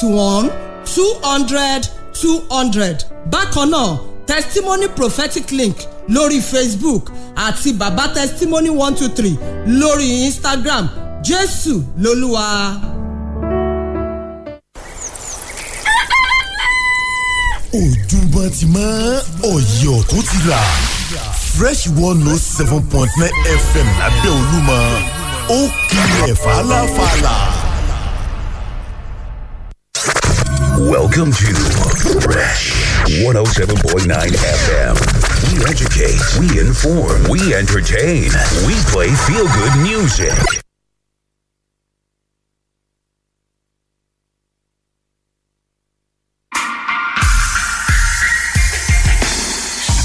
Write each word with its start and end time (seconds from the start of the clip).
to 0.00 0.06
one 0.08 0.48
two 0.84 1.12
hundred 1.22 1.82
two 2.12 2.40
hundred 2.50 3.04
bákan 3.30 3.68
náà 3.70 3.98
testimony 4.26 4.88
prophetic 4.88 5.50
link 5.52 5.76
lórí 6.08 6.40
facebook 6.40 7.10
àti 7.34 7.72
baba 7.78 8.08
testimony 8.14 8.70
one 8.70 8.94
two 8.96 9.08
three 9.08 9.36
lórí 9.66 10.24
instagram 10.26 10.88
jésù 11.22 11.82
lolúwa. 12.02 12.46
ojúbọ 17.72 18.42
ti 18.58 18.66
mọ́ 18.74 19.20
ọ̀yọ́ 19.52 19.98
tó 20.10 20.16
ti 20.30 20.38
là 20.50 20.60
fresh 21.54 21.84
one 22.08 22.22
oh 22.32 22.38
seven 22.56 22.82
point 22.90 23.12
nine 23.20 23.36
fm 23.68 23.88
lábẹ́ 24.00 24.30
olúmọ 24.38 24.78
ó 25.56 25.58
kilẹ̀ 25.88 26.34
fàlàfàlà. 26.42 27.59
Welcome 30.88 31.30
to 31.32 31.52
Fresh 32.24 32.72
107.9 33.22 34.08
FM. 34.08 34.96
We 35.52 35.60
educate, 35.68 36.18
we 36.40 36.58
inform, 36.58 37.24
we 37.28 37.54
entertain, 37.54 38.30
we 38.66 38.72
play 38.88 39.10
feel 39.10 39.44
good 39.44 39.76
music. 39.82 40.32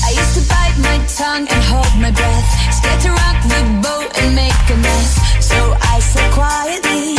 I 0.04 0.12
used 0.12 0.36
to 0.36 0.44
bite 0.50 0.76
my 0.84 1.00
tongue 1.16 1.48
and 1.48 1.64
hold 1.64 1.96
my 2.02 2.12
breath. 2.12 2.74
Scared 2.74 3.00
to 3.00 3.12
rock 3.12 3.42
the 3.48 3.64
boat 3.82 4.12
and 4.22 4.36
make 4.36 4.52
a 4.70 4.76
mess. 4.76 5.16
So 5.40 5.56
I 5.82 6.00
said 6.00 6.32
quietly, 6.34 7.16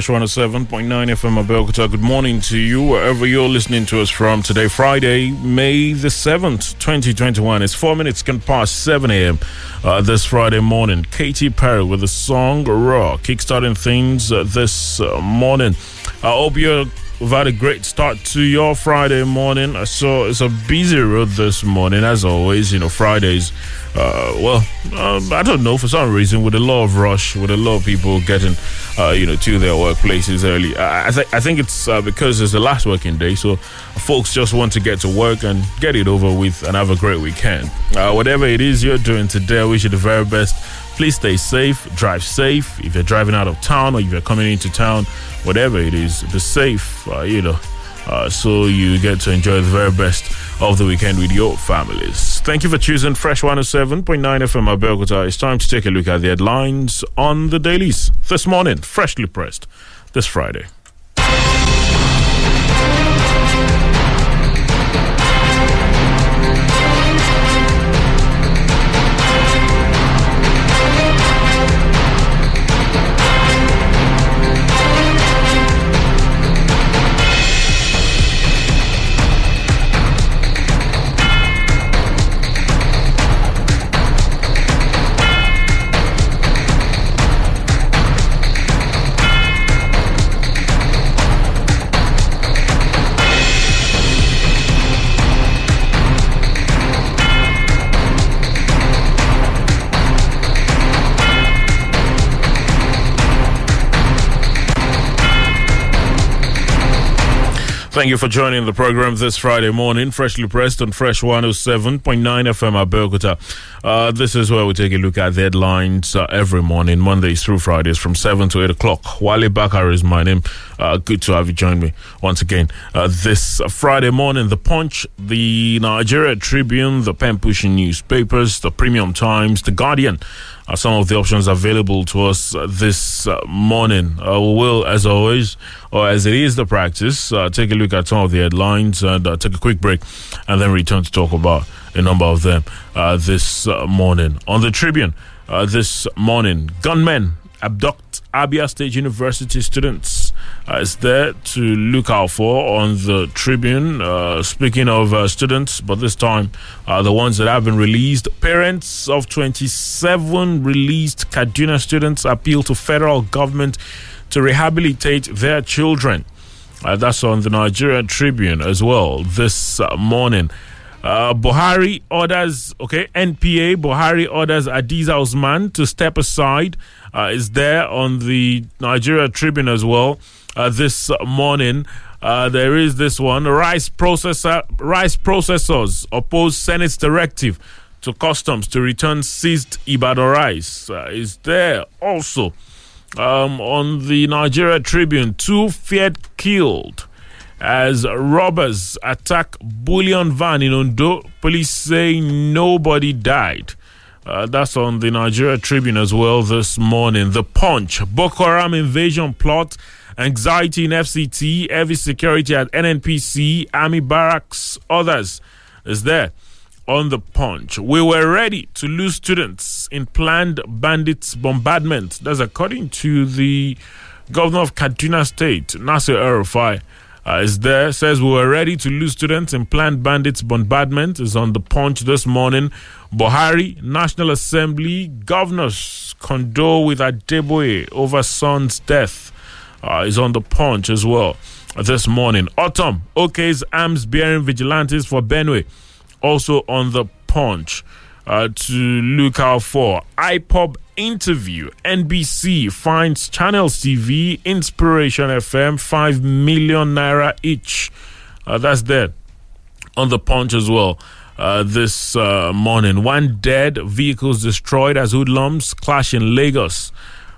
Fresh 0.00 0.18
107.9 0.18 0.86
FM 0.86 1.44
Abeokuta. 1.44 1.90
Good 1.90 2.00
morning 2.00 2.40
to 2.42 2.56
you, 2.56 2.82
wherever 2.82 3.26
you're 3.26 3.50
listening 3.50 3.84
to 3.86 4.00
us 4.00 4.08
from 4.08 4.42
today, 4.42 4.66
Friday, 4.66 5.30
May 5.30 5.92
the 5.92 6.08
7th, 6.08 6.78
2021. 6.78 7.60
It's 7.60 7.74
four 7.74 7.94
minutes 7.94 8.22
can 8.22 8.40
pass 8.40 8.70
7 8.70 9.10
a.m. 9.10 9.38
Uh, 9.84 10.00
this 10.00 10.24
Friday 10.24 10.60
morning. 10.60 11.04
Katy 11.10 11.50
Perry 11.50 11.84
with 11.84 12.00
the 12.00 12.08
song 12.08 12.64
Roar, 12.64 13.18
kickstarting 13.18 13.76
things 13.76 14.32
uh, 14.32 14.44
this 14.44 15.00
uh, 15.00 15.20
morning. 15.20 15.74
I 16.22 16.30
hope 16.32 16.56
you're. 16.56 16.86
We've 17.20 17.28
had 17.28 17.46
a 17.46 17.52
great 17.52 17.84
start 17.84 18.16
to 18.32 18.40
your 18.40 18.74
Friday 18.74 19.24
morning. 19.24 19.76
I 19.76 19.84
saw 19.84 20.24
it's 20.24 20.40
a 20.40 20.48
busy 20.48 20.98
road 20.98 21.28
this 21.28 21.62
morning, 21.62 22.02
as 22.02 22.24
always. 22.24 22.72
You 22.72 22.78
know, 22.78 22.88
Fridays, 22.88 23.52
uh, 23.94 24.32
well, 24.36 24.66
um, 24.96 25.30
I 25.30 25.42
don't 25.42 25.62
know, 25.62 25.76
for 25.76 25.86
some 25.86 26.14
reason, 26.14 26.42
with 26.42 26.54
a 26.54 26.58
lot 26.58 26.84
of 26.84 26.96
rush, 26.96 27.36
with 27.36 27.50
a 27.50 27.58
lot 27.58 27.76
of 27.76 27.84
people 27.84 28.22
getting, 28.22 28.54
uh, 28.98 29.10
you 29.10 29.26
know, 29.26 29.36
to 29.36 29.58
their 29.58 29.74
workplaces 29.74 30.44
early. 30.44 30.74
I, 30.78 31.10
th- 31.10 31.26
I 31.30 31.40
think 31.40 31.58
it's 31.58 31.88
uh, 31.88 32.00
because 32.00 32.40
it's 32.40 32.52
the 32.52 32.60
last 32.60 32.86
working 32.86 33.18
day, 33.18 33.34
so 33.34 33.56
folks 33.56 34.32
just 34.32 34.54
want 34.54 34.72
to 34.72 34.80
get 34.80 35.00
to 35.00 35.08
work 35.08 35.44
and 35.44 35.62
get 35.78 35.96
it 35.96 36.08
over 36.08 36.32
with 36.34 36.62
and 36.62 36.74
have 36.74 36.88
a 36.88 36.96
great 36.96 37.20
weekend. 37.20 37.70
Uh, 37.94 38.12
whatever 38.14 38.46
it 38.46 38.62
is 38.62 38.82
you're 38.82 38.96
doing 38.96 39.28
today, 39.28 39.60
I 39.60 39.64
wish 39.64 39.84
you 39.84 39.90
the 39.90 39.98
very 39.98 40.24
best. 40.24 40.56
Please 40.96 41.16
stay 41.16 41.36
safe, 41.36 41.86
drive 41.96 42.22
safe. 42.22 42.78
If 42.80 42.94
you're 42.94 43.02
driving 43.04 43.34
out 43.34 43.48
of 43.48 43.60
town 43.60 43.94
or 43.94 44.00
if 44.00 44.10
you're 44.10 44.20
coming 44.20 44.50
into 44.50 44.70
town, 44.70 45.04
whatever 45.44 45.78
it 45.78 45.94
is, 45.94 46.22
be 46.24 46.38
safe, 46.38 47.06
uh, 47.08 47.22
you 47.22 47.42
know, 47.42 47.58
uh, 48.06 48.28
so 48.28 48.64
you 48.66 48.98
get 48.98 49.20
to 49.20 49.32
enjoy 49.32 49.56
the 49.56 49.62
very 49.62 49.90
best 49.90 50.32
of 50.60 50.78
the 50.78 50.84
weekend 50.84 51.18
with 51.18 51.32
your 51.32 51.56
families. 51.56 52.40
Thank 52.40 52.62
you 52.64 52.70
for 52.70 52.78
choosing 52.78 53.14
Fresh 53.14 53.42
107.9 53.42 54.04
FM 54.04 54.76
Abeokuta. 54.76 55.26
It's 55.26 55.36
time 55.36 55.58
to 55.58 55.68
take 55.68 55.86
a 55.86 55.90
look 55.90 56.08
at 56.08 56.20
the 56.20 56.28
headlines 56.28 57.04
on 57.16 57.50
the 57.50 57.58
dailies 57.58 58.10
this 58.28 58.46
morning, 58.46 58.78
freshly 58.78 59.26
pressed 59.26 59.66
this 60.12 60.26
Friday. 60.26 60.66
Thank 108.00 108.08
you 108.08 108.16
for 108.16 108.28
joining 108.28 108.64
the 108.64 108.72
program 108.72 109.16
this 109.16 109.36
Friday 109.36 109.70
morning, 109.70 110.10
freshly 110.10 110.48
pressed 110.48 110.80
on 110.80 110.90
Fresh 110.90 111.20
107.9 111.20 112.00
FM 112.00 112.86
Abeokuta. 112.86 113.38
Uh, 113.84 114.10
this 114.10 114.34
is 114.34 114.50
where 114.50 114.64
we 114.64 114.72
take 114.72 114.94
a 114.94 114.96
look 114.96 115.18
at 115.18 115.34
the 115.34 115.42
headlines 115.42 116.16
uh, 116.16 116.24
every 116.30 116.62
morning, 116.62 116.98
Mondays 116.98 117.42
through 117.42 117.58
Fridays 117.58 117.98
from 117.98 118.14
7 118.14 118.48
to 118.48 118.64
8 118.64 118.70
o'clock. 118.70 119.20
Wale 119.20 119.50
Bakar 119.50 119.90
is 119.90 120.02
my 120.02 120.22
name. 120.22 120.42
Uh, 120.78 120.96
good 120.96 121.20
to 121.20 121.32
have 121.32 121.48
you 121.48 121.52
join 121.52 121.78
me 121.78 121.92
once 122.22 122.40
again. 122.40 122.70
Uh, 122.94 123.06
this 123.06 123.60
Friday 123.68 124.08
morning, 124.08 124.48
The 124.48 124.56
Punch, 124.56 125.06
the 125.18 125.78
Nigeria 125.80 126.36
Tribune, 126.36 127.04
the 127.04 127.12
pen 127.12 127.38
pushing 127.38 127.76
newspapers, 127.76 128.60
the 128.60 128.70
Premium 128.70 129.12
Times, 129.12 129.60
The 129.60 129.72
Guardian 129.72 130.20
some 130.76 130.94
of 130.94 131.08
the 131.08 131.16
options 131.16 131.46
available 131.46 132.04
to 132.04 132.26
us 132.26 132.54
uh, 132.54 132.66
this 132.68 133.26
uh, 133.26 133.40
morning. 133.46 134.16
Uh, 134.20 134.40
we 134.40 134.54
will, 134.54 134.86
as 134.86 135.06
always, 135.06 135.56
or 135.90 136.08
as 136.08 136.26
it 136.26 136.34
is 136.34 136.56
the 136.56 136.66
practice, 136.66 137.32
uh, 137.32 137.48
take 137.48 137.70
a 137.70 137.74
look 137.74 137.92
at 137.92 138.08
some 138.08 138.18
of 138.18 138.30
the 138.30 138.38
headlines 138.38 139.02
and 139.02 139.26
uh, 139.26 139.36
take 139.36 139.54
a 139.54 139.58
quick 139.58 139.80
break 139.80 140.00
and 140.48 140.60
then 140.60 140.70
return 140.72 141.02
to 141.02 141.10
talk 141.10 141.32
about 141.32 141.68
a 141.94 142.02
number 142.02 142.24
of 142.24 142.42
them 142.42 142.64
uh, 142.94 143.16
this 143.16 143.66
morning. 143.88 144.38
On 144.46 144.60
the 144.60 144.70
Tribune 144.70 145.14
this 145.66 146.06
morning, 146.16 146.70
gunmen 146.82 147.32
abduct 147.62 148.22
Abia 148.32 148.68
State 148.68 148.94
University 148.94 149.60
students. 149.60 150.29
Uh, 150.68 150.78
is 150.78 150.96
there 150.96 151.32
to 151.32 151.60
look 151.60 152.10
out 152.10 152.30
for 152.30 152.78
on 152.80 152.96
the 152.96 153.28
Tribune. 153.34 154.00
Uh, 154.00 154.42
speaking 154.42 154.88
of 154.88 155.12
uh, 155.12 155.26
students, 155.28 155.80
but 155.80 155.96
this 155.96 156.14
time 156.14 156.50
the 156.86 157.12
ones 157.12 157.38
that 157.38 157.48
have 157.48 157.64
been 157.64 157.76
released. 157.76 158.28
Parents 158.40 159.08
of 159.08 159.28
27 159.28 160.62
released 160.62 161.30
Kaduna 161.30 161.80
students 161.80 162.24
appeal 162.24 162.62
to 162.64 162.74
federal 162.74 163.22
government 163.22 163.78
to 164.30 164.42
rehabilitate 164.42 165.24
their 165.34 165.60
children. 165.62 166.24
Uh, 166.84 166.96
that's 166.96 167.22
on 167.22 167.42
the 167.42 167.50
Nigerian 167.50 168.06
Tribune 168.06 168.62
as 168.62 168.82
well 168.82 169.22
this 169.22 169.80
uh, 169.80 169.96
morning. 169.98 170.50
Uh, 171.02 171.32
Buhari 171.34 172.02
orders, 172.10 172.74
okay, 172.80 173.08
NPA, 173.14 173.76
Buhari 173.76 174.30
orders 174.30 174.66
Adiza 174.66 175.20
Usman 175.20 175.70
to 175.72 175.86
step 175.86 176.16
aside. 176.18 176.76
Uh, 177.14 177.30
is 177.32 177.50
there 177.50 177.88
on 177.88 178.20
the 178.20 178.64
Nigeria 178.80 179.28
Tribune 179.28 179.68
as 179.68 179.84
well 179.84 180.20
uh, 180.56 180.68
this 180.68 181.10
morning. 181.26 181.86
Uh, 182.22 182.48
there 182.48 182.76
is 182.76 182.96
this 182.96 183.18
one 183.18 183.44
rice 183.44 183.88
processor 183.88 184.62
rice 184.78 185.16
processors 185.16 186.06
oppose 186.12 186.56
Senate's 186.56 186.96
directive 186.96 187.58
to 188.02 188.12
customs 188.12 188.66
to 188.68 188.80
return 188.80 189.22
seized 189.22 189.78
Ibadan 189.86 190.24
rice. 190.24 190.90
Is 191.10 191.36
there 191.38 191.84
also 192.00 192.52
um, 193.16 193.60
on 193.60 194.06
the 194.06 194.26
Nigeria 194.26 194.80
Tribune 194.80 195.34
two 195.34 195.70
feared 195.70 196.18
killed 196.36 197.06
as 197.60 198.06
robbers 198.06 198.96
attack 199.02 199.56
bullion 199.60 200.32
van 200.32 200.62
in 200.62 200.72
Ondo. 200.72 201.22
Police 201.40 201.70
say 201.70 202.20
nobody 202.20 203.12
died. 203.12 203.74
Uh, 204.26 204.44
that's 204.46 204.76
on 204.76 205.00
the 205.00 205.10
Nigeria 205.10 205.56
Tribune 205.56 205.96
as 205.96 206.12
well 206.12 206.42
this 206.42 206.78
morning. 206.78 207.30
The 207.30 207.42
Punch, 207.42 208.02
Boko 208.14 208.44
Haram 208.44 208.74
invasion 208.74 209.32
plot, 209.32 209.78
anxiety 210.18 210.84
in 210.84 210.90
FCT, 210.90 211.70
heavy 211.70 211.94
security 211.94 212.54
at 212.54 212.70
NNPC, 212.72 213.66
Army 213.72 214.00
barracks, 214.00 214.78
others 214.90 215.40
is 215.86 216.02
there 216.02 216.32
on 216.86 217.08
the 217.08 217.18
Punch. 217.18 217.78
We 217.78 218.02
were 218.02 218.30
ready 218.30 218.68
to 218.74 218.86
lose 218.86 219.14
students 219.14 219.88
in 219.90 220.04
planned 220.04 220.60
bandits 220.68 221.34
bombardment. 221.34 222.20
That's 222.22 222.40
according 222.40 222.90
to 222.90 223.24
the 223.24 223.78
governor 224.30 224.60
of 224.60 224.74
Kaduna 224.74 225.26
State, 225.26 225.80
Nasir 225.80 226.18
El 226.18 226.42
Rufai 226.44 226.82
uh, 227.26 227.40
is 227.42 227.60
there. 227.60 227.92
Says 227.92 228.20
we 228.20 228.30
were 228.30 228.48
ready 228.48 228.76
to 228.76 228.88
lose 228.88 229.12
students 229.12 229.52
in 229.52 229.66
planned 229.66 230.02
bandits 230.02 230.42
bombardment. 230.42 231.20
Is 231.20 231.36
on 231.36 231.52
the 231.52 231.60
punch 231.60 232.00
this 232.00 232.26
morning. 232.26 232.70
Buhari 233.14 233.80
National 233.82 234.30
Assembly 234.30 235.08
governors 235.08 236.14
condole 236.20 236.84
with 236.86 237.00
Adeboye 237.00 237.90
over 237.92 238.22
son's 238.22 238.78
death. 238.80 239.32
Uh, 239.82 240.04
is 240.06 240.18
on 240.18 240.32
the 240.32 240.40
punch 240.40 240.90
as 240.90 241.04
well 241.06 241.36
this 241.82 242.06
morning. 242.06 242.46
Ortom 242.58 243.00
OK's 243.16 243.64
arms 243.72 244.04
bearing 244.06 244.42
vigilantes 244.42 245.06
for 245.06 245.22
Benue. 245.22 245.66
Also 246.22 246.58
on 246.68 246.92
the 246.92 247.06
punch 247.26 247.82
uh, 248.26 248.48
to 248.54 248.74
look 248.74 249.40
out 249.40 249.62
for. 249.62 250.02
IPOB 250.18 250.76
interview. 250.96 251.70
NBC 251.84 252.70
finds 252.70 253.28
Channels 253.28 253.78
TV, 253.80 254.44
Inspiration 254.44 255.30
FM, 255.30 255.80
5 255.80 256.22
million 256.22 256.94
naira 256.94 257.36
each. 257.42 257.90
Uh, 258.46 258.58
that's 258.58 258.82
there 258.82 259.12
on 259.96 260.08
the 260.10 260.18
punch 260.18 260.54
as 260.54 260.70
well. 260.70 260.98
Uh, 261.40 261.62
this 261.62 262.14
uh, 262.16 262.52
morning, 262.52 263.02
one 263.02 263.38
dead, 263.40 263.78
vehicles 263.86 264.42
destroyed 264.42 264.98
as 264.98 265.12
hoodlums 265.12 265.72
clash 265.72 266.12
in 266.12 266.34
Lagos 266.34 266.92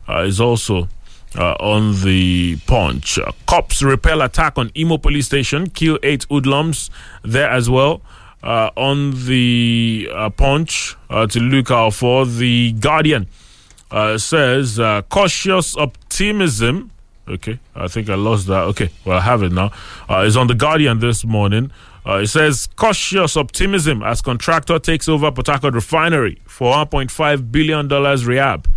uh, 0.09 0.23
is 0.23 0.41
also 0.41 0.89
uh, 1.39 1.53
on 1.61 2.03
the 2.03 2.59
punch. 2.67 3.21
Cops 3.47 3.81
repel 3.81 4.21
attack 4.23 4.59
on 4.59 4.73
Imo 4.75 4.99
police 4.99 5.27
station, 5.27 5.71
kill 5.71 6.01
eight 6.03 6.27
hoodlums 6.29 6.91
there 7.23 7.49
as 7.49 7.71
well. 7.71 8.03
Uh, 8.43 8.71
on 8.77 9.13
the 9.27 10.09
punch 10.37 10.97
to 11.29 11.39
look 11.39 11.71
out 11.71 11.95
for 11.95 12.27
the 12.27 12.73
Guardian 12.73 13.29
says 14.17 14.81
cautious 15.11 15.77
optimism. 15.77 16.91
Okay, 17.29 17.61
I 17.77 17.87
think 17.87 18.11
I 18.11 18.17
lost 18.17 18.49
that. 18.49 18.65
Okay, 18.65 18.91
well 19.05 19.19
I 19.19 19.21
have 19.21 19.45
it 19.45 19.53
now. 19.53 19.71
It's 20.11 20.35
on 20.35 20.49
the 20.49 20.57
Guardian 20.57 20.99
this 20.99 21.25
morning. 21.25 21.71
Uh, 22.05 22.19
it 22.19 22.27
says 22.27 22.69
cautious 22.77 23.37
optimism 23.37 24.03
as 24.03 24.21
contractor 24.21 24.79
takes 24.79 25.09
over 25.09 25.31
Harcourt 25.31 25.75
refinery 25.75 26.41
for 26.47 26.75
1.5 26.75 27.53
billion 27.53 27.89
dollars 27.89 28.27
rehab. 28.27 28.69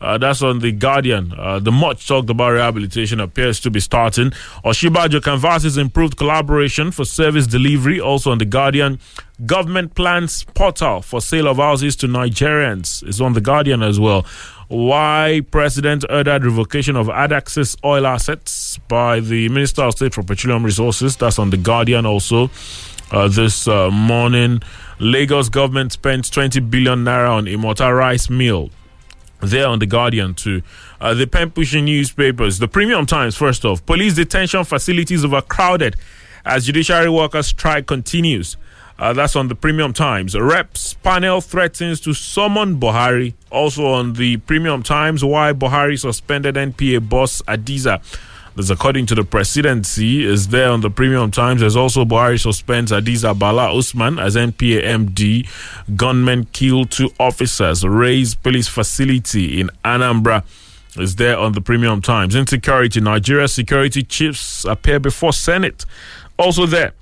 Uh, 0.00 0.18
that's 0.18 0.42
on 0.42 0.58
the 0.58 0.70
Guardian. 0.70 1.32
Uh, 1.38 1.58
the 1.58 1.72
much 1.72 2.06
talked 2.06 2.28
about 2.28 2.50
rehabilitation 2.50 3.20
appears 3.20 3.58
to 3.60 3.70
be 3.70 3.80
starting. 3.80 4.30
Osinbajo 4.62 5.22
canvasses 5.22 5.78
improved 5.78 6.18
collaboration 6.18 6.90
for 6.90 7.06
service 7.06 7.46
delivery. 7.46 7.98
Also 8.00 8.30
on 8.30 8.36
the 8.36 8.44
Guardian, 8.44 8.98
government 9.46 9.94
plans 9.94 10.44
portal 10.54 11.00
for 11.00 11.22
sale 11.22 11.48
of 11.48 11.56
houses 11.56 11.96
to 11.96 12.06
Nigerians 12.06 13.06
is 13.08 13.20
on 13.20 13.32
the 13.32 13.40
Guardian 13.40 13.82
as 13.82 13.98
well. 13.98 14.26
Why 14.74 15.40
President 15.52 16.04
ordered 16.10 16.44
revocation 16.44 16.96
of 16.96 17.06
Adaxis 17.06 17.76
oil 17.84 18.08
assets 18.08 18.76
by 18.88 19.20
the 19.20 19.48
Minister 19.48 19.82
of 19.82 19.92
State 19.92 20.12
for 20.14 20.24
Petroleum 20.24 20.64
Resources. 20.64 21.16
That's 21.16 21.38
on 21.38 21.50
the 21.50 21.56
Guardian 21.56 22.04
also. 22.04 22.50
Uh, 23.12 23.28
this 23.28 23.68
uh, 23.68 23.88
morning, 23.92 24.60
Lagos 24.98 25.48
government 25.48 25.92
spent 25.92 26.32
20 26.32 26.58
billion 26.58 27.04
naira 27.04 27.30
on 27.30 27.44
Imota 27.44 27.96
Rice 27.96 28.26
there 29.40 29.68
on 29.68 29.78
the 29.78 29.86
Guardian 29.86 30.34
too. 30.34 30.60
Uh, 31.00 31.14
the 31.14 31.28
pen 31.28 31.52
pushing 31.52 31.84
newspapers, 31.84 32.58
the 32.58 32.66
Premium 32.66 33.06
Times. 33.06 33.36
First 33.36 33.64
off, 33.64 33.86
police 33.86 34.14
detention 34.14 34.64
facilities 34.64 35.24
overcrowded 35.24 35.94
as 36.44 36.66
judiciary 36.66 37.08
workers 37.08 37.46
strike 37.46 37.86
continues. 37.86 38.56
Uh, 38.98 39.12
that's 39.12 39.34
on 39.34 39.48
the 39.48 39.54
Premium 39.54 39.92
Times. 39.92 40.38
Reps 40.38 40.94
panel 40.94 41.40
threatens 41.40 42.00
to 42.02 42.12
summon 42.14 42.78
Buhari. 42.78 43.34
Also 43.50 43.86
on 43.86 44.12
the 44.12 44.36
Premium 44.38 44.82
Times, 44.82 45.24
why 45.24 45.52
Buhari 45.52 45.98
suspended 45.98 46.54
NPA 46.54 47.08
boss 47.08 47.42
Adiza. 47.42 48.00
This, 48.56 48.70
according 48.70 49.06
to 49.06 49.16
the 49.16 49.24
presidency, 49.24 50.24
is 50.24 50.46
there 50.48 50.70
on 50.70 50.80
the 50.80 50.90
Premium 50.90 51.32
Times. 51.32 51.60
There's 51.60 51.74
also 51.74 52.04
Buhari 52.04 52.38
suspends 52.40 52.92
Adiza 52.92 53.36
Bala 53.36 53.76
Usman 53.76 54.20
as 54.20 54.36
NPA 54.36 54.84
MD. 54.84 55.48
Gunmen 55.96 56.44
kill 56.52 56.84
two 56.84 57.10
officers. 57.18 57.84
Raze 57.84 58.36
police 58.36 58.68
facility 58.68 59.60
in 59.60 59.70
Anambra 59.84 60.44
is 60.96 61.16
there 61.16 61.36
on 61.36 61.50
the 61.52 61.60
Premium 61.60 62.00
Times. 62.00 62.36
Insecurity. 62.36 63.00
Nigeria 63.00 63.48
security 63.48 64.04
chiefs 64.04 64.64
appear 64.64 65.00
before 65.00 65.32
Senate. 65.32 65.84
Also 66.38 66.64
there 66.64 66.92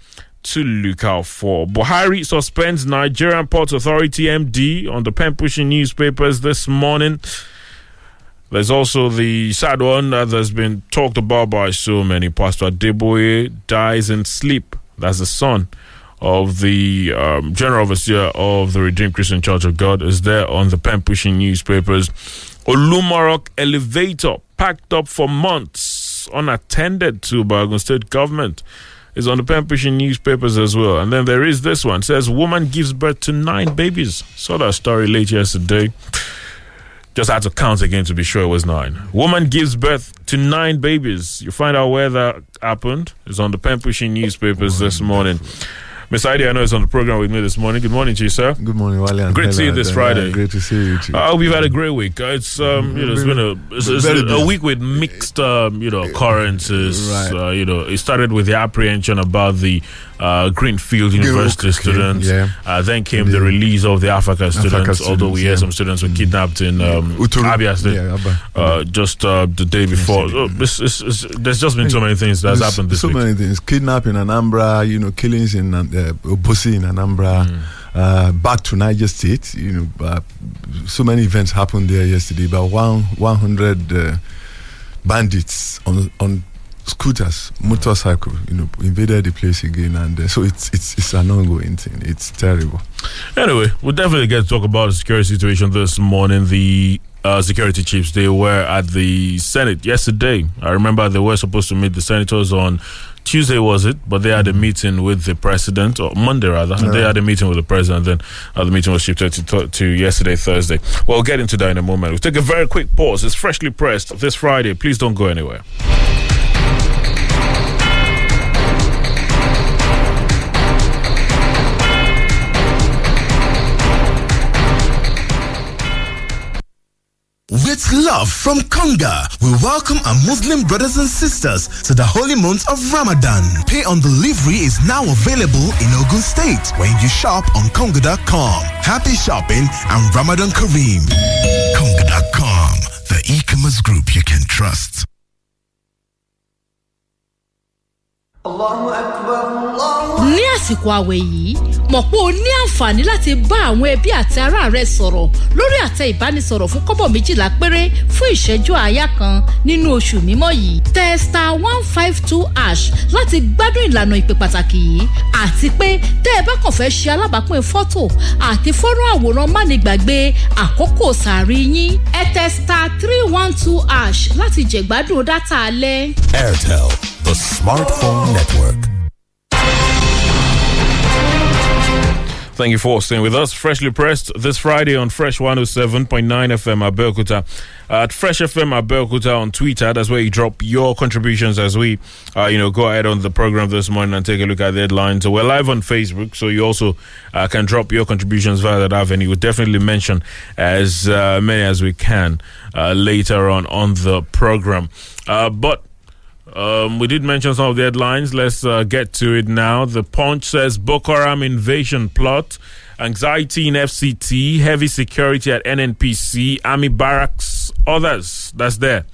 to 0.43 0.63
look 0.65 1.05
out 1.05 1.27
for. 1.27 1.67
Buhari 1.67 2.25
suspends 2.27 2.85
Nigerian 2.87 3.47
Ports 3.47 3.73
Authority 3.73 4.25
MD 4.25 4.91
on 4.91 5.03
the 5.05 5.13
pen 5.13 5.35
pushing 5.35 5.69
newspapers 5.69 6.41
this 6.41 6.67
morning. 6.67 7.21
There's 8.51 8.71
also 8.71 9.09
the 9.09 9.53
sad 9.53 9.81
one 9.81 10.11
that 10.11 10.29
has 10.29 10.51
been 10.51 10.83
talked 10.91 11.17
about 11.17 11.51
by 11.51 11.71
so 11.71 12.05
many. 12.05 12.29
Pastor 12.29 12.71
Deboye 12.71 13.51
dies 13.67 14.11
in 14.11 14.25
sleep. 14.25 14.77
That's 14.99 15.21
the 15.21 15.27
son 15.27 15.69
of 16.21 16.61
the 16.61 17.13
um, 17.17 17.55
general 17.55 17.83
overseer 17.83 18.31
of 18.35 18.75
the 18.75 18.81
Redeemed 18.81 19.15
Christian 19.15 19.41
Church 19.41 19.65
of 19.65 19.77
God. 19.77 20.03
Is 20.03 20.23
there 20.23 20.49
on 20.51 20.69
the 20.69 20.77
pen 20.79 21.03
pushing 21.03 21.39
newspapers. 21.39 22.11
Olumo 22.67 23.27
Rock 23.27 23.51
elevator 23.59 24.37
packed 24.57 24.93
up 24.93 25.09
for 25.09 25.29
months, 25.29 26.29
unattended 26.33 27.23
to 27.23 27.43
by 27.43 27.61
Ogun 27.61 27.79
State 27.81 28.09
government 28.11 28.63
is 29.15 29.29
on 29.29 29.39
the 29.39 29.63
pushing 29.63 29.97
newspapers 29.97 30.59
as 30.59 30.77
well. 30.77 30.99
And 30.99 31.13
then 31.13 31.25
there 31.25 31.43
is 31.45 31.63
this 31.63 31.85
one 31.85 32.03
says 32.03 32.31
woman 32.31 32.69
gives 32.69 32.93
birth 32.93 33.21
to 33.21 33.33
nine 33.33 33.75
babies. 33.75 34.25
Saw 34.37 34.57
that 34.59 34.73
story 34.75 35.07
late 35.07 35.31
yesterday. 35.31 35.93
Just 37.15 37.31
had 37.31 37.43
to 37.43 37.51
count 37.51 37.83
again 37.83 38.07
to 38.07 38.15
be 38.15 38.23
sure 38.23 38.43
it 38.43 38.47
was 38.47 38.65
nine. 38.65 38.97
Woman 39.13 39.49
gives 39.49 39.77
birth 39.77 40.15
to 40.27 40.39
nine 40.39 40.81
babies. 40.81 41.43
You 41.43 41.51
find 41.51 41.77
out 41.77 41.89
where 41.89 42.09
that 42.09 42.43
happened. 42.63 43.13
It's 43.27 43.39
on 43.39 43.51
the 43.51 43.59
pushing 43.59 44.15
newspapers 44.15 44.79
this 44.79 45.01
morning. 45.01 45.39
I 46.15 46.53
know 46.53 46.61
is 46.61 46.75
on 46.75 46.83
the 46.83 46.87
program 46.87 47.19
with 47.21 47.31
me 47.31 47.41
this 47.41 47.57
morning. 47.57 47.81
Good 47.81 47.91
morning 47.91 48.15
to 48.15 48.25
you, 48.25 48.29
sir. 48.29 48.53
Good 48.53 48.77
morning, 48.77 49.01
Wale. 49.01 49.19
And 49.21 49.35
Great 49.35 49.47
to 49.47 49.53
see 49.55 49.65
you 49.65 49.73
this 49.73 49.91
Friday. 49.91 50.31
great 50.31 50.51
to 50.51 50.61
see 50.61 50.77
you 50.77 50.99
too. 50.99 51.17
I 51.17 51.29
hope 51.29 51.41
you've 51.41 51.55
had 51.55 51.65
a 51.65 51.71
great 51.71 51.91
week. 51.91 52.21
Uh, 52.21 52.37
It's 52.37 52.61
um, 52.61 52.99
you 52.99 53.07
know, 53.07 53.13
it's 53.13 53.25
been 53.25 53.39
a 53.39 53.53
it's, 53.75 53.89
it's 53.89 54.05
a, 54.07 54.45
week 54.45 54.63
with 54.63 54.83
mixed 54.83 55.41
um, 55.41 55.81
you 55.81 55.91
know 55.91 56.03
occurrences. 56.03 57.09
Right. 57.09 57.33
Uh, 57.33 57.51
you 57.51 57.65
know, 57.65 57.81
it 57.81 57.97
started 57.97 58.31
with 58.31 58.45
the 58.45 58.55
apprehension 58.57 59.19
about 59.19 59.57
the 59.57 59.83
uh, 60.23 60.51
Greenfield 60.51 61.13
University 61.13 61.69
okay, 61.69 61.81
students. 61.83 62.29
yeah. 62.29 62.49
Uh, 62.65 62.81
then 62.83 63.03
came 63.03 63.27
the 63.27 63.33
The- 63.33 63.41
release 63.41 63.85
of 63.85 64.01
the 64.01 64.07
Afaka 64.19 64.53
students. 64.53 65.01
although 65.03 65.31
we 65.35 65.41
students, 65.41 65.41
hear 65.41 65.51
yeah. 65.51 65.57
some 65.57 65.73
students 65.73 66.03
were 66.05 66.15
kidnapped 66.15 66.61
in 66.61 66.81
um, 66.81 67.17
Abia 67.19 67.75
State. 67.77 67.95
Yeah, 67.95 68.37
Uh, 68.55 68.85
just 68.85 69.25
uh, 69.25 69.47
the 69.47 69.65
day 69.65 69.87
before. 69.87 70.25
Oh, 70.33 70.49
it's, 70.61 70.79
it's, 70.81 71.01
it's, 71.01 71.21
there's 71.43 71.61
just 71.61 71.77
been 71.77 71.91
so 71.91 72.01
many 72.01 72.15
things 72.15 72.41
that's 72.43 72.61
There's 72.61 72.71
happened 72.77 72.91
this 72.91 73.01
so 73.01 73.09
week. 73.09 73.17
many 73.17 73.35
things. 73.35 73.59
Kidnapping 73.61 74.15
in 74.17 74.27
Anambra, 74.29 74.87
you 74.89 74.99
know, 75.01 75.11
killings 75.11 75.55
in 75.55 75.75
uh, 75.75 75.83
Obosi 76.35 76.75
in 76.77 76.83
Anambra, 76.83 77.45
Mm. 77.47 77.59
uh, 77.95 78.33
back 78.33 78.61
to 78.63 78.77
Niger 78.77 79.09
State. 79.09 79.55
You 79.55 79.73
know, 79.73 79.87
uh, 80.07 80.21
so 80.87 81.03
many 81.05 81.23
events 81.25 81.51
happened 81.53 81.89
there 81.91 82.07
yesterday. 82.07 82.47
About 82.47 82.71
one 82.71 83.03
100 83.19 83.93
uh, 83.93 84.17
bandits 85.05 85.81
on 85.87 86.11
on 86.21 86.43
scooters, 86.93 87.53
motorcycle, 87.63 88.33
you 88.49 88.55
know, 88.55 88.69
invaded 88.81 89.25
the 89.25 89.33
place 89.33 89.65
again, 89.65 89.97
and 89.97 90.19
uh, 90.21 90.29
so 90.29 90.43
it's 90.43 90.69
it's 90.73 90.97
it's 90.99 91.15
an 91.15 91.31
ongoing 91.31 91.77
thing. 91.77 92.01
It's 92.05 92.31
terrible. 92.31 92.81
Anyway, 93.37 93.69
we'll 93.83 93.95
definitely 93.95 94.27
get 94.27 94.43
to 94.43 94.49
talk 94.49 94.65
about 94.65 94.87
the 94.87 94.93
security 94.93 95.29
situation 95.35 95.71
this 95.71 95.99
morning. 95.99 96.47
The 96.47 97.01
uh, 97.25 97.41
security 97.41 97.83
chiefs, 97.83 98.13
they 98.13 98.29
were 98.29 98.63
at 98.63 98.89
the 98.89 99.39
Senate 99.39 99.87
yesterday. 99.87 100.45
I 100.61 100.71
remember 100.71 101.09
they 101.09 101.19
were 101.19 101.37
supposed 101.37 101.69
to 101.71 101.75
meet 101.75 101.95
the 101.95 102.03
senators 102.03 102.53
on 102.53 102.81
Tuesday, 103.25 103.59
was 103.59 103.85
it? 103.85 103.97
But 104.09 104.23
they 104.23 104.31
had 104.31 104.49
a 104.49 104.53
meeting 104.53 105.03
with 105.03 105.25
the 105.25 105.35
president, 105.35 105.99
or 105.99 106.13
Monday 106.15 106.49
rather. 106.49 106.77
They 106.77 107.01
had 107.01 107.17
a 107.17 107.23
meeting 107.23 107.49
with 107.49 107.57
the 107.57 107.63
president, 107.63 108.05
then 108.05 108.21
uh, 108.55 108.65
the 108.65 108.71
meeting 108.71 108.93
was 108.93 109.03
shifted 109.03 109.33
to, 109.35 109.45
to, 109.45 109.69
to 109.69 109.87
yesterday, 109.87 110.37
Thursday. 110.37 110.79
Well, 111.07 111.19
we'll 111.19 111.23
get 111.23 111.41
into 111.41 111.57
that 111.57 111.71
in 111.71 111.79
a 111.79 111.83
moment. 111.83 112.13
We'll 112.13 112.19
take 112.19 112.37
a 112.37 112.43
very 112.43 112.67
quick 112.67 112.95
pause. 112.97 113.25
It's 113.25 113.35
freshly 113.35 113.71
pressed 113.71 114.19
this 114.19 114.35
Friday. 114.35 114.75
Please 114.75 114.99
don't 114.99 115.15
go 115.15 115.27
anywhere. 115.27 115.63
With 127.53 127.85
love 127.93 128.33
from 128.33 128.61
Konga, 128.73 129.29
we 129.43 129.53
welcome 129.63 129.99
our 130.07 130.15
Muslim 130.25 130.63
brothers 130.63 130.97
and 130.97 131.07
sisters 131.07 131.69
to 131.83 131.93
the 131.93 132.03
holy 132.03 132.35
month 132.35 132.67
of 132.67 132.81
Ramadan. 132.91 133.45
Pay 133.67 133.85
on 133.85 134.01
delivery 134.01 134.65
is 134.65 134.81
now 134.89 135.05
available 135.05 135.69
in 135.85 135.93
Ogun 135.93 136.25
State 136.25 136.73
when 136.81 136.89
you 137.03 137.09
shop 137.13 137.45
on 137.55 137.69
Konga.com. 137.77 138.63
Happy 138.81 139.13
shopping 139.13 139.69
and 139.69 140.15
Ramadan 140.17 140.49
Kareem. 140.49 141.05
Konga.com, 141.77 142.73
the 143.13 143.21
e-commerce 143.29 143.83
group 143.83 144.15
you 144.15 144.23
can 144.23 144.41
trust. 144.49 145.05
Ní 150.37 150.43
àsìkò 150.57 150.89
àwẹ̀ 150.99 151.21
yìí 151.33 151.55
mọ̀ 151.93 152.03
pé 152.11 152.17
o 152.27 152.31
ní 152.31 152.51
àǹfààní 152.63 153.03
láti 153.11 153.31
bá 153.51 153.57
àwọn 153.69 153.87
ẹbí 153.95 154.11
àti 154.21 154.39
ará 154.45 154.69
rẹ 154.75 154.83
sọ̀rọ̀ 154.97 155.27
lórí 155.59 155.79
àtẹ 155.87 156.05
ìbánisọ̀rọ̀ 156.13 156.69
fún 156.73 156.83
kọ́bọ̀ 156.89 157.09
méjìlá 157.15 157.47
péré 157.61 157.83
fún 158.15 158.29
ìṣẹ́jú 158.35 158.73
àáyá 158.85 159.07
kan 159.19 159.35
nínú 159.67 159.89
oṣù 159.99 160.17
mímọ́ 160.27 160.51
yìí. 160.61 160.81
Tẹ 160.95 161.17
star 161.19 161.51
one 161.71 161.83
five 161.95 162.17
two 162.29 162.43
ash 162.69 162.83
láti 163.15 163.37
gbádùn 163.41 163.85
ìlànà 163.89 164.15
ìpè 164.23 164.35
pàtàkì 164.41 164.79
yìí 164.89 165.03
àti 165.43 165.69
pé 165.79 165.89
tẹ́ 166.25 166.35
ẹ 166.39 166.43
bá 166.47 166.53
kàn 166.63 166.73
fẹ́ 166.79 166.91
ṣe 166.99 167.09
alábàápín 167.15 167.63
fọ́tò 167.73 168.03
àti 168.51 168.71
fọ́nrán 168.81 169.11
àwòrán 169.17 169.49
mánigbàgbé 169.55 170.19
àkókò 170.65 171.07
sàárì 171.23 171.59
yín. 171.75 171.93
Ẹ 172.21 172.23
tẹ 172.35 172.45
star 172.57 172.87
three 173.01 173.23
one 173.41 173.53
two 173.65 173.79
ash 174.03 174.21
láti 174.41 174.61
jẹ̀gbádùn 174.71 175.23
dátà 175.29 175.57
alẹ́. 175.69 176.13
Airtel, 176.43 176.89
the 177.33 177.39
smartphone 177.39 178.35
network. 178.35 178.77
Thank 182.55 182.73
you 182.73 182.79
for 182.79 183.01
staying 183.01 183.23
with 183.23 183.35
us. 183.35 183.55
Freshly 183.55 183.91
pressed 183.91 184.31
this 184.39 184.59
Friday 184.59 184.95
on 184.95 185.09
Fresh 185.09 185.39
107.9 185.39 186.27
FM 186.29 186.91
Abeokuta. 186.91 187.47
At 187.89 188.13
Fresh 188.13 188.41
FM 188.41 188.79
Abeokuta 188.79 189.35
on 189.41 189.51
Twitter, 189.51 189.95
that's 189.95 190.11
where 190.11 190.21
you 190.21 190.29
drop 190.29 190.57
your 190.63 190.95
contributions 190.95 191.59
as 191.59 191.79
we, 191.79 191.99
uh, 192.37 192.47
you 192.49 192.59
know, 192.59 192.71
go 192.71 192.89
ahead 192.89 193.07
on 193.07 193.23
the 193.23 193.31
program 193.31 193.71
this 193.71 193.89
morning 193.89 194.15
and 194.15 194.27
take 194.27 194.43
a 194.43 194.45
look 194.45 194.61
at 194.61 194.73
the 194.73 194.81
headlines. 194.81 195.25
So 195.25 195.31
we're 195.31 195.43
live 195.43 195.71
on 195.71 195.81
Facebook, 195.81 196.37
so 196.37 196.49
you 196.49 196.61
also 196.61 196.99
uh, 197.33 197.49
can 197.49 197.65
drop 197.65 197.93
your 197.93 198.05
contributions 198.05 198.61
via 198.61 198.79
that 198.81 198.93
avenue. 198.93 199.29
We'll 199.29 199.37
definitely 199.37 199.79
mention 199.79 200.23
as 200.59 201.09
uh, 201.09 201.41
many 201.43 201.63
as 201.63 201.83
we 201.83 201.95
can 201.95 202.43
uh, 202.75 202.93
later 202.93 203.49
on 203.49 203.65
on 203.69 203.95
the 203.95 204.21
program. 204.21 204.91
Uh, 205.27 205.49
but 205.49 205.83
um, 206.57 206.99
we 206.99 207.07
did 207.07 207.23
mention 207.23 207.55
some 207.55 207.67
of 207.67 207.77
the 207.77 207.83
headlines. 207.83 208.35
Let's 208.35 208.65
uh, 208.65 208.85
get 208.85 209.13
to 209.15 209.35
it 209.35 209.49
now. 209.49 209.85
The 209.85 210.03
Punch 210.03 210.45
says 210.45 210.79
Boko 210.79 211.13
Haram 211.13 211.43
invasion 211.43 212.09
plot, 212.09 212.59
anxiety 212.99 213.69
in 213.69 213.75
FCT, 213.75 214.61
heavy 214.61 214.87
security 214.87 215.53
at 215.53 215.65
NNPC, 215.65 216.59
army 216.65 216.89
barracks, 216.89 217.73
others. 217.87 218.53
That's 218.55 218.79
there 218.79 219.07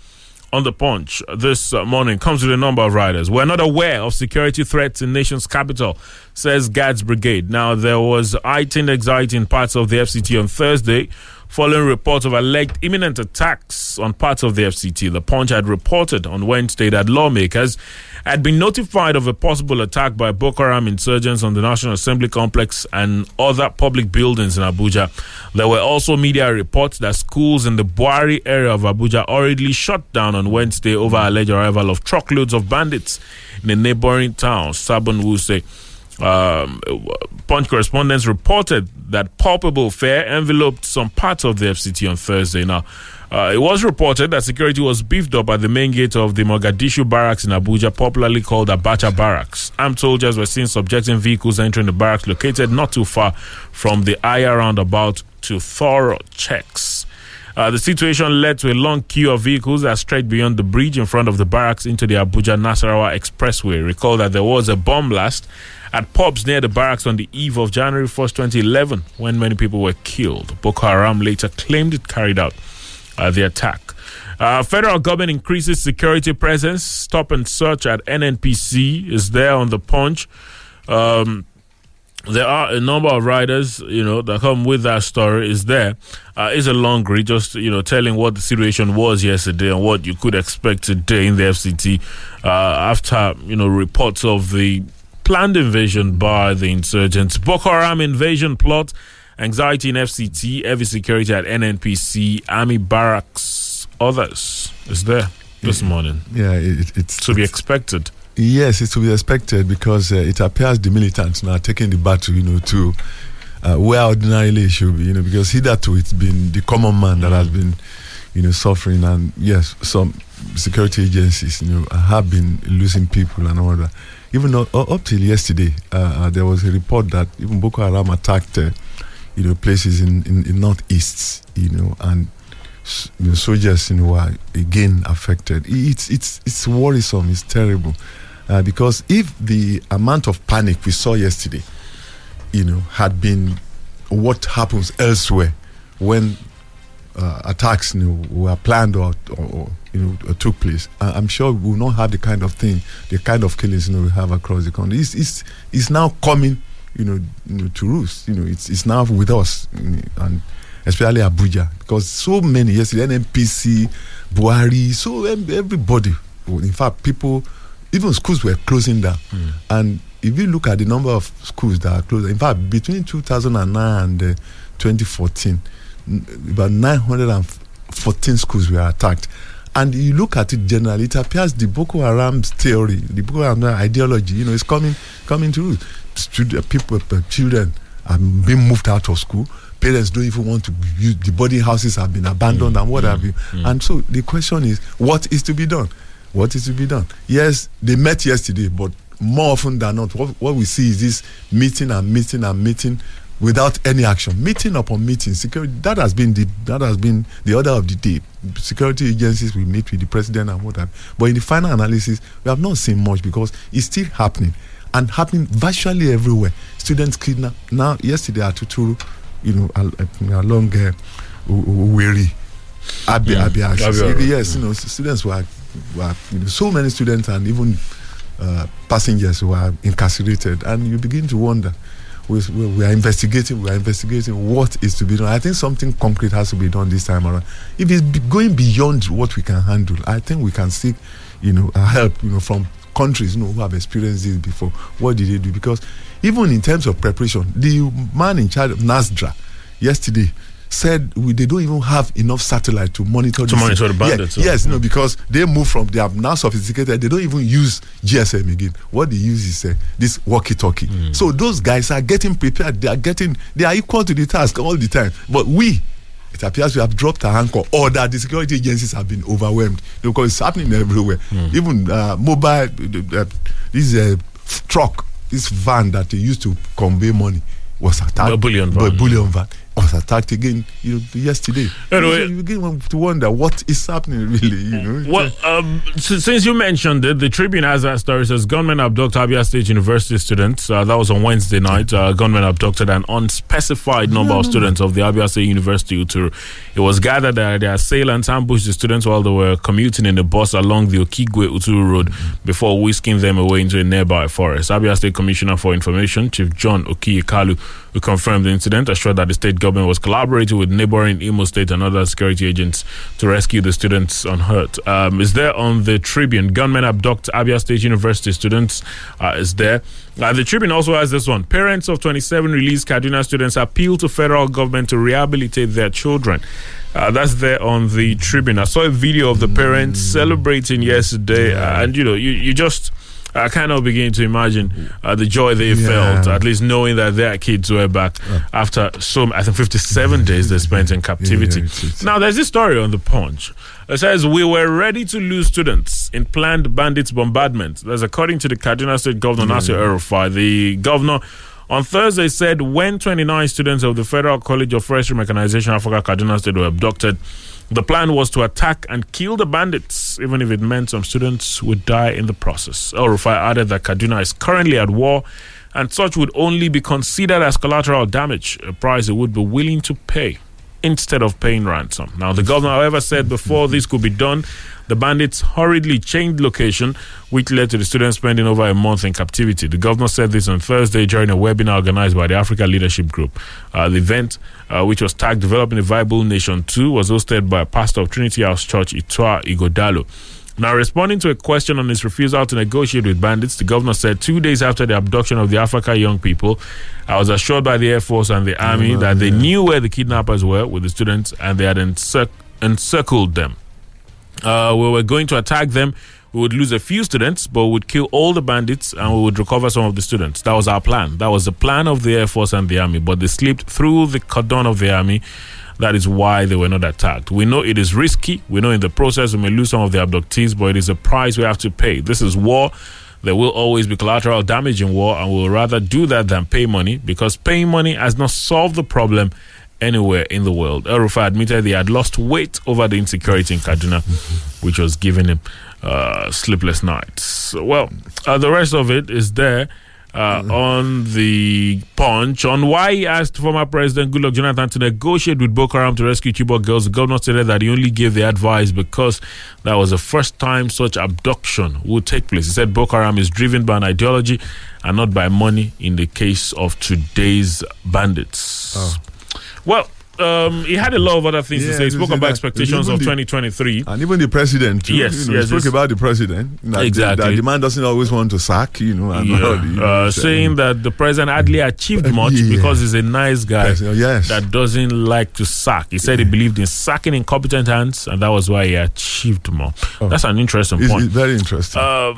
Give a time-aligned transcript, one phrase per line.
[0.52, 2.18] on the Punch this uh, morning.
[2.18, 3.30] Comes with a number of riders.
[3.30, 5.98] We're not aware of security threats in nation's capital,
[6.34, 7.50] says Guards Brigade.
[7.50, 11.08] Now, there was heightened anxiety in parts of the FCT on Thursday
[11.48, 15.10] following reports of alleged imminent attacks on parts of the FCT.
[15.10, 17.76] The Punch had reported on Wednesday that lawmakers
[18.24, 22.28] had been notified of a possible attack by Boko Haram insurgents on the National Assembly
[22.28, 25.10] complex and other public buildings in Abuja.
[25.54, 30.12] There were also media reports that schools in the Bwari area of Abuja already shut
[30.12, 33.18] down on Wednesday over alleged arrival of truckloads of bandits
[33.62, 35.64] in a neighboring town, Sabon Wuse.
[36.20, 36.80] Um,
[37.46, 42.64] Punch correspondents reported that palpable fare enveloped some parts of the FCT on Thursday.
[42.64, 42.84] Now,
[43.30, 46.42] uh, it was reported that security was beefed up at the main gate of the
[46.42, 49.70] Mogadishu barracks in Abuja, popularly called Abacha Barracks.
[49.78, 54.18] Armed soldiers were seen subjecting vehicles entering the barracks located not too far from the
[54.24, 57.06] Aya roundabout to thorough checks.
[57.56, 60.96] Uh, the situation led to a long queue of vehicles that stretched beyond the bridge
[60.96, 63.84] in front of the barracks into the Abuja Nasarawa Expressway.
[63.84, 65.48] Recall that there was a bomb blast
[65.92, 69.80] at pubs near the barracks on the eve of January 1st, 2011, when many people
[69.80, 70.60] were killed.
[70.60, 72.54] Boko Haram later claimed it carried out
[73.16, 73.94] uh, the attack.
[74.38, 76.84] Uh, federal government increases security presence.
[76.84, 80.28] Stop and search at NNPC is there on the punch.
[80.86, 81.44] Um,
[82.26, 85.50] there are a number of riders, you know, that come with that story.
[85.50, 85.96] Is there?
[86.36, 89.82] Uh, it's a long read, just you know, telling what the situation was yesterday and
[89.82, 92.00] what you could expect today in the FCT
[92.44, 94.82] uh, after you know reports of the
[95.28, 98.94] planned invasion by the insurgents, Boko Haram invasion plot,
[99.38, 104.72] anxiety in FCT, heavy security at NNPC, army barracks, others.
[104.86, 105.28] Is there
[105.60, 108.10] this morning Yeah, it, it's to be expected?
[108.36, 111.98] Yes, it's to be expected because uh, it appears the militants now are taking the
[111.98, 112.94] battle, you know, to
[113.64, 117.20] uh, where ordinarily it should be, you know, because hitherto it's been the common man
[117.20, 117.74] that has been,
[118.32, 120.14] you know, suffering, and yes, some
[120.56, 123.90] security agencies, you know, have been losing people and all that.
[124.32, 128.10] Even though, up till yesterday, uh, uh, there was a report that even Boko Haram
[128.10, 128.70] attacked, uh,
[129.36, 132.28] you know, places in in, in northeast, you know, and
[133.20, 135.64] know, soldiers, you know, are again affected.
[135.66, 137.30] It's it's it's worrisome.
[137.30, 137.94] It's terrible.
[138.48, 141.62] Uh, because if the amount of panic we saw yesterday,
[142.52, 143.58] you know, had been
[144.08, 145.52] what happens elsewhere
[145.98, 146.36] when
[147.18, 151.12] uh, attacks you know, were planned or, or, or you know uh, took place, I-
[151.12, 153.96] I'm sure we will not have the kind of thing, the kind of killings you
[153.96, 154.98] know we have across the country.
[154.98, 156.62] It's it's, it's now coming,
[156.96, 158.28] you know, you know, to roost.
[158.28, 160.42] You know, it's it's now with us, and
[160.86, 163.90] especially Abuja because so many yesterday NNPC,
[164.32, 166.12] Buhari, so everybody.
[166.46, 167.42] In fact, people,
[167.92, 169.18] even schools were closing down,
[169.70, 173.04] and if you look at the number of schools that are closed, in fact, between
[173.04, 174.34] 2009 and uh,
[174.78, 175.60] 2014, n-
[176.50, 179.28] about 914 schools were attacked.
[179.74, 183.64] And you look at it generally, it appears the Boko Haram's theory, the Boko Haram
[183.64, 184.94] ideology, you know, is coming
[185.26, 185.84] coming to root.
[186.14, 187.72] Stud- uh, people, uh, children
[188.06, 189.46] are being moved out of school.
[189.80, 193.04] Parents don't even want to use the boarding houses have been abandoned mm, and what
[193.04, 193.32] mm, have you.
[193.32, 193.70] Mm.
[193.70, 195.88] And so the question is, what is to be done?
[196.32, 197.06] What is to be done?
[197.28, 198.90] Yes, they met yesterday, but
[199.20, 203.00] more often than not, what, what we see is this meeting and meeting and meeting
[203.40, 204.42] without any action.
[204.42, 205.34] Meeting upon meeting.
[205.34, 208.20] Security that has been the that has been the order of the day.
[208.56, 210.88] Security agencies will meet with the president and what have.
[211.18, 214.54] But in the final analysis, we have not seen much because it's still happening
[214.94, 216.52] and happening virtually everywhere.
[216.78, 217.72] Students kidnapped.
[217.72, 219.00] Now, yesterday at Tuturu,
[219.42, 219.90] you know, uh,
[220.40, 220.92] along uh,
[221.48, 222.32] Weri,
[223.06, 223.36] Abi.
[223.36, 223.86] Abi axis.
[223.86, 225.44] Abia Road, Yes, you know, students were,
[225.96, 227.76] were you know, so many students and even
[228.40, 231.72] uh, passengers were incarcerated, and you begin to wonder.
[232.28, 233.62] We, we, we are investigating.
[233.62, 235.28] We are investigating what is to be done.
[235.28, 237.44] I think something concrete has to be done this time around.
[237.78, 240.96] If it's going beyond what we can handle, I think we can seek,
[241.40, 244.70] you know, help, you know, from countries, you know, who have experienced this before.
[244.98, 245.52] What did they do?
[245.52, 245.80] Because
[246.22, 249.34] even in terms of preparation, the man in charge of NASDRA
[249.80, 250.30] yesterday
[250.70, 254.36] said we, they don't even have enough satellite to monitor To monitor the Yeah, bandits,
[254.36, 254.42] huh?
[254.44, 257.00] yes, no, because they move from they are now sophisticated.
[257.00, 258.74] They don't even use GSM again.
[258.90, 261.12] What they use is uh, this walkie-talkie.
[261.14, 262.80] So those guys are getting prepared.
[262.80, 265.12] They are getting they are equal to the task all the time.
[265.28, 265.80] But we.
[266.34, 269.80] It appears we have dropped our anchor, or that the security agencies have been overwhelmed
[270.02, 271.18] because it's happening everywhere.
[271.54, 273.24] Even uh, mobile, uh, uh,
[273.72, 274.14] this uh,
[274.68, 277.40] truck, this van that they used to convey money
[277.80, 278.30] was attacked.
[278.32, 278.96] A bullion by van.
[278.98, 279.48] bullion van
[279.78, 281.68] was attacked again you know, yesterday.
[281.90, 282.18] Anyway.
[282.18, 284.56] So you begin to wonder what is happening really.
[284.56, 288.24] You know, Well, um, s- since you mentioned it, the Tribune has that story.
[288.26, 290.68] Says gunmen abducted Abia State University students.
[290.70, 291.92] Uh, that was on Wednesday night.
[291.92, 296.32] Uh, gunmen abducted an unspecified number of students of the Abia State University Uturu.
[296.74, 300.22] It was gathered that the assailants ambushed the students while they were commuting in a
[300.24, 302.12] bus along the Okigwe Uturu Road
[302.44, 304.70] before whisking them away into a nearby forest.
[304.70, 307.58] Abia State Commissioner for Information, Chief John Okiyi Kalu,
[307.92, 311.70] who confirmed the incident, assured that the state government was collaborating with neighboring Imo State
[311.70, 312.84] and other security agents
[313.18, 314.78] to rescue the students unhurt.
[314.86, 316.48] Um, is there on the Tribune?
[316.52, 318.82] Gunmen abduct Abia State University students.
[319.20, 319.82] Uh, is there?
[320.20, 321.44] Uh, the Tribune also has this one.
[321.44, 326.40] Parents of 27 released Kaduna students appeal to federal government to rehabilitate their children.
[326.94, 328.58] Uh, that's there on the Tribune.
[328.58, 332.54] I saw a video of the parents celebrating yesterday, uh, and you know, you, you
[332.54, 332.92] just
[333.44, 335.88] I cannot begin to imagine uh, the joy they Yeah.
[336.22, 338.16] felt, at least knowing that their kids were back
[338.52, 341.62] after so, I think, 57 days they spent in captivity.
[341.62, 343.52] Yeah, now, there's this story on the Punch.
[343.88, 347.82] It says, We were ready to lose students in planned bandits bombardment.
[347.86, 350.32] That's according to the Kaduna State Governor, Nasir El Rufai.
[350.32, 351.20] The governor
[351.70, 356.38] on Thursday said when 29 students of the Federal College of Forestry Mechanization, Afaka, Kaduna
[356.38, 357.16] State, were abducted,
[357.70, 361.62] the plan was to attack and kill the bandits, even if it meant some students
[361.62, 362.94] would die in the process.
[362.96, 365.22] El Rufai added that Kaduna is currently at war
[365.74, 369.80] and such would only be considered as collateral damage, a price it would be willing
[369.82, 370.38] to pay
[370.82, 372.10] instead of paying ransom.
[372.18, 374.44] Now, the governor, however, said before this could be done,
[374.88, 376.96] the bandits hurriedly changed location,
[377.30, 379.66] which led to the students spending over a month in captivity.
[379.66, 383.38] The governor said this on Thursday during a webinar organized by the Africa Leadership Group.
[383.72, 384.38] Uh, the event,
[384.70, 388.10] uh, which was tagged Developing a Viable Nation 2, was hosted by a pastor of
[388.10, 390.06] Trinity House Church, Ituah Ighodalo.
[390.60, 394.20] Now, responding to a question on his refusal to negotiate with bandits, the governor said
[394.20, 396.58] two days after the abduction of the Afaka young people,
[397.06, 399.88] I was assured by the Air Force and the Army that they knew where the
[399.88, 402.28] kidnappers were with the students and they had encir-
[402.60, 403.54] encircled them.
[404.42, 405.94] Uh, we were going to attack them.
[406.32, 409.22] We would lose a few students, but we would kill all the bandits and we
[409.22, 410.42] would recover some of the students.
[410.42, 411.16] That was our plan.
[411.18, 414.08] That was the plan of the Air Force and the Army, but they slipped through
[414.08, 415.22] the cordon of the Army.
[415.78, 417.30] That is why they were not attacked.
[417.30, 418.42] We know it is risky.
[418.48, 420.88] We know in the process we may lose some of the abductees, but it is
[420.88, 422.00] a price we have to pay.
[422.00, 422.72] This is war.
[423.22, 426.46] There will always be collateral damage in war, and we will rather do that than
[426.46, 429.30] pay money because paying money has not solved the problem
[429.80, 430.86] anywhere in the world.
[430.86, 434.02] El Rufai admitted he had lost weight over the insecurity in Kaduna,
[434.62, 435.40] which was giving him
[435.82, 437.54] uh, sleepless nights.
[437.54, 437.90] Well,
[438.26, 439.68] uh, the rest of it is there.
[440.14, 445.54] Uh, on the punch on why he asked former President Goodluck Jonathan to negotiate with
[445.54, 448.72] Boko Haram to rescue Chibok girls, the governor stated that he only gave the advice
[448.72, 449.20] because
[449.64, 452.46] that was the first time such abduction would take place.
[452.46, 454.40] He said Boko Haram is driven by an ideology
[454.82, 458.74] and not by money in the case of today's bandits.
[459.68, 459.86] Well,
[460.18, 461.84] um, he had a lot of other things to say.
[461.84, 462.30] He spoke about that.
[462.30, 463.84] expectations of the- 2023.
[463.86, 466.58] And even the president, too, Yes, you know, yes, he spoke about the president.
[466.64, 467.24] That, Exactly.
[467.30, 469.12] That the man doesn't always want to sack, you know.
[469.12, 472.56] And Yeah, the, you know, uh, saying that the president hardly achieved much Yeah.
[472.56, 474.28] because he's a nice guy Yes, yes.
[474.28, 475.86] that doesn't like to sack.
[475.90, 479.72] He said he believed in sacking incompetent hands, and that was why he achieved more.
[480.00, 480.82] That's an interesting Oh.
[480.82, 481.04] It's, point.
[481.04, 481.80] it's very interesting.
[481.80, 482.16] um,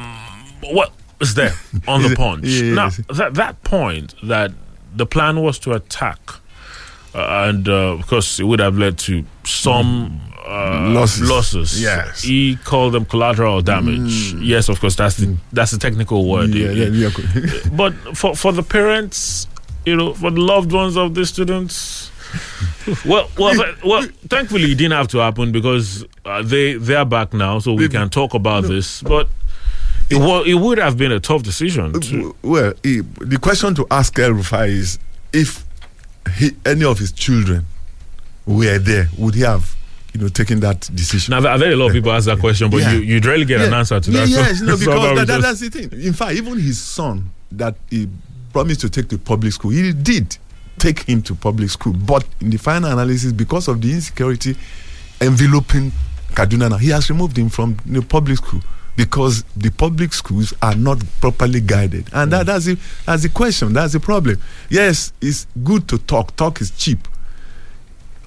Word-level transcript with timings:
what 0.71 0.93
is 1.21 1.35
there 1.35 1.53
on 1.89 2.03
the 2.03 2.15
punch? 2.17 2.47
yeah, 2.47 2.75
now, 2.75 2.89
that, 3.13 3.35
that 3.35 3.63
point 3.63 4.15
that 4.23 4.53
the 4.97 5.05
plan 5.07 5.41
was 5.43 5.59
to 5.61 5.73
attack, 5.73 6.19
uh, 6.29 6.40
and 7.15 7.69
uh, 7.69 7.95
of 7.99 8.07
course, 8.07 8.39
it 8.41 8.45
would 8.45 8.61
have 8.61 8.77
led 8.79 8.99
to 8.99 9.25
some 9.45 10.21
uh, 10.47 10.89
Losses. 10.91 11.29
losses. 11.31 11.83
Yes. 11.83 12.23
He 12.23 12.57
called 12.65 12.93
them 12.95 13.05
collateral 13.05 13.61
damage. 13.63 14.33
Yes, 14.35 14.69
of 14.69 14.81
course, 14.81 14.97
that's 14.97 15.17
the 15.17 15.37
that's 15.53 15.71
the 15.73 15.79
technical 15.79 16.29
word. 16.29 16.51
yeah, 16.55 16.71
yeah, 16.71 16.87
yeah. 16.87 17.11
But 17.73 17.93
for 18.17 18.35
for 18.35 18.53
the 18.53 18.63
parents, 18.63 19.47
you 19.87 19.97
know, 19.97 20.15
for 20.15 20.31
the 20.31 20.41
loved 20.41 20.73
ones 20.73 20.97
of 20.97 21.15
the 21.15 21.25
students. 21.27 22.11
Well, 23.05 23.29
well, 23.39 23.75
well. 23.85 24.07
Thankfully, 24.29 24.73
it 24.73 24.77
didn't 24.79 24.93
have 24.93 25.09
to 25.09 25.19
happen 25.19 25.53
because 25.53 26.05
uh, 26.25 26.43
they 26.43 26.75
they 26.75 26.95
are 26.95 27.05
back 27.05 27.33
now, 27.35 27.59
so 27.59 27.73
we 27.75 27.89
can 27.89 28.09
talk 28.09 28.35
about 28.35 28.65
this. 28.65 29.03
But 29.03 29.29
it, 30.09 30.17
wa- 30.17 30.43
it 30.43 30.55
would 30.55 30.79
have 30.79 30.97
been 30.97 31.13
a 31.13 31.21
tough 31.21 31.43
decision. 31.43 31.93
To, 32.01 32.35
well, 32.43 32.73
he, 32.83 33.01
the 33.21 33.39
question 33.41 33.75
to 33.75 33.87
ask 33.91 34.17
El 34.19 34.31
Rufai 34.31 34.69
is 34.69 34.99
if 35.33 35.65
he, 36.37 36.51
any 36.65 36.85
of 36.85 36.99
his 36.99 37.13
children 37.13 37.65
were 38.47 38.79
there, 38.79 39.09
would 39.19 39.35
he 39.35 39.43
have, 39.43 39.75
you 40.15 40.21
know, 40.21 40.29
taken 40.29 40.61
that 40.61 40.81
decision? 40.95 41.33
now, 41.33 41.39
I've 41.53 41.61
heard 41.61 41.73
a 41.73 41.77
lot 41.77 41.87
of 41.89 41.93
people 41.93 42.13
ask 42.13 42.27
that 42.27 42.39
question, 42.39 42.71
but 42.71 42.79
Yeah. 42.79 42.93
you 42.93 43.01
you'd 43.01 43.25
rarely 43.27 43.45
get 43.45 43.61
an 43.61 43.73
answer 43.75 44.01
to 44.01 44.11
Yeah, 44.11 44.21
that. 44.21 44.29
So- 44.29 44.41
Yes, 44.41 44.61
no, 44.61 44.77
because 44.79 44.87
was 44.95 45.19
that, 45.19 45.27
that- 45.27 45.43
that's 45.43 45.61
the 45.61 45.71
thing. 45.71 45.91
In 46.01 46.13
fact, 46.13 46.33
even 46.37 46.59
his 46.59 46.79
son 46.81 47.31
that 47.53 47.77
he 47.89 48.09
promised 48.53 48.81
to 48.83 48.89
take 48.91 49.09
to 49.09 49.19
public 49.19 49.53
school, 49.53 49.71
he 49.71 49.93
did 49.93 50.37
take 50.79 51.01
him 51.03 51.23
to 51.23 51.35
public 51.35 51.71
school. 51.71 51.93
But 51.93 52.25
in 52.41 52.51
the 52.51 52.57
final 52.57 52.91
analysis, 52.91 53.33
because 53.33 53.69
of 53.69 53.81
the 53.81 53.93
insecurity 53.93 54.57
enveloping 55.21 55.93
Kaduna 56.35 56.71
now, 56.71 56.77
he 56.77 56.89
has 56.91 57.11
removed 57.11 57.37
him 57.37 57.49
from 57.49 57.77
the 57.85 58.01
public 58.03 58.37
school 58.39 58.63
because 59.01 59.45
the 59.57 59.71
public 59.71 60.13
schools 60.13 60.53
are 60.61 60.75
not 60.75 61.03
properly 61.23 61.63
guided. 61.63 62.07
And 62.13 62.31
that, 62.33 62.45
that's, 62.45 62.67
the, 62.67 62.79
that's 63.07 63.23
the 63.23 63.31
question. 63.31 63.73
That's 63.73 63.95
the 63.95 64.01
problem. 64.01 64.39
Yes, 64.69 65.15
it's 65.23 65.47
good 65.65 65.89
to 65.89 65.97
talk. 65.97 66.37
Talk 66.37 66.61
is 66.61 66.71
cheap. 66.73 67.09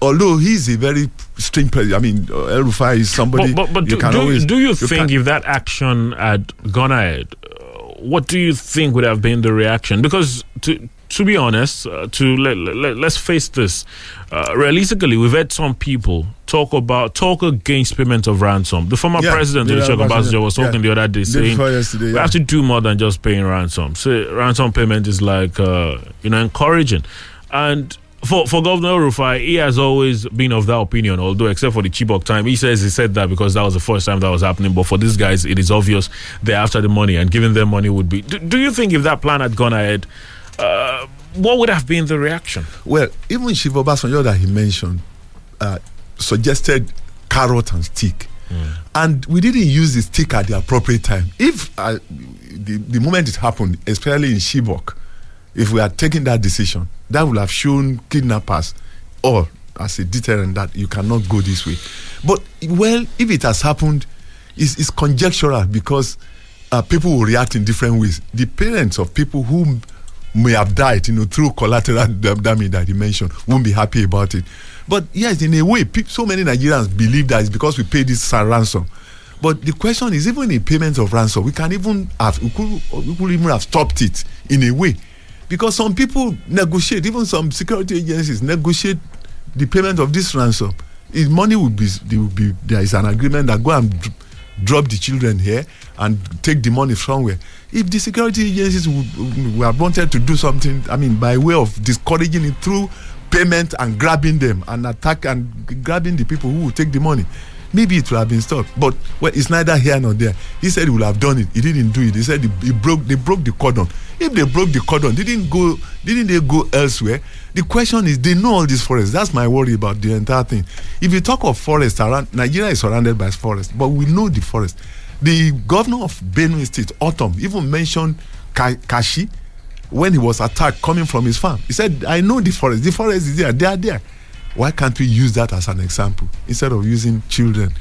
Although 0.02 0.38
he's 0.38 0.68
a 0.70 0.76
very 0.76 1.12
strange 1.38 1.72
person. 1.72 1.94
I 1.94 2.00
mean, 2.00 2.28
uh, 2.32 2.46
El 2.46 2.64
Rufai 2.64 2.98
is 2.98 3.12
somebody 3.12 3.54
but, 3.54 3.68
but, 3.68 3.74
but 3.74 3.84
you 3.84 3.92
do, 3.92 3.98
can 4.00 4.14
do, 4.14 4.22
always. 4.22 4.46
do 4.46 4.60
you 4.60 4.70
you 4.70 4.76
think 4.76 5.12
if 5.12 5.26
that 5.26 5.46
action 5.46 6.14
had 6.14 6.52
gone 6.72 6.92
ahead, 6.92 7.36
uh, 7.44 7.58
what 8.00 8.28
do 8.28 8.40
you 8.40 8.56
think 8.56 8.96
would 8.96 9.04
have 9.04 9.22
been 9.22 9.42
the 9.42 9.54
reaction? 9.54 10.02
Because 10.02 10.44
to 10.62 10.90
to 11.18 11.24
be 11.26 11.38
honest, 11.38 11.86
uh, 11.88 12.08
to 12.12 12.36
let, 12.38 12.58
let, 12.58 12.98
let's 12.98 13.18
face 13.18 13.48
this, 13.50 13.86
uh, 14.32 14.54
realistically, 14.56 15.16
we've 15.16 15.32
had 15.32 15.52
some 15.52 15.76
people 15.76 16.26
talk 16.48 16.74
about 16.74 17.14
talk 17.14 17.44
against 17.44 17.96
payment 17.96 18.26
of 18.28 18.42
ransom. 18.42 18.90
The 18.90 18.98
former 18.98 19.20
Yeah, 19.22 19.34
president, 19.34 19.70
yeah, 19.70 19.78
Olusegun 19.78 20.08
Obasanjo, 20.10 20.42
was 20.42 20.56
talking 20.56 20.84
yeah. 20.84 20.94
the 20.96 21.02
other 21.02 21.08
day 21.08 21.24
saying 21.24 21.58
yesterday, 21.58 22.14
we 22.14 22.18
have 22.18 22.32
to 22.32 22.40
do 22.40 22.64
more 22.64 22.82
than 22.82 22.98
just 22.98 23.22
paying 23.22 23.44
ransom. 23.46 23.96
So 23.96 24.34
ransom 24.34 24.74
payment 24.74 25.08
is 25.08 25.22
like 25.22 25.60
uh, 25.60 25.98
you 26.24 26.30
know 26.32 26.42
encouraging, 26.42 27.04
and 27.52 27.96
for 28.26 28.48
for 28.48 28.64
Governor 28.64 29.00
Rufai, 29.00 29.40
he 29.40 29.56
has 29.56 29.78
always 29.78 30.28
been 30.30 30.52
of 30.52 30.66
that 30.66 30.78
opinion. 30.78 31.20
Although 31.20 31.48
except 31.48 31.74
for 31.74 31.84
the 31.84 31.90
Chibok 31.90 32.24
time, 32.24 32.46
he 32.46 32.56
says 32.56 32.82
he 32.82 32.90
said 32.90 33.14
that 33.16 33.30
because 33.30 33.54
that 33.54 33.62
was 33.62 33.74
the 33.76 33.80
first 33.80 34.06
time 34.06 34.20
that 34.22 34.30
was 34.30 34.42
happening. 34.42 34.74
But 34.74 34.84
for 34.84 34.98
these 34.98 35.18
guys, 35.18 35.46
it 35.46 35.60
is 35.60 35.70
obvious 35.70 36.10
they're 36.42 36.56
after 36.58 36.82
the 36.82 36.90
money, 36.90 37.18
and 37.18 37.30
giving 37.30 37.54
them 37.54 37.70
money 37.70 37.90
would 37.90 38.10
be. 38.10 38.22
Do, 38.22 38.40
do 38.40 38.58
you 38.58 38.72
think 38.72 38.94
if 38.94 39.04
that 39.04 39.22
plan 39.22 39.42
had 39.42 39.56
gone 39.56 39.74
ahead? 39.74 40.08
Uh, 40.64 41.08
what 41.36 41.58
would 41.58 41.70
have 41.70 41.86
been 41.86 42.06
the 42.06 42.18
reaction? 42.18 42.66
Well, 42.86 43.08
even 43.30 43.54
Shiva 43.54 43.84
Obasanjo 43.84 44.24
that 44.24 44.38
he 44.38 44.46
mentioned 44.48 45.02
uh, 45.60 45.80
suggested 46.18 46.92
carrot 47.30 47.74
and 47.74 47.84
stick. 47.84 48.28
And 48.94 49.26
we 49.26 49.42
didn't 49.42 49.66
use 49.66 49.96
the 49.96 50.04
stick 50.04 50.32
at 50.36 50.46
the 50.46 50.56
appropriate 50.58 51.04
time. 51.04 51.26
If 51.40 51.78
uh, 51.80 51.98
the, 52.52 52.78
the 52.78 53.00
moment 53.00 53.28
it 53.28 53.36
happened, 53.38 53.80
especially 53.88 54.30
in 54.34 54.38
Chibok, 54.38 54.96
if 55.56 55.72
we 55.72 55.80
had 55.80 55.98
taken 55.98 56.24
that 56.26 56.42
decision, 56.42 56.88
that 57.10 57.24
would 57.24 57.38
have 57.38 57.50
shown 57.52 58.00
kidnappers 58.12 58.76
or 59.24 59.48
as 59.80 59.98
a 59.98 60.06
deterrent 60.06 60.54
that 60.54 60.76
you 60.76 60.88
cannot 60.88 61.28
go 61.28 61.42
this 61.42 61.66
way. 61.66 61.76
But, 62.24 62.44
well, 62.70 63.04
if 63.18 63.32
it 63.32 63.42
has 63.42 63.64
happened, 63.64 64.06
it's, 64.56 64.78
it's 64.78 64.92
conjectural 64.92 65.66
because 65.66 66.18
uh, 66.72 66.84
people 66.84 67.10
will 67.18 67.26
react 67.26 67.56
in 67.56 67.64
different 67.66 68.00
ways. 68.00 68.22
The 68.36 68.46
parents 68.46 69.00
of 69.00 69.16
people 69.16 69.42
who 69.42 69.80
may 70.36 70.52
have 70.52 70.74
died, 70.74 71.08
you 71.08 71.14
know, 71.14 71.26
through 71.26 71.52
collateral 71.52 72.08
damage 72.08 72.72
that 72.72 72.88
he 72.88 72.94
mentioned, 72.94 73.32
won't 73.48 73.64
be 73.64 73.72
happy 73.72 74.04
about 74.04 74.34
it. 74.36 74.44
But 74.88 75.06
yes, 75.14 75.42
in 75.42 75.54
a 75.54 75.62
way, 75.62 75.86
so 76.08 76.26
many 76.26 76.44
Nigerians 76.44 76.96
believe 76.96 77.28
that 77.30 77.42
it's 77.42 77.50
because 77.50 77.78
we 77.78 77.84
pay 77.84 78.04
this 78.04 78.32
ransom. 78.34 78.86
But 79.42 79.62
the 79.62 79.74
question 79.74 80.14
is, 80.14 80.28
even 80.28 80.52
in 80.52 80.64
payment 80.64 80.98
of 80.98 81.12
ransom, 81.14 81.44
we 81.44 81.52
can 81.52 81.72
even 81.74 82.10
have 82.20 82.42
we 82.42 82.50
could, 82.50 82.82
we 83.06 83.16
could 83.16 83.32
even 83.32 83.50
have 83.50 83.62
stopped 83.64 84.02
it 84.02 84.24
in 84.50 84.64
a 84.64 84.72
way, 84.72 84.96
because 85.50 85.76
some 85.76 85.94
people 85.94 86.36
negotiate, 86.48 87.06
even 87.06 87.26
some 87.26 87.52
security 87.52 87.98
agencies 87.98 88.42
negotiate 88.42 88.98
the 89.56 89.66
payment 89.66 90.00
of 90.00 90.14
this 90.14 90.34
ransom. 90.34 90.74
If 91.14 91.30
money 91.30 91.56
will 91.56 91.70
be, 91.70 91.88
will 92.12 92.28
be 92.30 92.54
there 92.66 92.82
is 92.82 92.94
an 92.94 93.06
agreement 93.06 93.48
that 93.48 93.62
go 93.64 93.72
and 93.72 93.94
drop 94.64 94.88
the 94.88 94.98
children 94.98 95.38
here 95.40 95.66
and 96.00 96.18
take 96.42 96.64
the 96.64 96.72
money 96.72 96.96
somewhere. 96.96 97.38
If 97.76 97.90
the 97.90 97.98
security 97.98 98.44
agencies 98.62 98.86
have 98.86 99.80
wanted 99.82 100.12
to 100.12 100.20
do 100.20 100.36
something, 100.36 100.84
I 100.92 100.96
mean, 100.96 101.16
by 101.20 101.38
way 101.38 101.56
of 101.56 101.84
discouraging 101.84 102.46
it 102.46 102.56
through 102.58 102.88
payment 103.32 103.74
and 103.80 104.00
grabbing 104.00 104.38
them 104.38 104.64
and 104.68 104.86
attack 104.86 105.26
and 105.26 105.84
grabbing 105.84 106.16
the 106.16 106.24
people 106.24 106.52
who 106.52 106.66
will 106.66 106.72
take 106.72 106.92
the 106.92 107.00
money, 107.00 107.26
maybe 107.74 107.98
it 107.98 108.12
would 108.12 108.18
have 108.20 108.30
been 108.30 108.42
stopped. 108.42 108.70
But 108.80 108.96
well, 109.20 109.32
it's 109.34 109.50
neither 109.50 109.76
here 109.76 110.00
nor 110.00 110.14
there. 110.14 110.34
He 110.62 110.70
said 110.70 110.84
he 110.84 110.92
would 110.92 111.02
have 111.02 111.20
done 111.20 111.40
it. 111.40 111.48
He 111.52 111.62
didn't 111.62 111.94
do 111.94 112.02
it. 112.02 112.14
He 112.14 112.22
said 112.22 112.44
he, 112.44 112.50
he 112.64 112.72
broke. 112.72 113.02
They 113.06 113.16
broke 113.16 113.44
the 113.44 113.52
cordon. 113.54 113.88
If 114.20 114.34
they 114.34 114.44
broke 114.46 114.70
the 114.72 114.80
cordon, 114.82 115.16
didn't 115.16 115.50
go. 115.50 115.76
Didn't 116.06 116.28
they 116.28 116.40
go 116.40 116.70
elsewhere? 116.72 117.22
The 117.56 117.64
question 117.64 118.06
is, 118.06 118.20
they 118.20 118.36
know 118.36 118.54
all 118.54 118.68
these 118.68 118.84
forests. 118.86 119.12
That's 119.12 119.34
my 119.34 119.48
worry 119.48 119.74
about 119.74 120.00
the 120.00 120.14
entire 120.14 120.44
thing. 120.44 120.64
If 121.02 121.12
you 121.12 121.22
talk 121.22 121.44
of 121.44 121.58
forests 121.58 122.00
around 122.00 122.32
Nigeria 122.36 122.70
is 122.70 122.82
surrounded 122.82 123.18
by 123.18 123.32
forests, 123.32 123.74
but 123.76 123.88
we 123.88 124.06
know 124.06 124.30
the 124.30 124.42
forest. 124.42 124.78
The 125.24 125.52
governor 125.68 126.04
of 126.04 126.20
Benue 126.20 126.66
State, 126.66 126.92
Ortom, 127.00 127.40
even 127.40 127.72
mentioned 127.72 128.16
Ka- 128.54 128.76
Kashi 128.88 129.30
when 129.90 130.12
he 130.12 130.20
was 130.20 130.42
attacked 130.42 130.82
coming 130.82 131.06
from 131.06 131.24
his 131.26 131.38
farm. 131.38 131.60
He 131.66 131.72
said, 131.72 132.04
I 132.06 132.20
know 132.20 132.42
the 132.42 132.52
forest. 132.52 132.84
The 132.84 132.92
forest 132.92 133.28
is 133.28 133.38
there. 133.38 133.54
They 133.54 133.66
are 133.66 133.78
there. 133.78 134.02
Why 134.56 134.72
can't 134.72 135.00
we 135.00 135.06
use 135.06 135.32
that 135.34 135.54
as 135.54 135.68
an 135.70 135.80
example 135.80 136.28
instead 136.48 136.74
of 136.74 136.86
using 136.86 137.24
children? 137.30 137.72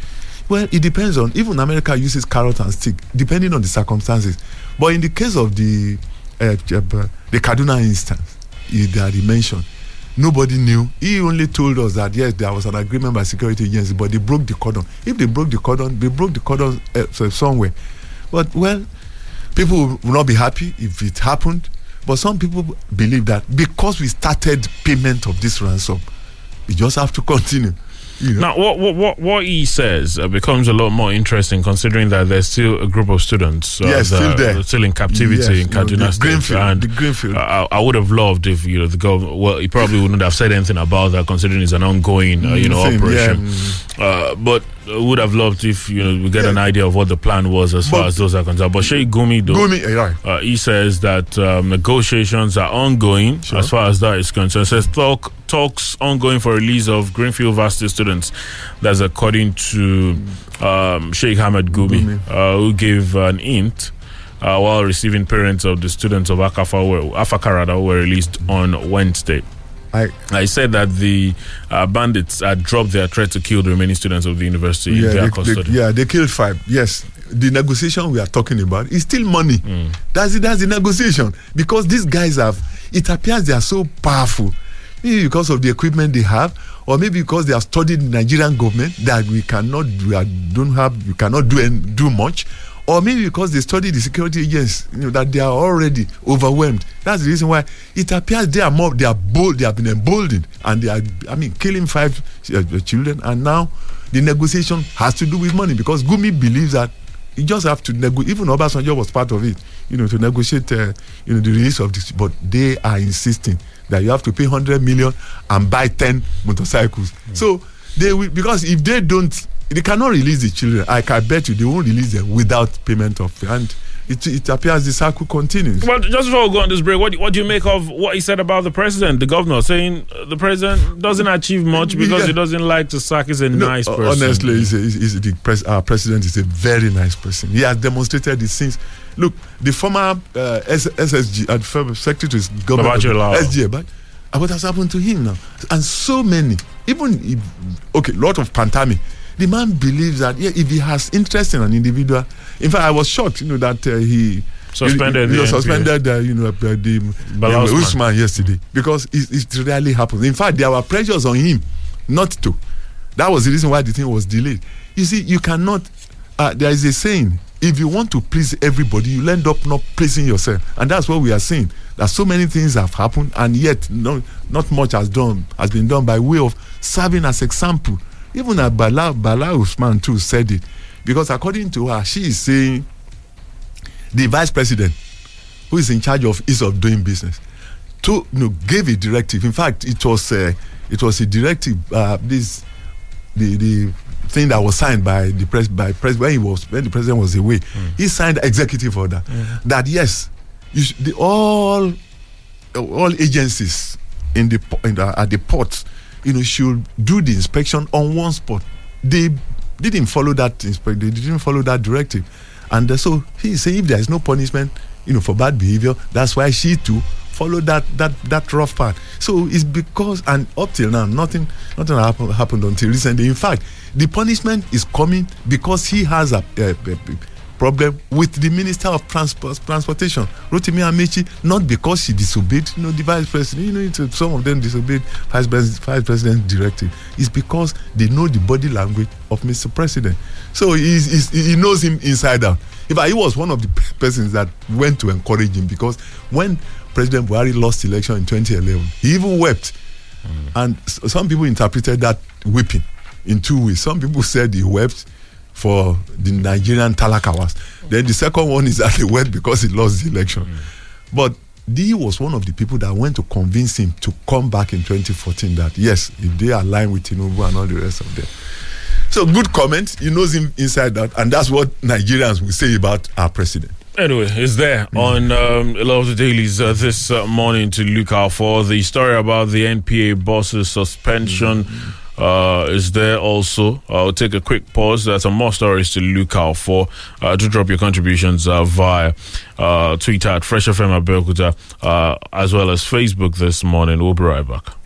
Well, 0.48 0.68
it 0.70 0.80
depends 0.82 1.18
on, 1.18 1.32
even 1.34 1.58
America 1.58 1.96
uses 1.96 2.24
carrot 2.24 2.60
and 2.60 2.72
stick, 2.72 2.94
depending 3.16 3.52
on 3.54 3.60
the 3.62 3.68
circumstances. 3.68 4.38
But 4.78 4.94
in 4.94 5.00
the 5.00 5.08
case 5.08 5.36
of 5.36 5.56
the, 5.56 5.98
uh, 6.40 6.44
uh, 6.44 6.56
the 6.56 7.40
Kaduna 7.40 7.80
instance 7.80 8.36
that 8.70 9.14
he 9.14 9.26
mentioned, 9.26 9.64
nobody 10.16 10.58
knew. 10.58 10.88
He 11.00 11.20
only 11.20 11.46
told 11.46 11.78
us 11.78 11.94
that, 11.94 12.14
yes, 12.14 12.34
there 12.34 12.52
was 12.52 12.66
an 12.66 12.74
agreement 12.74 13.14
by 13.14 13.22
security 13.22 13.64
agency, 13.64 13.94
but 13.94 14.10
they 14.12 14.18
broke 14.18 14.46
the 14.46 14.54
cordon. 14.54 14.84
If 15.06 15.16
they 15.18 15.26
broke 15.26 15.50
the 15.50 15.58
cordon, 15.58 15.98
they 15.98 16.08
broke 16.08 16.34
the 16.34 16.40
cordon 16.40 16.80
uh, 16.94 17.06
somewhere. 17.30 17.72
But, 18.30 18.54
well, 18.54 18.84
people 19.54 19.98
will 20.02 20.12
not 20.12 20.26
be 20.26 20.34
happy 20.34 20.74
if 20.78 21.02
it 21.02 21.18
happened. 21.18 21.68
But 22.06 22.16
some 22.16 22.38
people 22.38 22.64
believe 22.94 23.26
that 23.26 23.44
because 23.54 24.00
we 24.00 24.08
started 24.08 24.66
payment 24.84 25.26
of 25.26 25.40
this 25.40 25.62
ransom, 25.62 26.00
we 26.66 26.74
just 26.74 26.96
have 26.96 27.12
to 27.12 27.22
continue. 27.22 27.72
You 28.22 28.34
know? 28.34 28.40
Now, 28.40 28.56
what 28.58 28.78
what 28.78 28.94
what, 28.94 29.18
what 29.18 29.44
he 29.44 29.64
says 29.64 30.18
uh, 30.18 30.28
becomes 30.28 30.68
a 30.68 30.72
lot 30.72 30.90
more 30.90 31.12
interesting, 31.12 31.62
considering 31.62 32.08
that 32.10 32.28
there's 32.28 32.46
still 32.46 32.80
a 32.80 32.86
group 32.86 33.08
of 33.08 33.20
students 33.20 33.80
uh, 33.80 33.86
Yes, 33.86 34.06
still 34.08 34.36
there. 34.36 34.62
still 34.62 34.84
in 34.84 34.92
captivity 34.92 35.38
Yes, 35.40 35.48
in 35.48 35.56
you 35.56 35.64
know, 35.64 35.70
Kaduna 35.84 35.98
the 35.98 36.12
State. 36.12 36.20
Greenfield, 36.22 36.60
and 36.60 36.82
the 36.82 36.88
Greenfield. 36.88 37.36
I, 37.36 37.66
I 37.70 37.80
would 37.80 37.94
have 37.96 38.10
loved 38.12 38.46
if 38.46 38.64
you 38.64 38.78
know 38.78 38.86
the 38.86 38.96
government. 38.96 39.38
Well, 39.38 39.58
he 39.58 39.66
probably 39.68 40.00
wouldn't 40.00 40.22
have 40.22 40.34
said 40.34 40.52
anything 40.52 40.78
about 40.78 41.08
that, 41.12 41.26
considering 41.26 41.62
it's 41.62 41.72
an 41.72 41.82
ongoing 41.82 42.44
uh, 42.46 42.54
you 42.54 42.68
know 42.68 42.76
Mm, 42.76 43.00
same, 43.00 43.12
yeah, 43.12 43.32
operation. 43.32 44.02
Uh, 44.02 44.34
but 44.36 44.62
would 44.86 45.18
have 45.18 45.34
loved 45.34 45.64
if 45.64 45.88
you 45.88 46.02
know 46.02 46.24
we 46.24 46.30
get 46.30 46.44
an 46.44 46.58
idea 46.58 46.86
of 46.86 46.94
what 46.94 47.08
the 47.08 47.16
plan 47.16 47.50
was 47.50 47.74
as 47.74 47.88
far 47.88 48.06
as 48.06 48.16
those 48.16 48.34
are 48.34 48.42
concerned. 48.44 48.72
But 48.72 48.84
Sheikh 48.84 49.08
Gumi, 49.10 49.44
though, 49.44 49.54
Gumi, 49.54 49.80
uh, 50.24 50.40
he 50.40 50.56
says 50.56 51.00
that 51.00 51.38
um, 51.38 51.68
negotiations 51.68 52.56
are 52.58 52.70
ongoing 52.70 53.40
as 53.54 53.70
far 53.70 53.88
as 53.88 54.00
that 54.00 54.18
is 54.18 54.30
concerned. 54.30 54.66
Says 54.68 54.86
talk 54.88 55.32
talks 55.46 55.96
ongoing 56.00 56.40
for 56.40 56.54
release 56.54 56.88
of 56.88 57.12
Greenfield 57.12 57.54
Varsity 57.54 57.88
students. 57.88 58.32
That's 58.80 59.00
according 59.00 59.54
to 59.54 60.18
um, 60.60 61.12
Sheikh 61.12 61.38
Ahmed 61.38 61.66
Gumi, 61.72 62.18
uh, 62.28 62.56
who 62.58 62.72
gave 62.74 63.14
an 63.16 63.38
int. 63.40 63.90
Uh, 64.40 64.58
while 64.58 64.82
receiving 64.82 65.24
parents 65.24 65.64
of 65.64 65.80
the 65.82 65.88
students 65.88 66.28
of 66.28 66.38
Akafa 66.38 66.82
were, 66.90 67.16
Afaka 67.16 67.54
rather, 67.54 67.78
were 67.78 68.00
released 68.00 68.38
on 68.48 68.90
Wednesday. 68.90 69.40
I, 69.94 70.08
I 70.30 70.44
said 70.46 70.72
that 70.72 70.90
the 70.94 71.34
uh, 71.70 71.86
bandits 71.86 72.40
had 72.40 72.62
dropped 72.62 72.92
their 72.92 73.06
threat 73.08 73.30
to 73.32 73.40
kill 73.40 73.62
the 73.62 73.70
remaining 73.70 73.94
students 73.94 74.26
of 74.26 74.38
the 74.38 74.44
university 74.46 74.96
in 74.96 75.04
yeah, 75.04 75.12
their 75.12 75.30
they, 75.30 75.54
they, 75.54 75.70
yeah, 75.70 75.90
they 75.92 76.04
killed 76.06 76.30
five. 76.30 76.62
Yes, 76.66 77.04
the 77.30 77.50
negotiation 77.50 78.10
we 78.10 78.18
are 78.20 78.26
talking 78.26 78.60
about 78.60 78.90
is 78.90 79.02
still 79.02 79.24
money. 79.24 79.58
Mm. 79.58 79.94
That's 80.14 80.34
it. 80.34 80.42
That's 80.42 80.60
the 80.60 80.66
negotiation 80.66 81.34
because 81.54 81.86
these 81.86 82.06
guys 82.06 82.36
have. 82.36 82.58
It 82.92 83.08
appears 83.08 83.44
they 83.44 83.54
are 83.54 83.60
so 83.60 83.86
powerful, 84.02 84.54
maybe 85.02 85.24
because 85.24 85.48
of 85.50 85.62
the 85.62 85.70
equipment 85.70 86.12
they 86.12 86.22
have, 86.22 86.56
or 86.86 86.98
maybe 86.98 87.20
because 87.22 87.46
they 87.46 87.54
have 87.54 87.62
studied 87.62 88.00
the 88.00 88.08
Nigerian 88.08 88.56
government 88.56 88.94
that 88.98 89.24
we 89.26 89.42
cannot, 89.42 89.86
we 90.06 90.14
are, 90.14 90.24
don't 90.52 90.74
have, 90.74 91.06
we 91.06 91.14
cannot 91.14 91.48
do 91.48 91.58
any, 91.58 91.78
do 91.78 92.10
much, 92.10 92.46
or 92.86 93.00
maybe 93.00 93.24
because 93.24 93.52
they 93.52 93.60
study 93.60 93.90
the 93.90 94.00
security 94.00 94.42
agents, 94.42 94.88
you 94.92 94.98
know, 94.98 95.10
that 95.10 95.30
they 95.32 95.40
are 95.40 95.52
already 95.52 96.06
overwhelmed. 96.26 96.84
That's 97.04 97.22
the 97.22 97.28
reason 97.30 97.48
why 97.48 97.64
it 97.94 98.10
appears 98.12 98.48
they 98.48 98.60
are 98.60 98.70
more, 98.70 98.92
they 98.94 99.04
are 99.04 99.14
bold, 99.14 99.58
they 99.58 99.64
have 99.64 99.76
been 99.76 99.86
emboldened, 99.86 100.48
and 100.64 100.82
they 100.82 100.88
are, 100.88 101.00
I 101.28 101.34
mean, 101.36 101.52
killing 101.52 101.86
five 101.86 102.20
uh, 102.54 102.62
children, 102.80 103.20
and 103.22 103.44
now 103.44 103.70
the 104.10 104.20
negotiation 104.20 104.80
has 104.96 105.14
to 105.14 105.26
do 105.26 105.38
with 105.38 105.54
money 105.54 105.74
because 105.74 106.02
Gumi 106.02 106.38
believes 106.38 106.72
that 106.72 106.90
you 107.36 107.44
just 107.44 107.66
have 107.66 107.82
to 107.84 107.92
negotiate. 107.92 108.28
Even 108.36 108.48
Obasanjo 108.48 108.94
was 108.96 109.10
part 109.10 109.30
of 109.32 109.42
it, 109.44 109.56
you 109.88 109.96
know, 109.96 110.06
to 110.06 110.18
negotiate, 110.18 110.70
uh, 110.72 110.92
you 111.24 111.34
know, 111.34 111.40
the 111.40 111.50
release 111.50 111.80
of 111.80 111.92
this. 111.92 112.12
But 112.12 112.32
they 112.42 112.76
are 112.78 112.98
insisting 112.98 113.58
that 113.88 114.02
you 114.02 114.10
have 114.10 114.22
to 114.24 114.32
pay 114.32 114.44
hundred 114.44 114.82
million 114.82 115.14
and 115.48 115.70
buy 115.70 115.88
ten 115.88 116.22
motorcycles. 116.44 117.12
So 117.32 117.62
they 117.96 118.12
will 118.12 118.28
because 118.28 118.64
if 118.64 118.84
they 118.84 119.00
don't, 119.00 119.46
they 119.72 119.82
cannot 119.82 120.10
release 120.10 120.42
the 120.42 120.50
children. 120.50 120.84
I 120.88 121.02
can 121.02 121.26
bet 121.26 121.48
you 121.48 121.54
they 121.54 121.64
won't 121.64 121.86
release 121.86 122.12
them 122.12 122.30
without 122.30 122.78
payment 122.84 123.20
of 123.20 123.42
and. 123.44 123.74
It, 124.08 124.26
it 124.26 124.48
appears 124.48 124.84
the 124.84 124.92
cycle 124.92 125.24
continues. 125.26 125.84
Well, 125.86 126.00
just 126.00 126.26
before 126.28 126.48
we 126.48 126.52
go 126.54 126.58
on 126.60 126.68
this 126.68 126.80
break, 126.80 126.98
what, 126.98 127.14
what 127.16 127.32
do 127.32 127.38
you 127.40 127.46
make 127.46 127.64
of 127.64 127.88
what 127.88 128.16
he 128.16 128.20
said 128.20 128.40
about 128.40 128.64
the 128.64 128.70
president, 128.72 129.20
the 129.20 129.26
governor, 129.26 129.62
saying 129.62 130.04
uh, 130.14 130.24
the 130.24 130.36
president 130.36 130.98
doesn't 131.00 131.26
achieve 131.28 131.64
much 131.64 131.96
because 131.96 132.22
Yeah. 132.22 132.26
he 132.26 132.32
doesn't 132.32 132.60
like 132.60 132.88
to 132.90 133.00
sack? 133.00 133.28
He's 133.28 133.40
a 133.42 133.48
No, 133.48 133.68
nice 133.68 133.86
uh, 133.86 133.96
person. 133.96 134.24
Honestly, 134.24 134.54
he's 134.54 134.74
a, 134.74 134.78
he's, 134.78 135.20
the 135.20 135.32
pres- 135.44 135.62
our 135.62 135.82
president 135.82 136.24
is 136.24 136.36
a 136.36 136.42
very 136.42 136.90
nice 136.90 137.14
person. 137.14 137.50
He 137.50 137.60
has 137.60 137.76
demonstrated 137.76 138.42
it 138.42 138.48
since. 138.48 138.76
Look, 139.16 139.34
the 139.60 139.72
former 139.72 140.20
uh, 140.34 140.60
S- 140.66 140.88
SSG, 140.88 141.48
uh, 141.48 141.58
former 141.60 141.94
secretary 141.94 142.42
government, 142.66 142.96
Babachir 143.00 143.14
Lawal. 143.14 143.36
SGA, 143.36 143.70
but 143.70 143.86
uh, 144.32 144.38
what 144.40 144.50
has 144.50 144.62
happened 144.62 144.90
to 144.90 144.98
him 144.98 145.24
now? 145.26 145.36
And 145.70 145.82
so 145.82 146.24
many, 146.24 146.56
even 146.88 147.20
if, 147.22 147.38
okay, 147.94 148.12
lot 148.14 148.38
of 148.38 148.52
pantami. 148.52 148.98
The 149.38 149.46
man 149.46 149.72
believes 149.72 150.18
that 150.20 150.38
yeah, 150.38 150.50
if 150.54 150.68
he 150.68 150.78
has 150.78 151.10
interest 151.12 151.54
in 151.54 151.62
an 151.62 151.72
individual, 151.72 152.24
in 152.60 152.70
fact, 152.70 152.84
I 152.84 152.90
was 152.90 153.08
shocked, 153.08 153.40
you 153.40 153.48
know, 153.48 153.56
that 153.58 153.86
uh, 153.86 153.96
he 153.96 154.42
Suspended 154.72 155.28
He, 155.28 155.34
he 155.36 155.40
was 155.40 155.50
suspended, 155.50 156.08
uh, 156.08 156.16
you 156.16 156.34
know, 156.34 156.46
uh, 156.48 156.52
the 156.52 156.76
the 156.76 157.46
Usman. 157.46 158.14
Yesterday 158.16 158.58
because 158.72 159.04
it, 159.12 159.30
it 159.54 159.66
rarely 159.66 159.92
happens. 159.92 160.24
In 160.24 160.32
fact, 160.34 160.56
there 160.56 160.70
were 160.70 160.82
pressures 160.82 161.26
on 161.26 161.36
him 161.36 161.60
not 162.08 162.30
to. 162.42 162.54
That 163.16 163.30
was 163.30 163.44
the 163.44 163.50
reason 163.50 163.68
why 163.68 163.82
the 163.82 163.92
thing 163.92 164.08
was 164.08 164.24
delayed. 164.24 164.60
You 164.96 165.04
see, 165.04 165.20
you 165.22 165.38
cannot. 165.40 165.82
Uh, 166.38 166.54
there 166.54 166.70
is 166.70 166.84
a 166.84 166.92
saying: 166.92 167.38
if 167.60 167.78
you 167.78 167.86
want 167.86 168.10
to 168.12 168.20
please 168.22 168.56
everybody, 168.62 169.10
you 169.10 169.28
end 169.28 169.46
up 169.46 169.64
not 169.66 169.82
pleasing 169.94 170.26
yourself, 170.26 170.62
and 170.78 170.90
that's 170.90 171.06
what 171.08 171.20
we 171.20 171.32
are 171.32 171.38
seeing. 171.38 171.70
That 171.96 172.08
so 172.08 172.24
many 172.24 172.46
things 172.46 172.72
have 172.74 172.94
happened, 172.94 173.32
and 173.36 173.54
yet 173.54 173.90
no, 173.90 174.22
not 174.48 174.70
much 174.72 174.92
has 174.92 175.10
done 175.10 175.44
has 175.58 175.70
been 175.70 175.86
done 175.86 176.06
by 176.06 176.18
way 176.18 176.38
of 176.38 176.54
serving 176.80 177.26
as 177.26 177.42
example. 177.42 177.98
Even 178.34 178.58
uh, 178.58 178.70
Bala 178.70 179.12
Bala 179.12 179.58
Usman 179.60 180.00
too 180.00 180.18
said 180.18 180.50
it, 180.50 180.62
because 181.04 181.30
according 181.30 181.70
to 181.70 181.88
her, 181.88 182.04
she 182.04 182.22
is 182.28 182.38
saying 182.38 182.84
the 184.14 184.26
vice 184.26 184.50
president, 184.50 184.92
who 185.70 185.78
is 185.78 185.90
in 185.90 186.00
charge 186.00 186.24
of 186.24 186.40
ease 186.48 186.62
of 186.62 186.80
doing 186.80 187.02
business, 187.02 187.40
to 188.02 188.26
you 188.32 188.38
know, 188.38 188.48
gave 188.66 188.88
a 188.88 188.96
directive. 188.96 189.44
In 189.44 189.52
fact, 189.52 189.84
it 189.84 190.02
was 190.04 190.32
uh, 190.32 190.52
it 190.90 191.02
was 191.02 191.20
a 191.20 191.26
directive. 191.26 191.76
Uh, 191.92 192.18
this 192.22 192.64
the 193.36 193.56
the 193.56 193.92
thing 194.28 194.48
that 194.48 194.58
was 194.58 194.76
signed 194.76 195.04
by 195.04 195.26
the 195.28 195.44
press 195.46 195.68
by 195.68 195.92
press 195.92 196.16
when 196.16 196.30
he 196.32 196.38
was 196.38 196.70
when 196.70 196.84
the 196.84 196.90
president 196.90 197.20
was 197.20 197.34
away. 197.36 197.60
He 197.96 198.08
signed 198.08 198.38
executive 198.42 198.96
order 198.96 199.22
that 199.64 199.86
yes, 199.86 200.30
the, 200.72 201.12
all 201.18 201.92
all 202.74 203.12
agencies 203.20 203.98
in 204.34 204.48
the, 204.48 204.58
in 204.84 204.94
the 204.94 205.12
at 205.18 205.28
the 205.28 205.38
port, 205.38 205.84
you 206.24 206.32
know, 206.32 206.42
should 206.42 206.82
do 207.04 207.20
the 207.22 207.32
inspection 207.32 207.86
on 207.92 208.14
one 208.14 208.32
spot. 208.32 208.62
They 209.04 209.30
didn't 209.80 210.06
follow 210.06 210.32
that 210.34 210.58
They 210.60 211.10
didn't 211.10 211.38
follow 211.40 211.62
that 211.62 211.82
directive, 211.82 212.24
and 212.70 212.90
uh, 212.90 212.96
so 212.96 213.24
he 213.40 213.52
is 213.52 213.62
saying 213.62 213.78
if 213.78 213.86
there 213.86 213.98
is 213.98 214.08
no 214.08 214.18
punishment, 214.18 214.70
you 215.06 215.12
know, 215.14 215.20
for 215.20 215.34
bad 215.34 215.58
behavior, 215.58 215.94
that's 216.12 216.36
why 216.36 216.50
she 216.50 216.76
too 216.76 217.00
followed 217.32 217.66
that 217.66 217.84
that 217.96 218.12
that 218.24 218.52
rough 218.52 218.76
part. 218.76 218.94
So 219.18 219.46
it's 219.48 219.64
because 219.64 220.22
and 220.26 220.46
up 220.56 220.72
till 220.72 220.90
now, 220.90 221.06
nothing 221.06 221.46
nothing 221.76 221.96
happened 221.96 222.32
happened 222.32 222.64
until 222.64 222.90
recently. 222.90 223.26
In 223.26 223.34
fact, 223.34 223.62
the 223.94 224.06
punishment 224.06 224.64
is 224.72 224.84
coming 224.84 225.26
because 225.48 225.86
he 225.86 226.04
has 226.04 226.32
a, 226.32 226.44
a- 226.58 226.76
problem 227.62 227.96
with 228.10 228.32
the 228.42 228.50
minister 228.50 228.88
of 228.88 229.06
transport 229.06 229.56
transportation 229.64 230.26
rotimi 230.50 230.82
amaechi 230.82 231.24
not 231.44 231.62
because 231.64 232.02
she 232.02 232.12
disobeyed 232.12 232.68
you 232.76 232.82
know 232.82 232.90
the 232.90 233.04
vice 233.04 233.30
president 233.30 233.66
you 233.68 233.72
know 233.72 234.04
uh, 234.04 234.10
some 234.10 234.34
of 234.34 234.42
them 234.42 234.58
disobeyed 234.60 235.00
vice 235.30 235.46
president 235.46 235.84
vice 235.84 236.02
president 236.02 236.48
directive. 236.48 236.90
It's 237.18 237.28
because 237.28 237.72
they 237.94 238.08
know 238.08 238.26
the 238.26 238.40
body 238.40 238.68
language 238.68 239.06
of 239.30 239.42
mr 239.42 239.72
president. 239.72 240.16
So 240.52 240.72
he's, 240.72 241.06
he's, 241.06 241.30
he 241.30 241.54
knows 241.54 241.84
him 241.84 242.00
inside 242.02 242.42
out. 242.42 242.58
In 242.90 242.96
fact 242.96 243.06
he 243.08 243.14
was 243.14 243.36
one 243.36 243.52
of 243.52 243.62
the 243.62 243.68
persons 244.00 244.32
that 244.32 244.48
went 244.70 244.98
to 245.00 245.10
encourage 245.10 245.54
him 245.56 245.68
because 245.68 246.00
when 246.30 246.58
president 246.94 247.28
buhari 247.28 247.54
lost 247.54 247.84
election 247.84 248.16
in 248.16 248.26
2011 248.26 248.82
he 249.00 249.14
even 249.14 249.38
wept. 249.38 249.72
Mm. 250.26 250.52
And 250.56 250.76
s- 250.88 250.98
some 251.12 251.28
people 251.28 251.44
interpreted 251.44 252.00
that 252.00 252.18
weeping 252.44 252.82
in 253.24 253.40
two 253.40 253.66
ways. 253.66 253.80
Some 253.80 254.00
people 254.00 254.24
said 254.24 254.52
he 254.52 254.64
wept 254.64 255.06
for 255.62 255.96
the 256.18 256.32
Nigerian 256.32 256.92
talakawas. 256.94 257.54
Then 257.88 258.04
the 258.04 258.12
second 258.12 258.48
one 258.48 258.66
is 258.66 258.78
that 258.78 258.94
he 258.94 259.04
wept 259.04 259.30
because 259.30 259.62
he 259.62 259.68
lost 259.68 260.02
the 260.02 260.10
election. 260.10 260.44
But 261.12 261.34
D 261.72 261.94
was 261.94 262.18
one 262.20 262.34
of 262.34 262.44
the 262.44 262.52
people 262.52 262.78
that 262.78 262.92
went 262.92 263.14
to 263.16 263.22
convince 263.22 263.76
him 263.78 263.92
to 264.00 264.12
come 264.28 264.50
back 264.50 264.72
in 264.72 264.80
2014 264.80 265.54
that 265.54 265.78
yes, 265.78 266.10
if 266.18 266.36
they 266.36 266.48
align 266.48 266.90
with 266.90 267.04
Tinubu 267.04 267.46
and 267.46 267.56
all 267.56 267.66
the 267.66 267.76
rest 267.76 268.00
of 268.00 268.12
them. 268.16 268.26
So 269.10 269.24
good 269.24 269.52
comment. 269.52 269.96
He 270.00 270.10
knows 270.10 270.34
him 270.34 270.52
inside 270.58 270.98
out, 270.98 271.16
and 271.16 271.32
that's 271.32 271.48
what 271.50 271.68
Nigerians 271.82 272.40
will 272.40 272.50
say 272.50 272.74
about 272.74 273.08
our 273.16 273.28
president. 273.28 273.72
Anyway, 273.98 274.26
it's 274.30 274.56
there 274.56 274.88
on 274.96 275.30
um, 275.30 275.76
a 275.76 275.84
lot 275.84 276.00
of 276.00 276.06
the 276.08 276.14
dailies 276.14 276.60
uh, 276.60 276.72
this 276.72 277.10
uh, 277.10 277.24
morning 277.26 277.70
to 277.72 277.84
look 277.84 278.10
out 278.10 278.32
for. 278.32 278.64
The 278.64 278.82
story 278.82 279.14
about 279.16 279.48
the 279.50 279.66
NPA 279.66 280.24
boss's 280.24 280.70
suspension 280.70 281.66
uh, 282.18 282.66
is 282.68 282.92
there 282.92 283.18
also. 283.18 283.82
I'll 283.88 284.12
take 284.12 284.34
a 284.34 284.40
quick 284.40 284.72
pause. 284.72 285.04
There's 285.04 285.22
some 285.22 285.34
more 285.34 285.52
stories 285.52 285.92
to 285.92 286.00
look 286.00 286.36
out 286.36 286.56
for. 286.56 286.88
Uh, 287.20 287.36
to 287.36 287.48
drop 287.48 287.68
your 287.68 287.78
contributions 287.78 288.46
uh, 288.46 288.64
via 288.64 289.14
uh, 289.58 289.96
Twitter 289.96 290.28
at 290.28 290.44
Fresh 290.44 290.66
FM 290.66 290.90
uh 291.82 292.16
as 292.32 292.52
well 292.52 292.70
as 292.70 292.82
Facebook 292.82 293.36
this 293.36 293.64
morning. 293.64 294.02
We'll 294.02 294.14
be 294.14 294.24
right 294.24 294.46
back. 294.46 294.81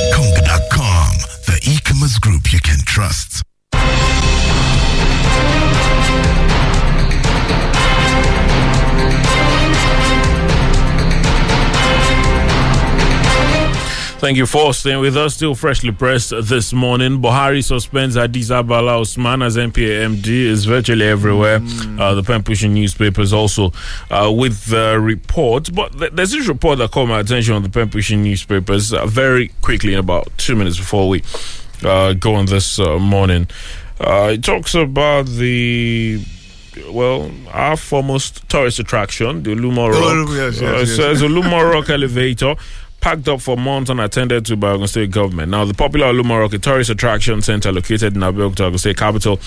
Konga.com, 0.10 1.22
the 1.46 1.62
e-commerce 1.70 2.17
group 2.17 2.52
you 2.52 2.60
can 2.60 2.80
trust. 2.80 3.31
Thank 14.22 14.38
you 14.38 14.46
for 14.46 14.72
staying 14.72 15.00
with 15.00 15.18
us. 15.18 15.34
Still 15.34 15.56
freshly 15.56 15.92
pressed 15.92 16.30
this 16.44 16.74
morning. 16.74 17.20
Buhari 17.24 17.64
suspends 17.64 18.16
Hadiza 18.16 18.66
Bala 18.66 19.02
Usman 19.02 19.42
as 19.42 19.58
NPA 19.58 20.16
MD 20.16 20.28
is 20.28 20.66
virtually 20.66 21.08
everywhere. 21.08 21.60
Uh, 22.00 22.14
the 22.14 22.22
pen 22.22 22.44
pushing 22.44 22.72
newspapers 22.72 23.34
also 23.34 23.72
uh, 24.12 24.32
with 24.32 24.66
the 24.68 25.00
report. 25.00 25.74
But 25.74 25.98
th- 25.98 26.12
there's 26.14 26.30
this 26.34 26.48
report 26.48 26.78
that 26.78 26.92
caught 26.92 27.08
my 27.08 27.20
attention 27.22 27.56
on 27.56 27.64
the 27.64 27.70
pen 27.70 27.90
pushing 27.90 28.22
newspapers 28.22 28.94
uh, 28.94 29.08
very 29.08 29.48
quickly, 29.64 29.94
in 29.94 30.00
about 30.00 30.28
two 30.38 30.56
minutes 30.56 30.78
before 30.78 31.10
we 31.10 31.24
uh, 31.84 32.14
go 32.14 32.36
on 32.36 32.46
this 32.46 32.78
uh, 32.78 33.00
morning. 33.00 33.48
Uh, 34.00 34.30
it 34.34 34.44
talks 34.44 34.76
about 34.76 35.26
the 35.26 36.24
well, 36.90 37.30
our 37.52 37.76
foremost 37.76 38.48
tourist 38.50 38.80
attraction, 38.80 39.44
the 39.44 39.50
Olumo 39.56 39.90
Rock. 39.92 40.00
Oh, 40.04 40.34
yes, 40.36 40.62
yes, 40.62 40.62
Uh, 40.62 40.78
yes. 40.78 40.96
says 40.96 41.20
the 41.22 41.28
Olumo 41.28 41.74
Rock 41.74 41.90
elevator 41.90 42.56
packed 43.02 43.28
up 43.28 43.42
for 43.42 43.58
months 43.58 43.90
unattended 43.90 44.46
to 44.46 44.56
by 44.56 44.70
Ogun 44.70 44.88
State 44.88 45.12
government. 45.12 45.52
Now, 45.52 45.66
the 45.66 45.74
popular 45.74 46.14
Olumo 46.14 46.40
Rock, 46.40 46.54
a 46.54 46.60
tourist 46.60 46.92
attraction 46.92 47.42
center 47.42 47.72
located 47.72 48.16
in 48.16 48.22
Abeokuta, 48.22 48.62
Ogun 48.62 48.78
State 48.78 48.98
capital, 48.98 49.40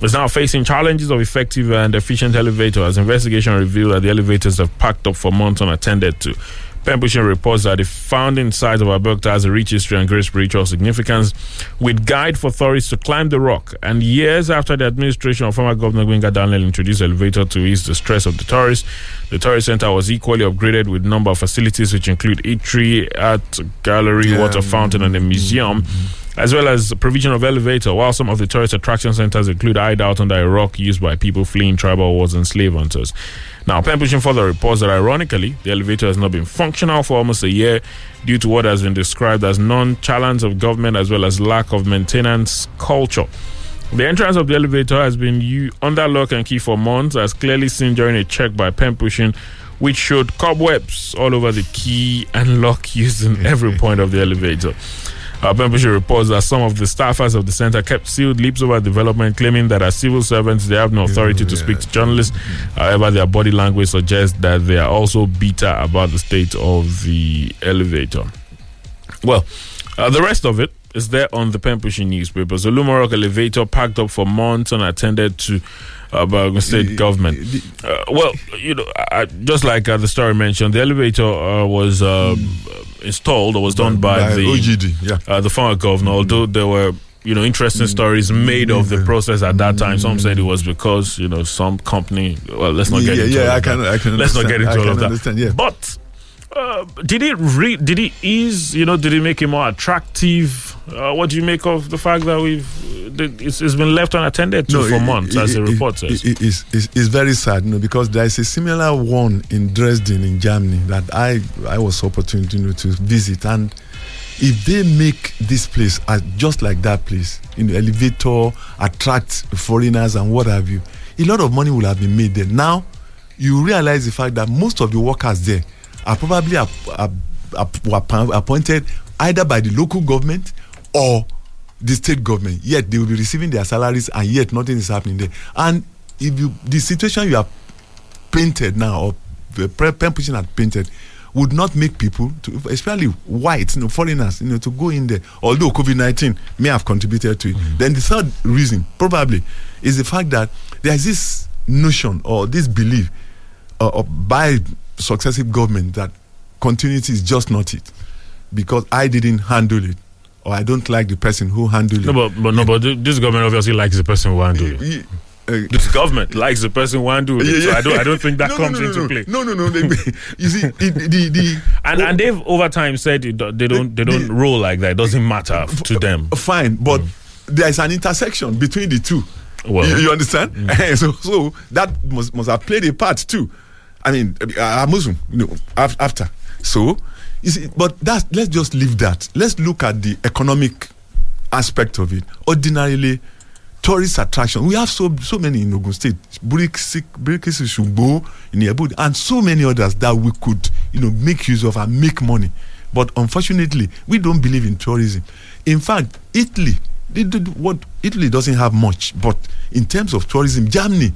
is 0.00 0.14
now 0.14 0.26
facing 0.26 0.64
challenges 0.64 1.10
of 1.10 1.20
effective 1.20 1.70
and 1.70 1.94
efficient 1.94 2.34
elevator 2.34 2.82
as 2.82 2.98
investigation 2.98 3.54
revealed 3.54 3.92
that 3.92 4.00
the 4.00 4.10
elevators 4.10 4.58
have 4.58 4.76
packed 4.78 5.06
up 5.06 5.14
for 5.14 5.30
months 5.30 5.60
unattended 5.60 6.18
to. 6.20 6.34
Pembushing 6.84 7.22
reports 7.22 7.62
that 7.62 7.78
the 7.78 7.84
founding 7.84 8.50
site 8.50 8.82
of 8.82 8.88
Abeokuta 8.88 9.30
has 9.30 9.44
a 9.44 9.52
rich 9.52 9.70
history 9.70 9.98
and 9.98 10.08
great 10.08 10.24
spiritual 10.24 10.66
significance, 10.66 11.32
with 11.78 12.04
guide 12.04 12.36
for 12.36 12.50
tourists 12.50 12.90
to 12.90 12.96
climb 12.96 13.28
the 13.28 13.38
rock. 13.38 13.72
And 13.84 14.02
years 14.02 14.50
after 14.50 14.76
the 14.76 14.86
administration 14.86 15.46
of 15.46 15.54
former 15.54 15.76
Governor 15.76 16.04
Gbenga 16.04 16.32
Daniel 16.32 16.64
introduced 16.64 17.00
elevator 17.00 17.44
to 17.44 17.58
ease 17.60 17.86
the 17.86 17.94
stress 17.94 18.26
of 18.26 18.36
the 18.36 18.42
tourists, 18.42 18.88
the 19.30 19.38
tourist 19.38 19.66
center 19.66 19.92
was 19.92 20.10
equally 20.10 20.44
upgraded 20.44 20.88
with 20.88 21.04
number 21.04 21.30
of 21.30 21.38
facilities 21.38 21.92
which 21.92 22.08
include 22.08 22.38
eatery, 22.38 23.08
art 23.16 23.60
gallery, 23.84 24.36
water 24.36 24.60
fountain, 24.60 25.02
and 25.02 25.14
a 25.14 25.20
museum. 25.20 25.84
As 26.34 26.54
well 26.54 26.66
as 26.66 26.94
provision 26.94 27.30
of 27.30 27.44
elevator, 27.44 27.92
while 27.92 28.12
some 28.14 28.30
of 28.30 28.38
the 28.38 28.46
tourist 28.46 28.72
attraction 28.72 29.12
centers 29.12 29.48
include 29.48 29.76
hideout 29.76 30.18
under 30.18 30.42
a 30.42 30.48
rock 30.48 30.78
used 30.78 30.98
by 31.00 31.14
people 31.14 31.44
fleeing 31.44 31.76
tribal 31.76 32.14
wars 32.14 32.32
and 32.32 32.46
slave 32.46 32.72
hunters. 32.72 33.12
Now, 33.66 33.80
Pen 33.80 33.98
Pushing 33.98 34.20
further 34.20 34.44
reports 34.44 34.80
that 34.80 34.90
ironically, 34.90 35.54
the 35.62 35.70
elevator 35.70 36.06
has 36.06 36.16
not 36.16 36.32
been 36.32 36.44
functional 36.44 37.02
for 37.02 37.18
almost 37.18 37.44
a 37.44 37.48
year 37.50 37.80
due 38.24 38.38
to 38.38 38.48
what 38.48 38.64
has 38.64 38.82
been 38.82 38.94
described 38.94 39.44
as 39.44 39.58
non-challenge 39.58 40.42
of 40.42 40.58
government 40.58 40.96
as 40.96 41.10
well 41.10 41.24
as 41.24 41.40
lack 41.40 41.72
of 41.72 41.86
maintenance 41.86 42.66
culture. 42.78 43.26
The 43.92 44.08
entrance 44.08 44.36
of 44.36 44.46
the 44.48 44.54
elevator 44.54 44.96
has 45.02 45.16
been 45.16 45.70
under 45.80 46.08
lock 46.08 46.32
and 46.32 46.44
key 46.44 46.58
for 46.58 46.76
months, 46.76 47.14
as 47.14 47.32
clearly 47.34 47.68
seen 47.68 47.94
during 47.94 48.16
a 48.16 48.24
check 48.24 48.56
by 48.56 48.70
Pen 48.70 48.96
Pushing, 48.96 49.34
which 49.78 49.96
showed 49.96 50.36
cobwebs 50.38 51.14
all 51.14 51.34
over 51.34 51.52
the 51.52 51.62
key 51.72 52.26
and 52.34 52.62
lock 52.62 52.96
used 52.96 53.24
in 53.24 53.44
every 53.44 53.76
point 53.76 54.00
of 54.00 54.10
the 54.10 54.20
elevator. 54.20 54.74
Pen 55.42 55.70
Pushing 55.70 55.90
reports 55.90 56.28
that 56.28 56.42
some 56.42 56.62
of 56.62 56.78
the 56.78 56.84
staffers 56.84 57.34
of 57.34 57.46
the 57.46 57.52
center 57.52 57.82
kept 57.82 58.06
sealed 58.06 58.40
lips 58.40 58.62
over 58.62 58.78
development, 58.78 59.36
claiming 59.36 59.66
that 59.68 59.82
as 59.82 59.96
civil 59.96 60.22
servants 60.22 60.68
they 60.68 60.76
have 60.76 60.92
no 60.92 61.02
authority 61.02 61.44
to 61.44 61.56
speak 61.56 61.80
to 61.80 61.90
journalists. 61.90 62.36
However, 62.76 63.10
their 63.10 63.26
body 63.26 63.50
language 63.50 63.88
suggests 63.88 64.38
that 64.40 64.58
they 64.66 64.78
are 64.78 64.88
also 64.88 65.26
bitter 65.26 65.74
about 65.80 66.10
the 66.10 66.18
state 66.18 66.54
of 66.54 67.02
the 67.02 67.52
elevator. 67.60 68.24
Well, 69.24 69.44
uh, 69.98 70.10
the 70.10 70.22
rest 70.22 70.46
of 70.46 70.60
it 70.60 70.72
is 70.94 71.08
there 71.08 71.28
on 71.34 71.50
the 71.50 71.58
pen 71.58 71.80
pushing 71.80 72.08
newspapers. 72.08 72.62
The 72.62 72.70
Olumo 72.70 73.00
Rock 73.00 73.12
elevator 73.12 73.66
packed 73.66 73.98
up 73.98 74.10
for 74.10 74.24
months 74.24 74.72
unattended 74.72 75.38
to 75.38 75.60
uh, 76.12 76.18
Ogun 76.26 76.60
State 76.60 76.96
government. 76.96 77.38
Uh, 77.84 78.04
well, 78.10 78.32
you 78.58 78.74
know, 78.74 78.84
I, 79.10 79.24
just 79.26 79.64
like 79.64 79.88
uh, 79.88 79.96
the 79.96 80.08
story 80.08 80.34
mentioned, 80.34 80.74
the 80.74 80.80
elevator 80.80 81.24
uh, 81.24 81.64
was 81.66 82.02
uh, 82.02 82.34
installed 83.02 83.56
or 83.56 83.62
was 83.62 83.74
done 83.74 83.96
by, 84.00 84.18
By 84.20 84.34
the 84.36 84.42
OGD, 84.44 84.94
yeah. 85.02 85.18
uh, 85.34 85.40
the 85.40 85.50
former 85.50 85.74
governor. 85.76 86.10
Although 86.12 86.46
there 86.46 86.66
were 86.66 86.92
you 87.24 87.34
know 87.36 87.44
interesting 87.44 87.86
stories 87.86 88.32
made 88.32 88.70
of 88.70 88.88
the 88.88 89.02
process 89.04 89.42
at 89.42 89.56
that 89.58 89.78
time. 89.78 89.98
Some 89.98 90.18
said 90.18 90.38
it 90.38 90.42
was 90.42 90.62
because 90.62 91.18
you 91.18 91.28
know 91.28 91.44
some 91.44 91.78
company. 91.78 92.36
Well, 92.48 92.72
let's 92.72 92.90
not 92.90 93.02
get 93.02 93.16
Yeah, 93.16 93.24
into 93.24 93.36
yeah, 93.38 93.44
all 93.50 93.56
I 93.56 93.60
can- 93.60 93.78
that. 93.78 93.88
I 93.94 93.98
can 93.98 94.16
Let's 94.18 94.34
not 94.34 94.46
get 94.48 94.60
into 94.60 94.72
I 94.72 94.78
all 94.78 94.88
of 94.88 94.98
that. 94.98 95.04
understand, 95.06 95.38
yeah. 95.38 95.50
But 95.54 95.98
uh, 96.56 96.84
did 97.06 97.22
it 97.22 97.34
re- 97.38 97.76
did 97.76 97.98
it 97.98 98.12
ease? 98.22 98.74
You 98.74 98.84
know, 98.84 98.96
did 98.96 99.12
it 99.12 99.20
make 99.22 99.40
it 99.42 99.46
more 99.46 99.68
attractive? 99.68 100.76
Uh, 100.88 101.14
what 101.14 101.30
do 101.30 101.36
you 101.36 101.42
make 101.42 101.64
of 101.66 101.90
the 101.90 101.98
fact 101.98 102.24
that 102.24 102.40
we've 102.40 102.66
the, 103.16 103.24
it's, 103.40 103.60
it's 103.60 103.74
been 103.74 103.94
left 103.94 104.14
unattended 104.14 104.68
to 104.68 104.82
for 104.88 104.94
it- 104.96 105.00
months, 105.02 105.34
it- 105.36 105.42
as 105.42 105.54
the 105.54 105.62
report 105.62 105.98
says. 105.98 106.24
it- 106.24 106.40
it's, 106.40 106.64
it's, 106.72 106.88
very 107.08 107.34
sad, 107.34 107.64
you 107.64 107.70
know, 107.72 107.78
because 107.78 108.08
there 108.10 108.24
is 108.24 108.38
a 108.38 108.44
similar 108.44 108.94
one 109.02 109.42
in 109.50 109.72
Dresden, 109.74 110.22
in 110.24 110.40
Germany, 110.40 110.78
that 110.86 111.04
I 111.14 111.40
I 111.68 111.78
was 111.78 112.02
opportunity 112.04 112.58
you 112.58 112.66
know, 112.66 112.72
to 112.72 112.88
visit, 112.88 113.44
and 113.44 113.72
if 114.38 114.64
they 114.64 114.82
make 114.98 115.34
this 115.38 115.66
place 115.66 116.00
as 116.08 116.22
just 116.36 116.62
like 116.62 116.82
that 116.82 117.04
place, 117.06 117.40
you 117.56 117.64
know, 117.64 117.74
elevator, 117.74 118.50
attract 118.80 119.44
foreigners 119.56 120.16
and 120.16 120.32
what 120.32 120.46
have 120.46 120.68
you, 120.68 120.80
a 121.18 121.24
lot 121.24 121.40
of 121.40 121.52
money 121.52 121.70
will 121.70 121.84
have 121.84 122.00
been 122.00 122.16
made 122.16 122.34
there. 122.34 122.46
Now, 122.46 122.84
you 123.38 123.62
realize 123.64 124.04
the 124.06 124.12
fact 124.12 124.34
that 124.36 124.48
most 124.48 124.80
of 124.80 124.90
the 124.90 124.98
workers 125.00 125.44
there 125.46 125.62
are 126.06 126.16
probably 126.16 126.56
were 126.56 128.34
appointed 128.34 128.84
either 129.20 129.44
by 129.44 129.60
the 129.60 129.70
local 129.70 130.00
government 130.00 130.52
or 130.94 131.24
the 131.80 131.94
state 131.94 132.22
government. 132.24 132.60
Yet 132.62 132.90
they 132.90 132.98
will 132.98 133.06
be 133.06 133.14
receiving 133.14 133.50
their 133.50 133.64
salaries, 133.64 134.08
and 134.08 134.26
yet 134.26 134.52
nothing 134.52 134.76
is 134.78 134.88
happening 134.88 135.16
there. 135.18 135.28
And 135.56 135.84
if 136.20 136.38
you 136.38 136.52
the 136.64 136.78
situation 136.78 137.28
you 137.28 137.36
have 137.36 137.48
painted 138.30 138.76
now 138.76 139.00
or 139.02 139.14
the 139.54 139.68
pre- 139.68 139.92
pen 139.92 140.12
pushing 140.12 140.34
had 140.34 140.54
painted 140.56 140.90
would 141.34 141.52
not 141.52 141.74
make 141.74 141.98
people 141.98 142.30
to 142.42 142.60
especially 142.70 143.06
whites 143.26 143.74
you 143.76 143.82
know 143.82 143.88
foreigners 143.88 144.40
you 144.40 144.48
know 144.48 144.58
to 144.58 144.70
go 144.70 144.90
in 144.90 145.06
there 145.06 145.20
although 145.42 145.70
covid-19 145.70 146.36
may 146.58 146.68
have 146.68 146.84
contributed 146.84 147.38
to 147.40 147.50
it 147.50 147.56
then 147.78 147.92
the 147.92 148.00
third 148.00 148.30
reason 148.44 148.84
probably 148.98 149.42
is 149.82 149.96
the 149.96 150.04
fact 150.04 150.30
that 150.30 150.48
there 150.82 150.94
is 150.94 151.04
this 151.04 151.48
notion 151.66 152.20
or 152.24 152.46
this 152.46 152.68
belief 152.68 153.10
uh, 153.80 154.02
by 154.02 154.58
successive 155.02 155.50
government 155.52 155.94
that 155.94 156.10
continuity 156.60 157.12
is 157.12 157.22
just 157.22 157.50
not 157.50 157.74
it 157.74 157.90
because 158.54 158.84
i 158.92 159.08
didn't 159.08 159.38
handle 159.38 159.84
it 159.84 159.96
or 160.44 160.54
i 160.54 160.62
don't 160.62 160.88
like 160.88 161.08
the 161.08 161.16
person 161.16 161.48
who 161.48 161.66
handled 161.68 162.04
No, 162.04 162.10
it 162.10 162.14
but, 162.34 162.42
but 162.42 162.54
no, 162.54 162.64
but 162.64 162.82
this 162.82 163.18
government 163.18 163.44
obviously 163.46 163.72
likes 163.72 163.96
the 163.96 164.04
person 164.04 164.32
who 164.32 164.40
handled 164.40 164.80
it. 164.82 165.04
Uh, 165.48 165.66
This 165.70 165.88
government 165.92 166.36
likes 166.36 166.62
the 166.62 166.70
person 166.70 167.00
who 167.00 167.08
handled 167.10 167.42
it. 167.42 167.62
So 167.62 167.72
I 167.72 167.80
don't, 167.82 167.98
I 167.98 168.04
don't 168.04 168.20
think 168.22 168.38
that 168.38 168.50
No, 168.54 168.56
comes 168.56 168.78
no, 168.78 168.86
no, 168.86 168.92
into 169.02 169.08
play. 169.08 169.24
No, 169.26 169.42
no, 169.42 169.54
no. 169.54 169.68
they- 169.70 170.12
you 170.38 170.48
see, 170.48 170.60
the, 170.68 170.90
the, 170.90 171.28
the 171.30 171.62
And 171.84 172.00
and 172.00 172.16
they've 172.18 172.40
over 172.46 172.68
time 172.68 172.96
said 172.96 173.24
it, 173.24 173.38
they 173.38 173.66
don't 173.66 173.94
they 173.96 174.04
don't 174.04 174.28
the- 174.28 174.32
roll 174.32 174.60
like 174.60 174.78
that. 174.80 174.92
It 174.92 174.96
doesn't 174.98 175.26
matter 175.26 175.66
to 175.66 175.98
them. 175.98 176.28
Uh, 176.30 176.36
fine, 176.36 176.76
but 176.76 177.00
mm. 177.00 177.46
there 177.46 177.68
is 177.68 177.80
an 177.80 177.90
intersection 177.90 178.56
between 178.56 178.88
the 178.88 179.00
two. 179.00 179.24
Well- 179.68 179.84
you, 179.88 179.96
you 180.04 180.10
understand? 180.12 180.52
Mm. 180.54 180.96
so, 181.02 181.10
so 181.12 181.52
that 181.72 181.90
must 182.04 182.32
must 182.36 182.48
have 182.48 182.60
played 182.64 182.84
a 182.84 182.92
part 182.92 183.16
too. 183.18 183.50
I 184.04 184.10
mean, 184.12 184.36
I'm 184.60 184.90
Muslim, 184.90 185.16
you 185.30 185.38
know, 185.38 185.56
after. 185.76 186.28
So, 186.62 186.96
you 187.42 187.50
see, 187.50 187.68
but 187.76 187.98
that's 188.00 188.24
let's 188.32 188.48
just 188.48 188.74
leave 188.74 188.98
that. 188.98 189.28
Let's 189.34 189.58
look 189.58 189.82
at 189.82 190.02
the 190.02 190.16
economic 190.24 190.88
aspect 191.52 191.98
of 191.98 192.12
it. 192.12 192.24
Ordinarily, 192.48 193.20
tourist 193.82 194.18
attraction. 194.18 194.66
We 194.66 194.74
have 194.74 194.88
so 194.88 195.14
so 195.20 195.38
many 195.38 195.62
in 195.62 195.74
Ogun 195.74 195.92
State, 195.92 196.16
Bilikisu, 196.46 197.02
Sungbo, 197.66 198.24
in 198.52 198.60
Ijebu, 198.60 198.94
and 198.98 199.16
so 199.16 199.42
many 199.42 199.64
others 199.64 199.94
that 199.96 200.14
we 200.14 200.30
could, 200.40 200.70
you 200.92 201.00
know, 201.00 201.10
make 201.10 201.48
use 201.48 201.64
of 201.64 201.76
and 201.76 202.00
make 202.00 202.22
money. 202.22 202.50
But 202.94 203.10
unfortunately, 203.16 203.88
we 204.06 204.18
don't 204.18 204.40
believe 204.40 204.66
in 204.66 204.76
tourism. 204.76 205.24
In 205.66 205.80
fact, 205.80 206.18
Italy, 206.34 206.74
they 207.10 207.22
what 207.24 207.78
Italy 208.02 208.28
doesn't 208.30 208.54
have 208.54 208.72
much, 208.72 209.18
but 209.20 209.36
in 209.72 209.84
terms 209.84 210.14
of 210.14 210.28
tourism, 210.28 210.68
Germany, 210.68 211.12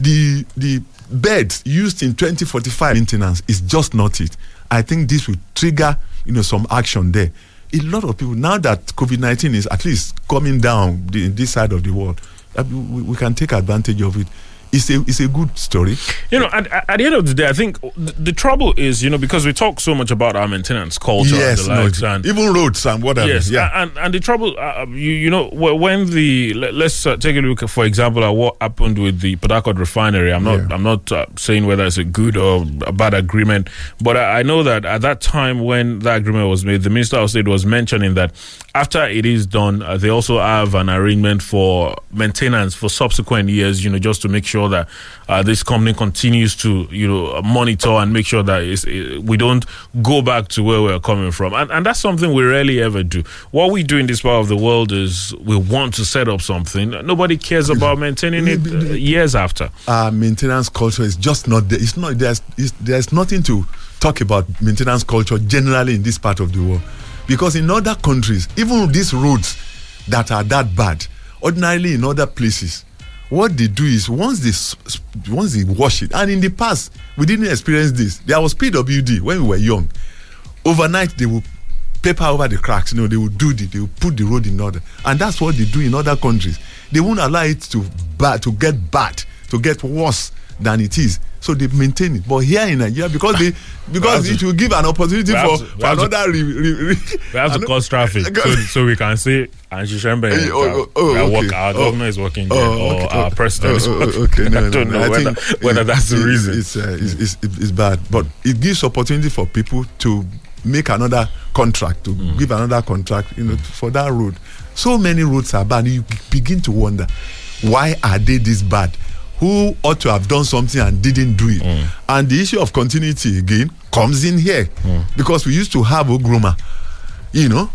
the 0.00 0.44
the 0.56 0.82
beds 1.10 1.62
used 1.64 2.02
in 2.02 2.14
2045 2.14 2.94
maintenance 2.94 3.42
is 3.48 3.60
just 3.60 3.94
not 3.94 4.20
it. 4.20 4.36
I 4.70 4.82
think 4.82 5.08
this 5.08 5.28
will 5.28 5.36
trigger, 5.54 5.96
you 6.24 6.32
know, 6.32 6.42
some 6.42 6.66
action 6.70 7.12
there. 7.12 7.30
A 7.72 7.80
lot 7.80 8.04
of 8.04 8.16
people 8.16 8.34
now 8.34 8.58
that 8.58 8.86
COVID 8.86 9.18
19 9.18 9.54
is 9.54 9.66
at 9.70 9.84
least 9.84 10.16
coming 10.28 10.58
down 10.58 11.06
the, 11.08 11.28
this 11.28 11.50
side 11.52 11.72
of 11.72 11.82
the 11.84 11.90
world, 11.90 12.20
uh, 12.56 12.64
we, 12.70 13.02
we 13.02 13.16
can 13.16 13.34
take 13.34 13.52
advantage 13.52 14.00
of 14.02 14.16
it. 14.16 14.26
It's 14.72 14.90
a 14.90 15.00
it's 15.02 15.20
a 15.20 15.28
good 15.28 15.56
story. 15.58 15.96
You 16.30 16.40
know, 16.40 16.48
at, 16.52 16.66
at 16.66 16.98
the 16.98 17.06
end 17.06 17.14
of 17.14 17.26
the 17.26 17.34
day, 17.34 17.48
I 17.48 17.52
think 17.52 17.80
the, 17.80 18.14
the 18.18 18.32
trouble 18.32 18.74
is, 18.76 19.02
you 19.02 19.10
know, 19.10 19.18
because 19.18 19.46
we 19.46 19.52
talk 19.52 19.80
so 19.80 19.94
much 19.94 20.10
about 20.10 20.36
our 20.36 20.48
maintenance 20.48 20.98
culture 20.98 21.36
yes, 21.36 21.66
and 21.66 21.92
the 21.92 22.00
no, 22.00 22.14
and 22.14 22.26
even 22.26 22.52
roads 22.52 22.84
and 22.86 23.02
whatever. 23.02 23.28
Yes, 23.28 23.50
yeah. 23.50 23.70
and 23.82 23.96
and 23.98 24.12
the 24.12 24.20
trouble, 24.20 24.58
uh, 24.58 24.86
you 24.88 25.12
you 25.12 25.30
know, 25.30 25.48
when 25.50 26.10
the 26.10 26.54
let, 26.54 26.74
us 26.74 27.06
uh, 27.06 27.16
take 27.16 27.36
a 27.36 27.40
look, 27.40 27.68
for 27.68 27.84
example, 27.84 28.24
at 28.24 28.30
what 28.30 28.56
happened 28.60 28.98
with 28.98 29.20
the 29.20 29.36
Port 29.36 29.78
refinery. 29.78 30.32
I'm 30.32 30.44
not 30.44 30.58
Yeah. 30.58 30.74
I'm 30.74 30.82
not 30.82 31.10
uh, 31.12 31.26
saying 31.36 31.66
whether 31.66 31.84
it's 31.84 31.98
a 31.98 32.04
good 32.04 32.36
or 32.36 32.64
a 32.86 32.92
bad 32.92 33.14
agreement, 33.14 33.68
but 34.00 34.16
I, 34.16 34.40
I 34.40 34.42
know 34.42 34.62
that 34.62 34.84
at 34.84 35.02
that 35.02 35.20
time 35.20 35.60
when 35.60 36.00
that 36.00 36.18
agreement 36.18 36.48
was 36.48 36.64
made, 36.64 36.82
the 36.82 36.90
Minister 36.90 37.16
of 37.16 37.30
State 37.30 37.48
was 37.48 37.64
mentioning 37.64 38.14
that 38.14 38.32
after 38.74 39.04
it 39.06 39.26
is 39.26 39.46
done, 39.46 39.82
uh, 39.82 39.96
they 39.96 40.08
also 40.08 40.38
have 40.38 40.74
an 40.74 40.88
arrangement 40.88 41.42
for 41.42 41.96
maintenance 42.12 42.74
for 42.74 42.88
subsequent 42.88 43.48
years. 43.48 43.84
You 43.84 43.90
know, 43.90 43.98
just 43.98 44.22
to 44.22 44.28
make 44.28 44.44
sure 44.44 44.57
that 44.66 44.88
uh, 45.28 45.42
this 45.42 45.62
company 45.62 45.94
continues 45.94 46.56
to 46.56 46.88
you 46.90 47.06
know 47.06 47.40
monitor 47.42 47.90
and 47.90 48.12
make 48.12 48.26
sure 48.26 48.42
that 48.42 48.62
it's, 48.62 48.84
it, 48.84 49.22
we 49.22 49.36
don't 49.36 49.64
go 50.02 50.22
back 50.22 50.48
to 50.48 50.64
where 50.64 50.82
we're 50.82 50.98
coming 50.98 51.30
from, 51.30 51.52
and 51.54 51.70
and 51.70 51.86
that's 51.86 52.00
something 52.00 52.32
we 52.32 52.42
rarely 52.42 52.80
ever 52.82 53.02
do. 53.04 53.22
What 53.52 53.70
we 53.70 53.82
do 53.82 53.98
in 53.98 54.06
this 54.06 54.22
part 54.22 54.40
of 54.40 54.48
the 54.48 54.56
world 54.56 54.90
is 54.90 55.34
we 55.36 55.54
want 55.56 55.94
to 55.94 56.04
set 56.04 56.28
up 56.28 56.40
something. 56.40 56.90
Nobody 57.06 57.36
cares 57.36 57.68
about 57.70 57.98
maintaining 57.98 58.48
it 58.48 58.66
uh, 58.66 58.94
years 58.94 59.34
after. 59.36 59.70
our 59.86 60.10
maintenance 60.10 60.68
culture 60.70 61.02
is 61.02 61.14
just 61.14 61.46
not 61.46 61.68
there. 61.68 61.78
It's 61.80 61.96
not 61.96 62.18
there's 62.18 62.40
it's, 62.56 62.72
there's 62.80 63.12
nothing 63.12 63.42
to 63.44 63.64
talk 64.00 64.20
about 64.20 64.46
maintenance 64.62 65.04
culture 65.04 65.38
generally 65.38 65.94
in 65.96 66.02
this 66.02 66.18
part 66.18 66.40
of 66.40 66.52
the 66.52 66.60
world, 66.62 66.80
because 67.26 67.54
in 67.56 67.68
other 67.70 67.94
countries, 67.96 68.48
even 68.56 68.90
these 68.92 69.12
roads 69.12 69.56
that 70.08 70.30
are 70.30 70.44
that 70.44 70.74
bad, 70.74 71.04
ordinarily 71.42 71.94
in 71.94 72.04
other 72.04 72.26
places, 72.26 72.84
what 73.30 73.56
they 73.56 73.68
do 73.68 73.84
is 73.84 74.08
once 74.08 74.40
they 74.40 75.32
once 75.32 75.54
they 75.54 75.64
wash 75.64 76.02
it, 76.02 76.12
and 76.14 76.30
in 76.30 76.40
the 76.40 76.48
past 76.48 76.92
we 77.16 77.26
didn't 77.26 77.46
experience 77.46 77.92
this. 77.92 78.18
There 78.18 78.40
was 78.40 78.54
PWD 78.54 79.20
when 79.20 79.42
we 79.42 79.48
were 79.48 79.56
young. 79.56 79.88
Overnight 80.64 81.16
they 81.16 81.26
will 81.26 81.42
paper 82.02 82.24
over 82.24 82.48
the 82.48 82.56
cracks. 82.56 82.92
You 82.92 83.02
know, 83.02 83.06
they 83.06 83.16
will 83.16 83.28
do 83.28 83.52
the, 83.52 83.66
they 83.66 83.80
will 83.80 83.90
put 84.00 84.16
the 84.16 84.24
road 84.24 84.46
in 84.46 84.60
order, 84.60 84.80
and 85.04 85.18
that's 85.18 85.40
what 85.40 85.56
they 85.56 85.64
do 85.64 85.80
in 85.80 85.94
other 85.94 86.16
countries. 86.16 86.58
They 86.90 87.00
won't 87.00 87.20
allow 87.20 87.44
it 87.44 87.60
to 87.62 87.84
bad 88.16 88.42
to 88.42 88.52
get 88.52 88.90
bad, 88.90 89.22
to 89.50 89.60
get 89.60 89.82
worse 89.82 90.32
than 90.60 90.80
it 90.80 90.96
is. 90.98 91.20
So 91.40 91.54
they 91.54 91.68
maintain 91.68 92.16
it. 92.16 92.26
But 92.28 92.38
here 92.38 92.66
in 92.66 92.78
Nigeria, 92.78 93.08
because 93.08 93.38
they 93.38 93.52
because 93.92 94.28
it 94.28 94.38
to- 94.40 94.46
will 94.46 94.52
give 94.54 94.72
an 94.72 94.84
opportunity 94.86 95.32
for, 95.32 95.58
to- 95.58 95.64
for 95.66 95.86
another. 95.86 96.30
Re, 96.32 96.42
re, 96.42 96.72
re, 96.72 96.96
We 97.32 97.38
have 97.38 97.52
to 97.58 97.66
cause 97.66 97.88
traffic 97.88 98.36
so, 98.36 98.54
so 98.54 98.84
we 98.86 98.96
can 98.96 99.16
say 99.16 99.48
and 99.70 99.88
Shishembe 99.88 100.30
Eh, 100.32 100.48
oh, 100.52 100.86
oh, 100.86 100.90
oh, 100.96 101.14
our, 101.16 101.22
okay. 101.22 101.32
work, 101.46 101.52
our 101.54 101.72
governor 101.74 102.06
is 102.06 102.18
working 102.18 102.48
there 102.48 102.58
Oh, 102.58 102.96
or 102.96 103.02
okay. 103.04 103.18
our 103.18 103.30
president 103.30 103.76
is 103.76 103.86
Oh, 103.86 103.92
oh, 103.94 104.20
working 104.20 104.46
okay. 104.46 104.48
No, 104.48 104.66
I 104.66 104.70
don't 104.70 104.90
no. 104.90 104.98
know 104.98 105.04
I 105.04 105.08
whether, 105.08 105.34
whether 105.62 105.80
it- 105.82 105.86
that's 105.86 106.08
the 106.10 106.20
it- 106.20 106.24
reason. 106.24 106.58
It's, 106.58 106.76
uh, 106.76 106.96
it's, 107.00 107.14
it's, 107.14 107.58
it's 107.58 107.70
bad, 107.70 108.00
but 108.10 108.26
it 108.44 108.60
gives 108.60 108.82
opportunity 108.82 109.28
for 109.28 109.46
people 109.46 109.84
to 110.00 110.24
make 110.64 110.88
another 110.88 111.28
contract, 111.54 112.02
to 112.04 112.10
Mm. 112.14 112.38
give 112.38 112.50
another 112.50 112.82
contract, 112.82 113.36
you 113.38 113.44
know, 113.44 113.56
for 113.56 113.90
that 113.92 114.10
road. 114.10 114.34
So 114.74 114.98
many 114.98 115.22
roads 115.22 115.54
are 115.54 115.64
bad. 115.64 115.86
You 115.86 116.04
begin 116.30 116.60
to 116.62 116.72
wonder 116.72 117.06
why 117.62 117.94
are 118.02 118.18
they 118.18 118.38
this 118.38 118.62
bad? 118.62 118.96
Who 119.40 119.76
ought 119.84 120.00
to 120.00 120.10
have 120.10 120.26
done 120.28 120.44
something 120.44 120.80
and 120.80 121.00
didn't 121.02 121.36
do 121.36 121.48
it? 121.48 121.62
Mm. 121.62 121.86
And 122.08 122.28
the 122.28 122.40
issue 122.40 122.60
of 122.60 122.72
continuity 122.72 123.38
again 123.38 123.70
comes 123.92 124.24
in 124.24 124.38
here 124.38 124.68
Mm. 124.84 125.04
because 125.16 125.46
we 125.46 125.54
used 125.54 125.72
to 125.72 125.82
have 125.84 126.06
Ogroma, 126.08 126.56
you 127.32 127.48
know. 127.48 127.70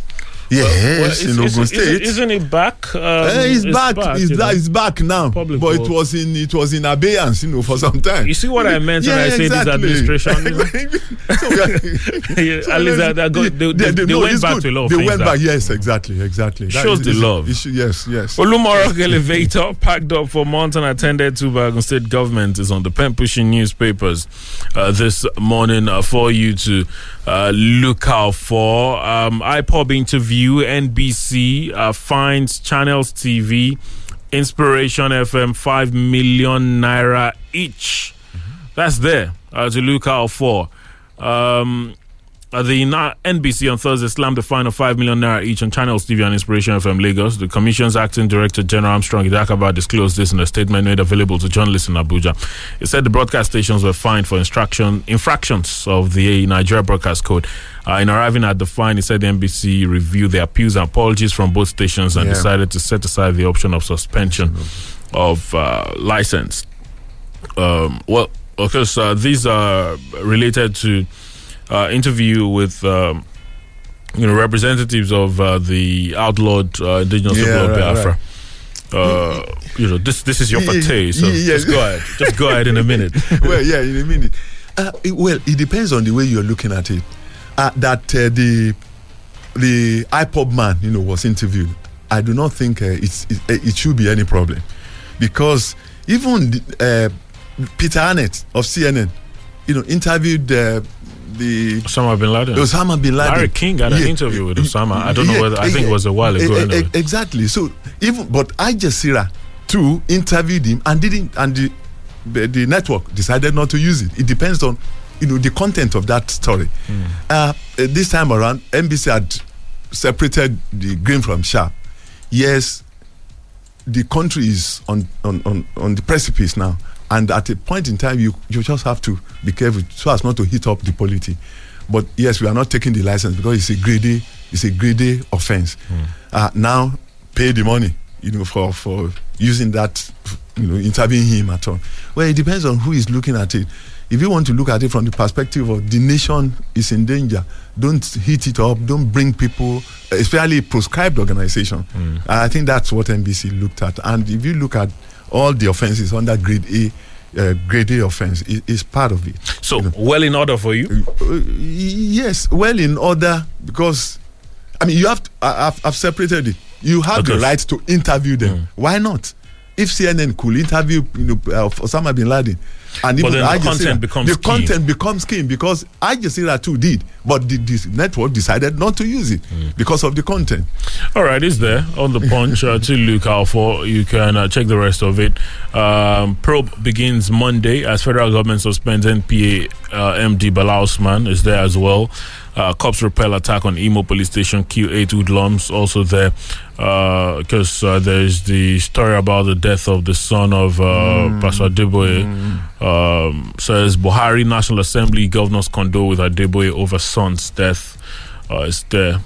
Yes, 0.49 1.23
Well, 1.23 1.31
in 1.33 1.39
Ogun 1.39 1.65
State. 1.67 2.01
Isn't, 2.03 2.29
it 2.31 2.49
back? 2.49 2.93
Um, 2.95 3.01
Eh, 3.01 3.53
it's, 3.55 3.65
back. 3.65 3.95
It's, 3.97 4.29
you 4.29 4.35
know. 4.37 4.49
it's 4.49 4.69
back 4.69 5.01
now. 5.01 5.29
Public 5.31 5.59
but 5.59 5.75
it 5.75 5.89
was 5.89 6.13
in 6.13 6.35
it 6.35 6.53
was 6.53 6.73
in 6.73 6.85
abeyance, 6.85 7.43
you 7.43 7.49
know, 7.49 7.61
for 7.63 7.77
some 7.77 7.99
time. 8.01 8.27
You 8.27 8.33
see 8.33 8.47
what 8.49 8.67
I 8.67 8.77
meant 8.79 9.05
when 9.07 9.17
I 9.17 9.29
say 9.29 9.47
this 9.47 9.67
administration, 9.67 10.43
you 10.45 10.51
know? 10.51 11.35
So 11.35 11.49
we 11.49 11.59
are- 11.61 12.43
Yeah, 12.43 12.61
so 12.61 12.71
at 12.71 12.81
least 12.81 12.97
that- 12.97 13.15
that 13.15 13.31
got- 13.31 13.57
they- 13.57 13.71
they- 13.73 14.05
they 14.05 14.15
went 14.15 14.41
back 14.41 14.53
good. 14.55 14.61
to 14.63 14.69
a 14.69 14.71
lot 14.71 14.83
of 14.85 14.89
They 14.91 14.97
things 14.97 15.07
went 15.09 15.21
back. 15.21 15.39
Yes, 15.39 15.69
exactly, 15.69 16.21
exactly. 16.21 16.67
That 16.67 16.83
Shows 16.83 16.99
is- 16.99 17.05
the 17.05 17.11
is- 17.11 17.17
love. 17.19 17.49
is- 17.49 17.65
yes, 17.65 18.07
yes. 18.07 18.37
Olumo 18.37 18.85
Rock 18.85 18.99
elevator 18.99 19.73
packed 19.79 20.11
up 20.11 20.29
for 20.29 20.45
months 20.45 20.75
and 20.75 20.85
attended 20.85 21.35
to 21.37 21.49
by 21.49 21.61
Ogun 21.65 21.81
State 21.81 22.09
government 22.09 22.59
is 22.59 22.71
on 22.71 22.83
the 22.83 22.91
pen 22.91 23.15
pushing 23.15 23.49
newspapers 23.49 24.27
uh, 24.75 24.91
this 24.91 25.25
morning 25.39 25.87
uh, 25.87 26.01
for 26.01 26.31
you 26.31 26.53
to 26.53 26.85
uh, 27.25 27.51
look 27.55 28.07
out 28.07 28.35
for. 28.35 29.03
Um, 29.03 29.39
IPOB 29.41 29.95
interview 29.95 30.32
NBC 30.33 31.73
uh, 31.73 31.93
finds 31.93 32.59
Channels 32.59 33.13
TV, 33.13 33.77
Inspiration 34.31 35.11
FM 35.11 35.55
5 35.55 35.93
million 35.93 36.81
naira 36.81 37.33
each. 37.53 38.15
That's 38.75 38.97
there 38.99 39.33
uh, 39.51 39.69
to 39.69 39.81
look 39.81 40.07
out 40.07 40.31
for. 40.31 40.69
Um, 41.19 41.93
the 42.61 42.83
NBC 42.83 43.71
on 43.71 43.79
Thursday 43.79 44.07
slammed 44.07 44.37
a 44.37 44.43
fine 44.43 44.67
of 44.67 44.75
5 44.75 44.99
million 44.99 45.19
naira 45.21 45.43
each 45.43 45.63
on 45.63 45.71
Channels 45.71 46.05
TV 46.05 46.23
and 46.23 46.33
Inspiration 46.33 46.75
FM 46.75 47.01
Lagos. 47.01 47.37
The 47.37 47.47
Commission's 47.47 47.95
acting 47.95 48.27
director, 48.27 48.61
General 48.61 48.93
Armstrong 48.93 49.25
Idachaba, 49.25 49.73
disclosed 49.73 50.17
this 50.17 50.31
in 50.31 50.39
a 50.39 50.45
statement 50.45 50.85
made 50.85 50.99
available 50.99 51.39
to 51.39 51.49
journalists 51.49 51.87
in 51.87 51.95
Abuja. 51.95 52.35
He 52.77 52.85
said 52.85 53.05
the 53.05 53.09
broadcast 53.09 53.49
stations 53.51 53.83
were 53.83 53.93
fined 53.93 54.27
for 54.27 54.37
instruction, 54.37 55.03
infractions 55.07 55.87
of 55.87 56.13
the 56.13 56.45
Nigeria 56.45 56.83
Broadcast 56.83 57.23
Code. 57.23 57.47
Uh, 57.87 57.93
in 57.93 58.09
arriving 58.09 58.43
at 58.43 58.59
the 58.59 58.67
fine, 58.67 58.97
he 58.97 59.01
said 59.01 59.21
the 59.21 59.27
NBC 59.27 59.87
reviewed 59.89 60.31
the 60.31 60.43
appeals 60.43 60.75
and 60.75 60.87
apologies 60.87 61.33
from 61.33 61.53
both 61.53 61.69
stations 61.69 62.15
and 62.17 62.27
Yeah. 62.27 62.33
decided 62.35 62.69
to 62.71 62.79
set 62.79 63.03
aside 63.03 63.33
the 63.35 63.45
option 63.45 63.73
of 63.73 63.83
suspension 63.83 64.55
of 65.11 65.55
uh, 65.55 65.91
license. 65.97 66.67
Um, 67.57 67.99
well, 68.07 68.29
of 68.59 68.71
course, 68.71 68.95
uh, 68.97 69.15
these 69.15 69.47
are 69.47 69.97
related 70.21 70.75
to 70.77 71.05
uh, 71.69 71.89
interview 71.91 72.47
with 72.47 72.83
um, 72.83 73.25
you 74.15 74.27
know 74.27 74.33
representatives 74.35 75.11
of 75.11 75.39
uh, 75.39 75.59
the 75.59 76.15
outlawed 76.17 76.79
uh, 76.81 76.97
indigenous 76.97 77.37
Yeah, 77.37 77.43
people 77.45 77.59
of 77.61 77.69
right, 77.71 77.79
Biafra. 77.95 78.19
Uh, 78.93 79.43
you 79.77 79.87
know, 79.89 79.97
this 79.97 80.21
this 80.21 80.39
is 80.39 80.51
your 80.51 80.61
forte, 80.61 81.11
so 81.11 81.25
yeah, 81.27 81.45
just 81.53 81.67
go 81.67 81.79
ahead. 81.79 82.01
Just 82.19 82.37
go 82.37 82.49
ahead 82.49 82.67
in 82.67 82.77
a 82.77 82.83
minute. 82.83 83.11
well, 83.41 83.61
yeah, 83.61 83.81
in 83.81 83.97
a 83.97 84.05
minute. 84.05 84.33
Uh, 84.77 84.91
it, 85.03 85.11
well, 85.11 85.37
it 85.47 85.57
depends 85.57 85.91
on 85.91 86.03
the 86.03 86.11
way 86.11 86.23
you're 86.25 86.43
looking 86.43 86.71
at 86.71 86.91
it. 86.91 87.03
Uh, 87.57 87.71
that 87.75 88.03
uh, 88.13 88.29
the 88.29 88.73
the 89.55 90.03
IPOB 90.11 90.53
man, 90.53 90.77
you 90.81 90.91
know, 90.91 90.99
was 91.01 91.25
interviewed. 91.25 91.69
I 92.11 92.21
do 92.21 92.33
not 92.33 92.53
think 92.53 92.81
uh, 92.81 92.85
it's, 92.85 93.25
it, 93.29 93.39
it 93.67 93.77
should 93.77 93.95
be 93.95 94.09
any 94.09 94.23
problem, 94.23 94.61
because 95.19 95.75
even 96.07 96.53
uh, 96.79 97.09
Peter 97.77 97.99
Arnett 97.99 98.45
of 98.53 98.65
CNN, 98.65 99.09
you 99.65 99.73
know, 99.75 99.83
interviewed 99.85 100.51
uh, 100.51 100.81
the 101.37 101.81
Osama 101.81 102.19
bin 102.19 102.31
Laden. 102.31 102.55
Osama 102.55 103.01
bin 103.01 103.15
Laden. 103.15 103.33
Larry 103.33 103.49
King 103.49 103.77
had 103.79 103.93
an 103.93 104.01
Yeah. 104.01 104.07
interview 104.07 104.45
with 104.45 104.57
Osama. 104.57 104.95
I 105.03 105.13
don't 105.13 105.27
know 105.27 105.41
whether 105.41 105.59
I 105.59 105.69
think 105.69 105.87
it 105.87 105.91
was 105.91 106.05
a 106.05 106.13
while 106.13 106.35
ago. 106.35 106.53
Anyway. 106.55 106.87
Exactly. 106.93 107.47
So 107.47 107.71
even 108.01 108.27
but 108.27 108.51
Al 108.59 108.73
Jazeera 108.73 109.29
too 109.67 110.01
interviewed 110.07 110.65
him 110.65 110.81
and 110.85 111.01
didn't 111.01 111.31
and 111.37 111.55
the, 111.55 111.71
the 112.25 112.47
the 112.47 112.65
network 112.65 113.13
decided 113.15 113.53
not 113.55 113.69
to 113.71 113.77
use 113.79 114.01
it. 114.01 114.17
It 114.19 114.27
depends 114.27 114.61
on 114.63 114.77
you 115.19 115.27
know 115.27 115.37
the 115.37 115.49
content 115.51 115.95
of 115.95 116.05
that 116.07 116.29
story. 116.31 116.69
Hmm. 116.87 117.03
Uh, 117.29 117.33
uh, 117.33 117.53
this 117.89 118.09
time 118.09 118.31
around, 118.31 118.61
NBC 118.71 119.11
had 119.11 119.35
separated 119.91 120.57
the 120.71 120.95
green 120.97 121.21
from 121.21 121.41
chaff. 121.43 121.71
Yes, 122.29 122.83
the 123.85 124.03
country 124.05 124.47
is 124.47 124.81
on, 124.87 125.07
on, 125.23 125.41
on, 125.45 125.65
on 125.77 125.95
the 125.95 126.01
precipice 126.01 126.57
now. 126.57 126.77
And 127.13 127.29
at 127.31 127.49
a 127.49 127.55
point 127.55 127.87
in 127.89 127.97
time, 127.97 128.19
you, 128.19 128.33
you 128.49 128.63
just 128.63 128.83
have 128.85 128.99
to 129.01 129.19
be 129.45 129.51
careful 129.51 129.81
so 129.91 130.11
as 130.11 130.23
not 130.23 130.35
to 130.37 130.43
hit 130.43 130.65
up 130.67 130.79
the 130.81 130.91
polity. 130.93 131.37
But 131.89 132.05
yes, 132.17 132.41
we 132.41 132.47
are 132.47 132.53
not 132.53 132.69
taking 132.69 132.93
the 132.93 133.03
license 133.03 133.35
because 133.35 133.57
it's 133.57 133.79
a 133.79 133.83
greedy 133.83 134.21
it's 134.51 134.63
a 134.63 134.71
greedy 134.71 135.19
offense. 135.31 135.77
Uh, 136.31 136.49
now, 136.55 136.93
pay 137.35 137.51
the 137.51 137.63
money, 137.63 137.93
you 138.21 138.31
know, 138.31 138.45
for, 138.45 138.71
for 138.73 139.09
using 139.39 139.71
that, 139.71 140.11
you 140.55 140.67
know, 140.67 140.75
interviewing 140.75 141.25
him 141.27 141.49
at 141.49 141.67
all. 141.67 141.79
Well, 142.15 142.27
it 142.27 142.35
depends 142.35 142.63
on 142.65 142.77
who 142.77 142.91
is 142.93 143.09
looking 143.09 143.35
at 143.35 143.53
it. 143.55 143.67
If 144.11 144.21
you 144.21 144.29
want 144.29 144.45
to 144.47 144.53
look 144.53 144.69
at 144.69 144.83
it 144.83 144.89
from 144.91 145.05
the 145.05 145.11
perspective 145.11 145.67
of 145.69 145.89
the 145.89 145.97
nation 145.97 146.53
is 146.75 146.91
in 146.91 147.05
danger, 147.05 147.43
don't 147.79 148.05
hit 148.05 148.45
it 148.45 148.59
up, 148.59 148.77
don't 148.85 149.05
bring 149.11 149.33
people, 149.33 149.81
especially 150.11 150.61
proscribed 150.61 151.17
organization. 151.17 151.83
I 152.27 152.47
think 152.47 152.67
that's 152.67 152.91
what 152.91 153.07
NBC 153.07 153.59
looked 153.59 153.81
at. 153.81 153.97
And 154.03 154.29
if 154.29 154.45
you 154.45 154.53
look 154.53 154.75
at 154.75 154.89
all 155.33 155.53
the 155.53 155.67
offenses 155.69 156.13
under 156.13 156.37
grade 156.37 156.65
A, 156.71 156.91
uh, 157.41 157.53
grade 157.67 157.91
A 157.91 158.05
offense 158.05 158.41
is, 158.43 158.61
is 158.67 158.83
part 158.83 159.11
of 159.11 159.27
it. 159.27 159.35
So, 159.61 159.81
well 159.97 160.23
in 160.23 160.35
order 160.35 160.57
for 160.57 160.73
you? 160.75 161.05
Uh, 161.21 161.41
yes, 161.57 162.49
well 162.51 162.79
in 162.79 162.97
order 162.97 163.45
because, 163.65 164.19
I 164.79 164.85
mean, 164.85 164.97
you 164.97 165.07
have 165.07 165.23
to, 165.23 165.31
I, 165.41 165.67
I've, 165.67 165.85
I've 165.85 165.95
separated 165.95 166.49
it. 166.49 166.55
You 166.81 167.01
have 167.01 167.25
the 167.25 167.39
right 167.39 167.59
to 167.59 167.81
interview 167.87 168.35
them. 168.35 168.67
Why 168.75 168.97
not? 168.99 169.33
If 169.75 169.89
CNN 169.89 170.37
could 170.37 170.55
interview 170.57 171.01
you 171.17 171.23
know, 171.25 171.33
uh, 171.47 171.69
Osama 171.69 172.13
bin 172.15 172.29
Laden, 172.29 172.57
and 173.03 173.19
even 173.19 173.31
the 173.31 173.59
content 173.63 174.01
becomes 174.01 174.29
the 174.29 174.35
key. 174.37 174.49
content 174.49 174.87
becomes 174.87 175.25
key 175.25 175.41
because 175.43 175.85
Al 176.01 176.15
Jazeera 176.15 176.61
too 176.61 176.77
did, 176.77 177.03
but 177.25 177.47
the, 177.47 177.57
this 177.57 177.85
network 177.87 178.33
decided 178.33 178.77
not 178.77 178.97
to 178.97 179.05
use 179.07 179.31
it 179.31 179.41
because 179.77 180.03
of 180.03 180.15
the 180.15 180.23
content. 180.23 180.65
All 181.15 181.23
right, 181.23 181.41
it's 181.41 181.57
there 181.57 181.85
on 181.97 182.13
the 182.13 182.19
punch 182.19 182.63
uh, 182.63 182.79
to 182.79 182.95
look 182.95 183.25
out 183.25 183.47
for. 183.49 183.85
You 183.85 184.05
can 184.05 184.37
uh, 184.37 184.47
check 184.47 184.67
the 184.67 184.77
rest 184.77 185.01
of 185.01 185.19
it. 185.19 185.33
Um, 185.75 186.35
probe 186.37 186.71
begins 186.83 187.31
Monday 187.31 187.85
as 187.85 188.03
federal 188.03 188.31
government 188.31 188.61
suspends 188.61 189.05
NPA 189.05 189.71
uh, 189.91 190.13
MD 190.15 190.53
Bala 190.53 190.81
Usman 190.83 191.27
is 191.27 191.43
there 191.43 191.59
as 191.63 191.77
well. 191.77 192.09
Uh, 192.55 192.71
cops 192.73 193.01
repel 193.01 193.33
attack 193.33 193.65
on 193.65 193.77
Imo 193.77 194.03
police 194.03 194.27
station. 194.27 194.63
Q8 194.63 195.13
Woodlums 195.13 195.71
also 195.71 196.03
there 196.03 196.31
because 196.75 197.83
uh, 197.83 197.99
there's 197.99 198.43
the 198.43 198.79
story 198.79 199.15
about 199.15 199.43
the 199.43 199.55
death 199.55 199.87
of 199.87 200.05
the 200.05 200.13
son 200.13 200.53
of 200.53 200.79
uh, 200.79 201.29
Pastor 201.41 201.69
Adeboye. 201.69 202.23
Um, 202.81 203.53
says 203.59 203.97
Buhari 203.97 204.45
National 204.45 204.79
Assembly 204.79 205.27
governors 205.27 205.67
condole 205.67 206.09
with 206.09 206.19
Adeboye 206.19 206.71
over 206.71 206.99
son's 206.99 207.49
death. 207.49 207.97
Uh, 208.51 208.65
it's 208.67 208.83
there 208.83 209.19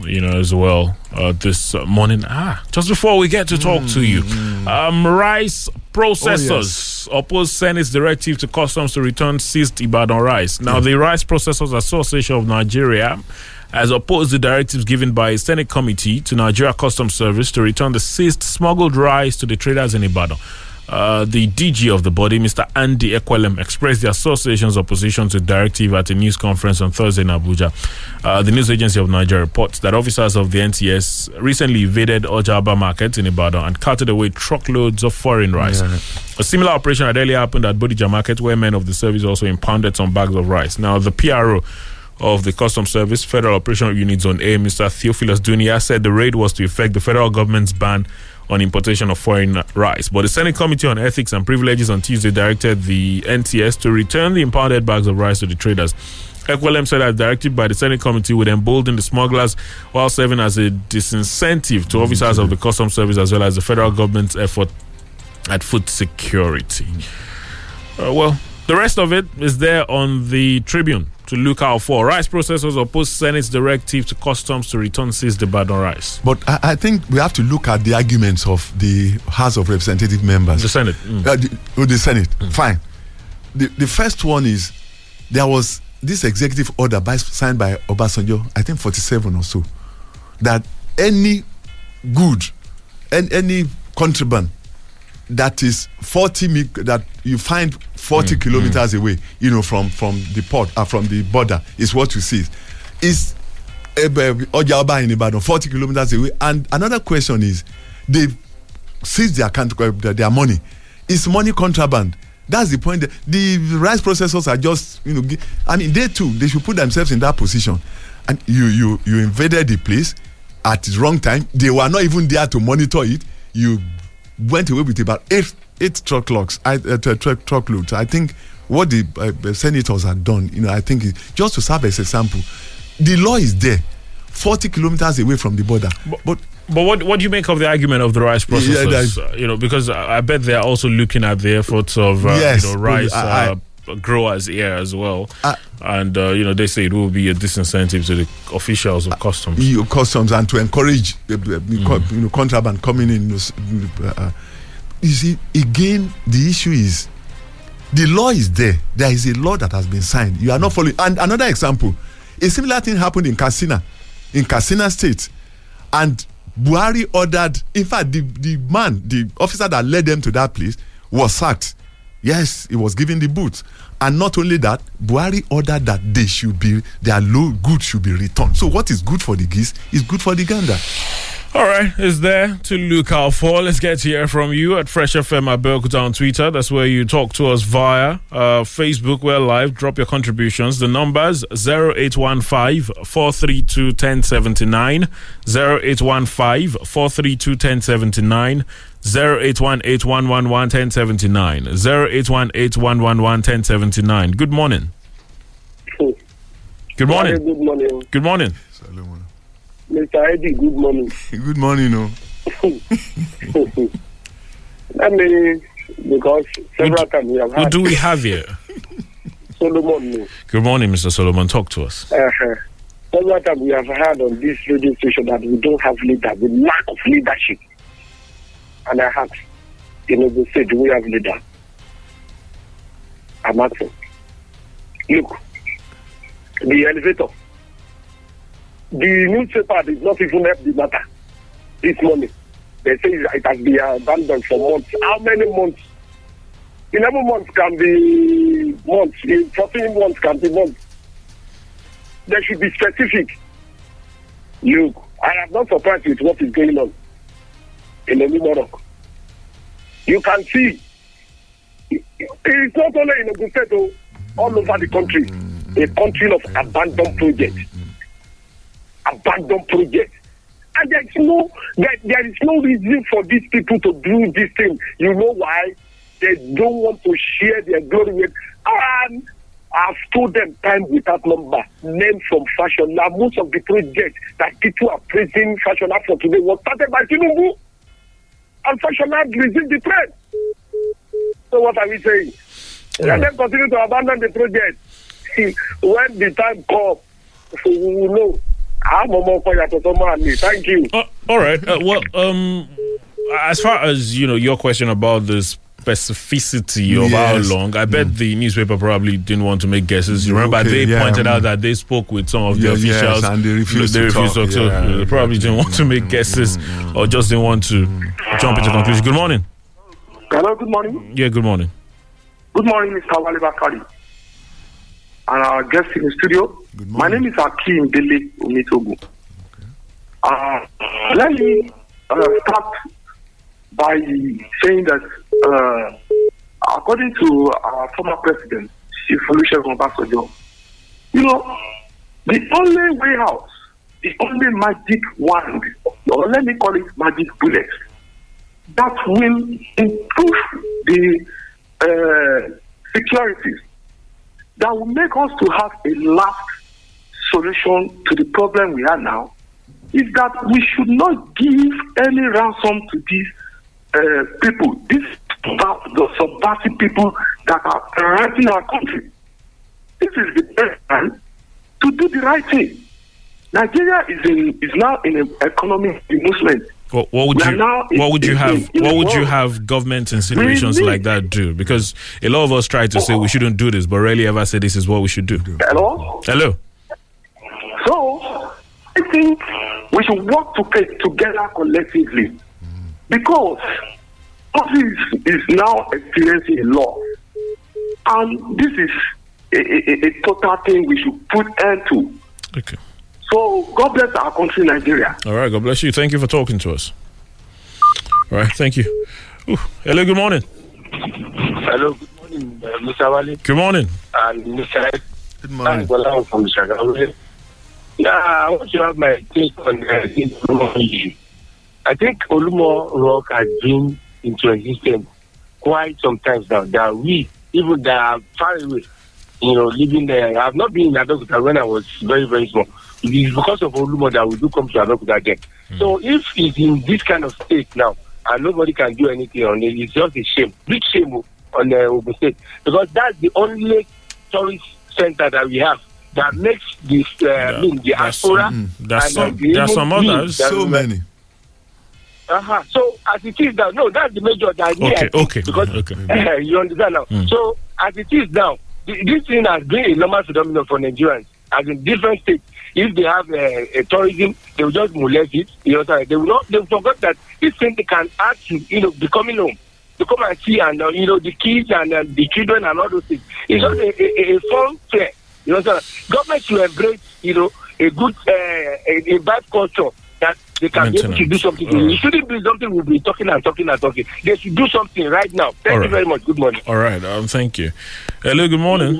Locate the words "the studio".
326.02-326.58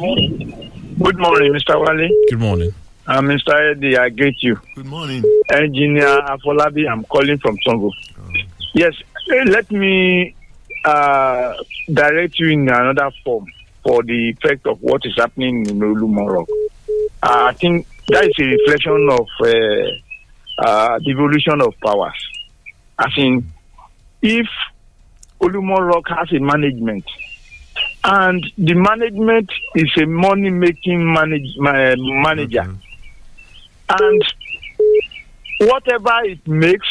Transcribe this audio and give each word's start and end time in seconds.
Good 1.03 1.19
morning, 1.19 1.53
Mr. 1.53 1.75
Wale. 1.81 2.09
Good 2.31 2.39
morning. 2.41 2.73
I'm 3.07 3.25
Mr. 3.27 3.71
Eddie. 3.73 3.97
I 3.97 4.11
greet 4.11 4.37
you. 4.43 4.61
Good 4.75 4.87
morning. 4.87 5.23
Engineer 5.51 6.21
Afolabi, 6.23 6.87
I'm 6.91 7.05
calling 7.05 7.39
from 7.39 7.57
Songo. 7.67 7.91
Yes, 8.75 8.95
eh, 9.33 9.45
let 9.47 9.71
me 9.71 10.35
uh, 10.85 11.55
direct 11.93 12.39
you 12.39 12.51
in 12.51 12.69
another 12.69 13.11
form 13.25 13.47
for 13.83 14.03
the 14.03 14.29
effect 14.31 14.67
of 14.67 14.83
what 14.83 15.01
is 15.07 15.15
happening 15.17 15.67
in 15.67 15.79
Olumo 15.81 16.29
Rock. 16.29 16.49
Uh, 17.23 17.45
I 17.49 17.53
think 17.55 17.87
that 18.09 18.25
is 18.25 18.35
a 18.39 18.45
reflection 18.45 19.09
of 19.11 19.27
uh, 19.41 19.89
uh, 20.59 20.99
the 20.99 21.11
evolution 21.11 21.61
of 21.61 21.75
powers. 21.81 22.15
I 22.99 23.11
think 23.15 23.45
if 24.23 24.47
Olumo 25.41 25.79
Rock 25.79 26.09
has 26.09 26.33
a 26.33 26.41
management 26.41 27.05
and 28.05 28.45
the 28.59 28.75
management 28.75 29.51
is 29.77 29.91
a 30.03 30.07
money 30.07 30.51
making 30.51 31.13
manage, 31.13 31.55
ma- 31.59 31.95
manager 31.97 32.63
and 34.01 34.23
whatever 35.61 36.13
it 36.25 36.47
makes 36.47 36.87